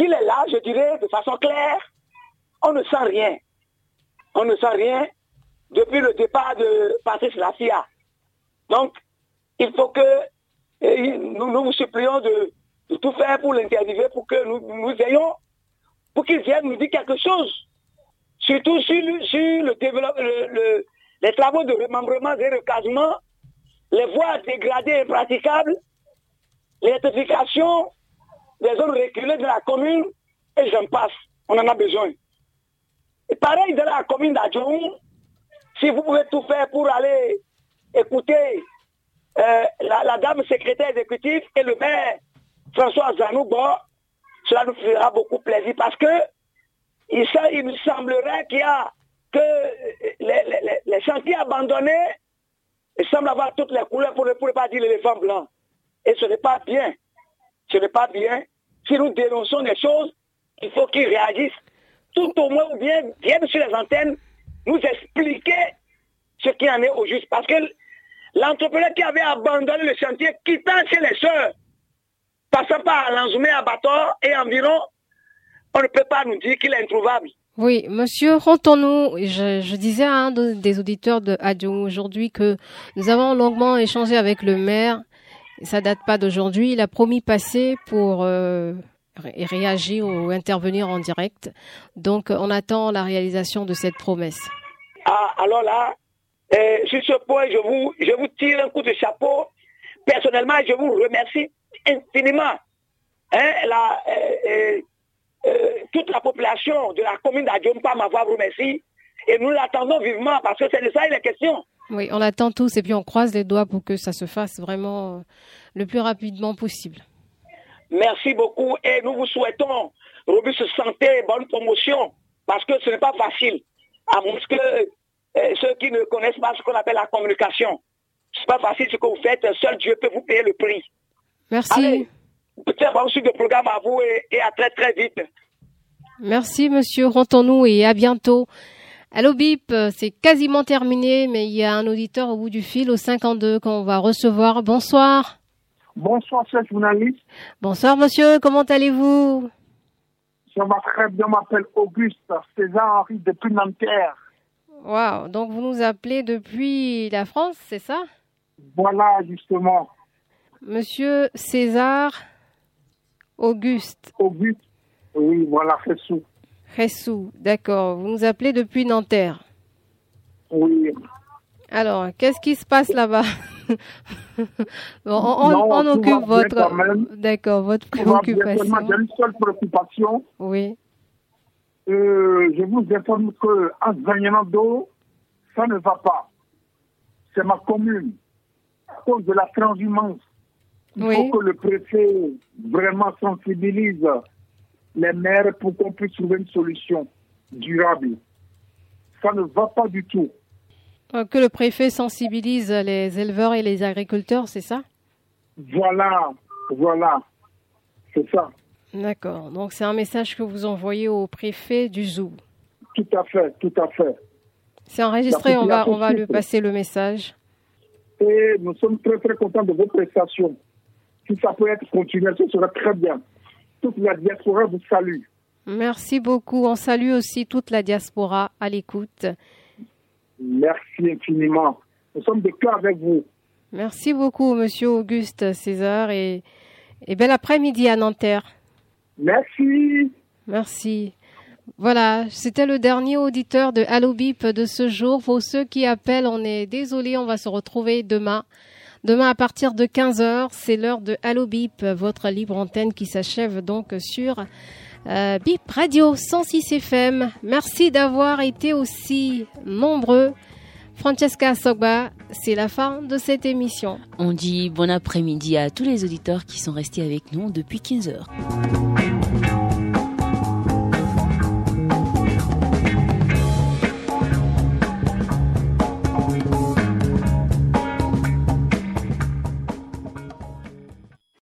qu'il 0.02 0.12
est 0.12 0.24
là, 0.24 0.44
je 0.50 0.56
dirais 0.58 0.98
de 1.00 1.08
façon 1.08 1.36
claire, 1.36 1.78
on 2.62 2.72
ne 2.72 2.82
sent 2.84 3.04
rien. 3.04 3.36
On 4.34 4.44
ne 4.44 4.56
sent 4.56 4.74
rien 4.74 5.06
depuis 5.70 6.00
le 6.00 6.12
départ 6.14 6.56
de 6.56 6.98
Patrice 7.04 7.34
Lafia. 7.36 7.86
Donc, 8.68 8.94
il 9.58 9.72
faut 9.74 9.88
que 9.88 10.00
euh, 10.00 11.16
nous, 11.18 11.50
nous 11.50 11.64
vous 11.64 11.72
supplions 11.72 12.20
de, 12.20 12.52
tout 13.00 13.12
faire 13.12 13.40
pour 13.40 13.54
l'interviewer, 13.54 14.08
pour 14.12 14.26
que 14.26 14.44
nous, 14.44 14.90
ayons, 15.06 15.34
pour 16.14 16.24
qu'il 16.26 16.40
vienne 16.42 16.64
nous 16.64 16.76
dire 16.76 16.90
quelque 16.90 17.16
chose. 17.16 17.52
Surtout 18.38 18.80
sur, 18.82 19.02
sur 19.26 19.62
le 19.64 19.74
développement, 19.76 20.12
le- 20.18 20.84
les 21.22 21.32
travaux 21.34 21.64
de 21.64 21.72
remembrement 21.72 22.34
et 22.36 22.50
recasement, 22.50 23.14
les 23.92 24.06
voies 24.06 24.38
dégradées 24.46 25.02
et 25.02 25.04
praticables, 25.04 25.76
l'électrification 26.82 27.90
des 28.62 28.76
zones 28.76 28.90
reculées 28.92 29.36
de 29.36 29.42
la 29.42 29.60
commune, 29.60 30.04
et 30.56 30.70
j'en 30.70 30.86
passe. 30.86 31.12
On 31.48 31.58
en 31.58 31.66
a 31.68 31.74
besoin. 31.74 32.10
Et 33.28 33.36
pareil 33.36 33.74
de 33.74 33.82
la 33.82 34.04
commune 34.04 34.34
d'Adjoum, 34.34 34.94
si 35.80 35.90
vous 35.90 36.02
pouvez 36.02 36.22
tout 36.30 36.42
faire 36.42 36.70
pour 36.70 36.88
aller 36.88 37.40
écouter 37.94 38.62
euh, 39.38 39.64
la, 39.80 40.18
dame 40.18 40.42
secrétaire 40.44 40.90
exécutive 40.90 41.42
et 41.56 41.62
le 41.62 41.74
maire 41.76 42.18
François 42.74 43.12
Zanoubo, 43.16 43.56
cela 44.44 44.64
nous 44.66 44.74
fera 44.74 45.10
beaucoup 45.10 45.38
plaisir 45.38 45.74
parce 45.76 45.96
que 45.96 46.06
il, 47.10 47.26
il 47.52 47.64
me 47.64 47.76
semblerait 47.78 48.46
qu'il 48.48 48.58
y 48.58 48.62
a 48.62 48.92
que 49.32 49.38
les, 50.20 50.42
les- 50.46 50.80
les- 50.86 51.00
chantiers 51.02 51.34
abandonnés 51.36 52.06
semblent 53.10 53.28
avoir 53.28 53.54
toutes 53.54 53.70
les 53.72 53.84
couleurs 53.90 54.14
pour 54.14 54.26
ne 54.26 54.32
pas 54.52 54.68
dire 54.68 54.82
l'éléphant 54.82 55.16
blanc. 55.16 55.46
Et 56.04 56.14
ce 56.18 56.26
n'est 56.26 56.36
pas 56.36 56.58
bien. 56.66 56.92
Ce 57.70 57.78
n'est 57.78 57.88
pas 57.88 58.08
bien. 58.08 58.42
Si 58.86 58.94
nous 58.94 59.12
dénonçons 59.14 59.62
des 59.62 59.76
choses, 59.76 60.12
il 60.60 60.70
faut 60.72 60.86
qu'ils 60.88 61.06
réagissent 61.08 61.52
tout 62.14 62.32
au 62.36 62.50
moins 62.50 62.64
ou 62.72 62.78
bien 62.78 63.02
viennent 63.22 63.46
sur 63.48 63.64
les 63.66 63.74
antennes 63.74 64.16
nous 64.66 64.78
expliquer 64.78 65.74
ce 66.42 66.50
qui 66.50 66.68
en 66.68 66.82
est 66.82 66.90
au 66.90 67.06
juste. 67.06 67.26
Parce 67.30 67.46
que 67.46 67.54
l'entrepreneur 68.34 68.90
qui 68.94 69.02
avait 69.02 69.20
abandonné 69.20 69.84
le 69.84 69.94
chantier, 69.94 70.34
quittant 70.44 70.72
chez 70.90 71.00
les 71.00 71.16
sœurs, 71.18 71.52
passant 72.50 72.80
par 72.84 73.10
Lanzoumé 73.12 73.48
à 73.48 73.62
Bator 73.62 74.18
et 74.22 74.34
environ, 74.36 74.80
on 75.74 75.80
ne 75.80 75.86
peut 75.86 76.04
pas 76.08 76.24
nous 76.26 76.38
dire 76.38 76.58
qu'il 76.58 76.72
est 76.72 76.82
introuvable. 76.82 77.28
Oui, 77.58 77.86
monsieur 77.88 78.36
Rantons-nous, 78.36 79.18
je, 79.18 79.60
je 79.62 79.76
disais 79.76 80.04
à 80.04 80.12
un 80.12 80.30
de- 80.30 80.54
des 80.54 80.78
auditeurs 80.78 81.20
de 81.20 81.36
Adjoum 81.40 81.82
aujourd'hui 81.82 82.30
que 82.30 82.56
nous 82.96 83.08
avons 83.10 83.34
longuement 83.34 83.76
échangé 83.76 84.16
avec 84.16 84.42
le 84.42 84.56
maire. 84.56 85.00
Ça 85.64 85.80
date 85.80 85.98
pas 86.06 86.18
d'aujourd'hui. 86.18 86.72
Il 86.72 86.80
a 86.80 86.88
promis 86.88 87.20
passer 87.20 87.76
pour 87.86 88.22
euh, 88.24 88.74
ré- 89.16 89.44
réagir 89.48 90.06
ou 90.06 90.30
intervenir 90.30 90.88
en 90.88 90.98
direct. 90.98 91.50
Donc, 91.96 92.30
on 92.30 92.50
attend 92.50 92.90
la 92.90 93.02
réalisation 93.02 93.64
de 93.64 93.74
cette 93.74 93.94
promesse. 93.94 94.40
Ah, 95.04 95.34
alors 95.38 95.62
là, 95.62 95.94
euh, 96.54 96.78
sur 96.86 97.02
ce 97.04 97.12
point, 97.26 97.46
je 97.50 97.58
vous, 97.58 97.94
je 98.00 98.12
vous 98.18 98.28
tire 98.38 98.64
un 98.64 98.68
coup 98.70 98.82
de 98.82 98.92
chapeau. 98.92 99.46
Personnellement, 100.06 100.54
je 100.66 100.74
vous 100.74 100.92
remercie 100.92 101.50
infiniment. 101.88 102.54
Hein, 103.32 103.52
la, 103.66 104.02
euh, 104.48 104.80
toute 105.92 106.10
la 106.10 106.20
population 106.20 106.92
de 106.92 107.02
la 107.02 107.16
commune 107.24 107.44
d'Adjompa 107.44 107.94
m'avoir 107.94 108.26
remercié. 108.26 108.82
Et 109.28 109.38
nous 109.38 109.50
l'attendons 109.50 110.00
vivement 110.00 110.38
parce 110.42 110.58
que 110.58 110.64
c'est 110.70 110.84
de 110.84 110.90
ça 110.92 111.06
il 111.06 111.12
est 111.14 111.20
question. 111.20 111.64
Oui, 111.92 112.08
on 112.10 112.22
attend 112.22 112.50
tous 112.50 112.76
et 112.78 112.82
puis 112.82 112.94
on 112.94 113.02
croise 113.02 113.34
les 113.34 113.44
doigts 113.44 113.66
pour 113.66 113.84
que 113.84 113.96
ça 113.98 114.12
se 114.12 114.24
fasse 114.24 114.58
vraiment 114.58 115.18
euh, 115.18 115.20
le 115.74 115.84
plus 115.84 116.00
rapidement 116.00 116.54
possible. 116.54 116.96
Merci 117.90 118.32
beaucoup 118.32 118.76
et 118.82 119.02
nous 119.04 119.12
vous 119.14 119.26
souhaitons 119.26 119.92
robuste 120.26 120.64
santé, 120.74 121.06
bonne 121.28 121.46
promotion 121.48 122.12
parce 122.46 122.64
que 122.64 122.72
ce 122.82 122.90
n'est 122.90 122.98
pas 122.98 123.12
facile. 123.12 123.60
À 124.06 124.22
moins 124.22 124.38
que 124.48 124.54
euh, 124.54 125.54
ceux 125.60 125.74
qui 125.78 125.90
ne 125.90 126.02
connaissent 126.04 126.40
pas 126.40 126.54
ce 126.56 126.62
qu'on 126.62 126.72
appelle 126.72 126.94
la 126.94 127.06
communication, 127.06 127.80
c'est 128.32 128.46
pas 128.46 128.58
facile 128.58 128.88
ce 128.90 128.96
que 128.96 129.06
vous 129.06 129.22
faites. 129.22 129.46
Seul 129.60 129.76
Dieu 129.76 129.94
peut 130.00 130.10
vous 130.14 130.22
payer 130.22 130.42
le 130.42 130.54
prix. 130.54 130.82
Merci. 131.50 131.72
Allez, 131.74 132.08
très 132.78 132.92
bon 132.94 133.06
suite 133.08 133.26
de 133.26 133.32
programme 133.32 133.68
à 133.68 133.80
vous 133.84 134.00
et, 134.00 134.34
et 134.34 134.40
à 134.40 134.50
très 134.52 134.70
très 134.70 134.94
vite. 134.94 135.20
Merci, 136.20 136.70
monsieur 136.70 137.08
Rantons-nous 137.08 137.66
et 137.66 137.84
à 137.84 137.92
bientôt. 137.92 138.46
Allô 139.14 139.34
Bip, 139.34 139.70
euh, 139.72 139.90
c'est 139.90 140.10
quasiment 140.10 140.64
terminé, 140.64 141.28
mais 141.28 141.46
il 141.46 141.52
y 141.52 141.62
a 141.62 141.74
un 141.74 141.86
auditeur 141.86 142.30
au 142.30 142.38
bout 142.38 142.48
du 142.48 142.62
fil 142.62 142.90
au 142.90 142.96
52 142.96 143.60
qu'on 143.60 143.82
va 143.82 143.98
recevoir. 143.98 144.62
Bonsoir. 144.62 145.36
Bonsoir, 145.94 146.46
chers 146.48 146.64
journalistes. 146.64 147.20
Bonsoir, 147.60 147.98
monsieur. 147.98 148.38
Comment 148.40 148.62
allez-vous? 148.62 149.50
Je 150.56 150.62
m'appelle, 150.62 151.14
je 151.18 151.26
m'appelle 151.26 151.64
Auguste 151.74 152.18
César 152.56 153.00
Henri 153.00 153.18
depuis 153.18 153.52
Nanterre. 153.52 154.16
Waouh. 154.82 155.28
Donc, 155.28 155.50
vous 155.50 155.60
nous 155.60 155.82
appelez 155.82 156.22
depuis 156.22 157.10
la 157.10 157.26
France, 157.26 157.56
c'est 157.68 157.80
ça? 157.80 158.04
Voilà, 158.74 159.18
justement. 159.28 159.90
Monsieur 160.62 161.28
César 161.34 162.12
Auguste. 163.36 164.10
Auguste. 164.18 164.58
Oui, 165.14 165.44
voilà, 165.50 165.76
Ressou. 165.86 166.22
Ressou, 166.76 167.32
d'accord. 167.38 167.96
Vous 167.96 168.08
nous 168.08 168.24
appelez 168.24 168.52
depuis 168.52 168.84
Nanterre. 168.84 169.44
Oui. 170.50 170.90
Alors, 171.70 172.08
qu'est-ce 172.18 172.40
qui 172.40 172.54
se 172.54 172.66
passe 172.66 172.88
là-bas 172.92 173.22
Bon, 174.38 174.46
on, 175.06 175.50
Non, 175.50 175.92
occupe 175.92 176.26
votre, 176.26 177.16
d'accord, 177.16 177.62
votre 177.62 177.88
préoccupation. 177.88 178.64
J'ai 178.86 178.94
une 178.94 179.08
seule 179.16 179.32
préoccupation. 179.40 180.24
Oui. 180.38 180.76
Euh, 181.88 182.52
je 182.56 182.62
vous 182.64 182.86
informe 182.94 183.32
que 183.40 183.72
en 183.80 183.94
Zagnanado, 184.04 184.88
ça 185.56 185.66
ne 185.66 185.74
va 185.78 186.00
pas. 186.04 186.30
C'est 187.34 187.44
ma 187.44 187.58
commune. 187.66 188.12
À 188.88 189.00
cause 189.06 189.24
de 189.24 189.32
la 189.32 189.48
transhumance, 189.56 190.20
il 190.96 191.04
Oui. 191.04 191.14
faut 191.30 191.38
que 191.38 191.44
le 191.44 191.54
préfet 191.54 192.30
vraiment 192.70 193.12
sensibilise 193.20 194.06
les 194.94 195.12
maires 195.12 195.54
pour 195.58 195.76
qu'on 195.76 195.92
puisse 195.92 196.12
trouver 196.12 196.38
une 196.38 196.46
solution 196.48 197.06
durable. 197.50 198.16
Ça 199.22 199.32
ne 199.32 199.42
va 199.42 199.66
pas 199.68 199.88
du 199.88 200.04
tout. 200.04 200.30
Euh, 201.14 201.24
Que 201.24 201.38
le 201.38 201.48
préfet 201.48 201.90
sensibilise 201.90 202.70
les 202.70 203.18
éleveurs 203.18 203.54
et 203.54 203.62
les 203.62 203.82
agriculteurs, 203.82 204.48
c'est 204.48 204.60
ça? 204.60 204.82
Voilà, 205.56 206.30
voilà. 206.70 207.20
C'est 208.14 208.28
ça. 208.30 208.50
D'accord. 208.94 209.50
Donc 209.50 209.72
c'est 209.72 209.84
un 209.84 209.92
message 209.92 210.36
que 210.36 210.42
vous 210.42 210.64
envoyez 210.66 211.08
au 211.08 211.26
préfet 211.26 211.88
du 211.88 212.04
zoo. 212.04 212.32
Tout 212.94 213.06
à 213.16 213.24
fait, 213.24 213.54
tout 213.58 213.72
à 213.80 213.88
fait. 213.88 214.14
C'est 214.86 215.02
enregistré, 215.02 215.56
on 215.56 215.64
va, 215.66 215.88
on 215.88 215.96
va 215.96 216.12
lui 216.12 216.26
passer 216.26 216.60
le 216.60 216.72
message. 216.72 217.34
Et 218.20 218.54
nous 218.60 218.74
sommes 218.76 218.98
très 218.98 219.18
très 219.18 219.34
contents 219.34 219.62
de 219.62 219.72
vos 219.72 219.86
prestations. 219.86 220.54
Si 221.26 221.36
ça 221.40 221.52
peut 221.54 221.68
être 221.68 221.88
continué, 221.90 222.30
ce 222.36 222.46
serait 222.48 222.68
très 222.74 222.92
bien. 222.94 223.20
Toute 223.82 223.98
la 223.98 224.16
diaspora 224.16 224.64
vous 224.64 224.80
salue. 224.88 225.20
Merci 225.66 226.20
beaucoup. 226.20 226.64
On 226.64 226.76
salue 226.76 227.12
aussi 227.12 227.46
toute 227.46 227.70
la 227.70 227.82
diaspora 227.82 228.52
à 228.58 228.68
l'écoute. 228.68 229.26
Merci 230.40 231.10
infiniment. 231.10 231.78
Nous 232.14 232.22
sommes 232.22 232.40
de 232.40 232.50
cœur 232.50 232.76
avec 232.76 232.96
vous. 232.98 233.24
Merci 233.72 234.12
beaucoup, 234.12 234.54
Monsieur 234.54 234.90
Auguste 234.90 235.52
César, 235.52 236.10
et, 236.10 236.42
et 237.06 237.16
bel 237.16 237.30
après-midi 237.30 237.88
à 237.88 237.96
Nanterre. 237.96 238.44
Merci. 239.18 240.12
Merci. 240.46 241.14
Voilà, 241.78 242.26
c'était 242.28 242.66
le 242.66 242.78
dernier 242.78 243.16
auditeur 243.16 243.72
de 243.72 243.84
Allo 243.88 244.14
Bip 244.14 244.44
de 244.44 244.66
ce 244.66 244.88
jour. 244.88 245.22
Pour 245.22 245.40
ceux 245.42 245.64
qui 245.64 245.86
appellent, 245.86 246.26
on 246.26 246.44
est 246.44 246.66
désolé, 246.66 247.16
on 247.16 247.24
va 247.24 247.36
se 247.36 247.48
retrouver 247.48 248.02
demain. 248.02 248.44
Demain 249.04 249.30
à 249.30 249.34
partir 249.34 249.74
de 249.74 249.84
15h, 249.84 250.50
c'est 250.52 250.76
l'heure 250.76 251.00
de 251.00 251.16
Allo 251.24 251.46
Bip, 251.48 251.82
votre 251.84 252.28
libre 252.30 252.56
antenne 252.56 252.92
qui 252.92 253.06
s'achève 253.06 253.60
donc 253.60 253.94
sur 253.98 254.44
euh, 255.08 255.38
Bip 255.40 255.60
Radio 255.68 256.14
106 256.14 256.70
FM. 256.70 257.32
Merci 257.42 257.90
d'avoir 257.90 258.40
été 258.40 258.72
aussi 258.72 259.46
nombreux. 259.66 260.32
Francesca 260.94 261.56
Sogba, 261.56 262.10
c'est 262.30 262.54
la 262.54 262.68
fin 262.68 263.02
de 263.02 263.18
cette 263.18 263.44
émission. 263.44 263.98
On 264.18 264.32
dit 264.32 264.70
bon 264.70 264.88
après-midi 264.88 265.56
à 265.56 265.70
tous 265.70 265.82
les 265.82 266.04
auditeurs 266.04 266.44
qui 266.44 266.60
sont 266.60 266.72
restés 266.72 267.02
avec 267.02 267.32
nous 267.32 267.50
depuis 267.50 267.80
15 267.80 268.08
heures. 268.08 268.28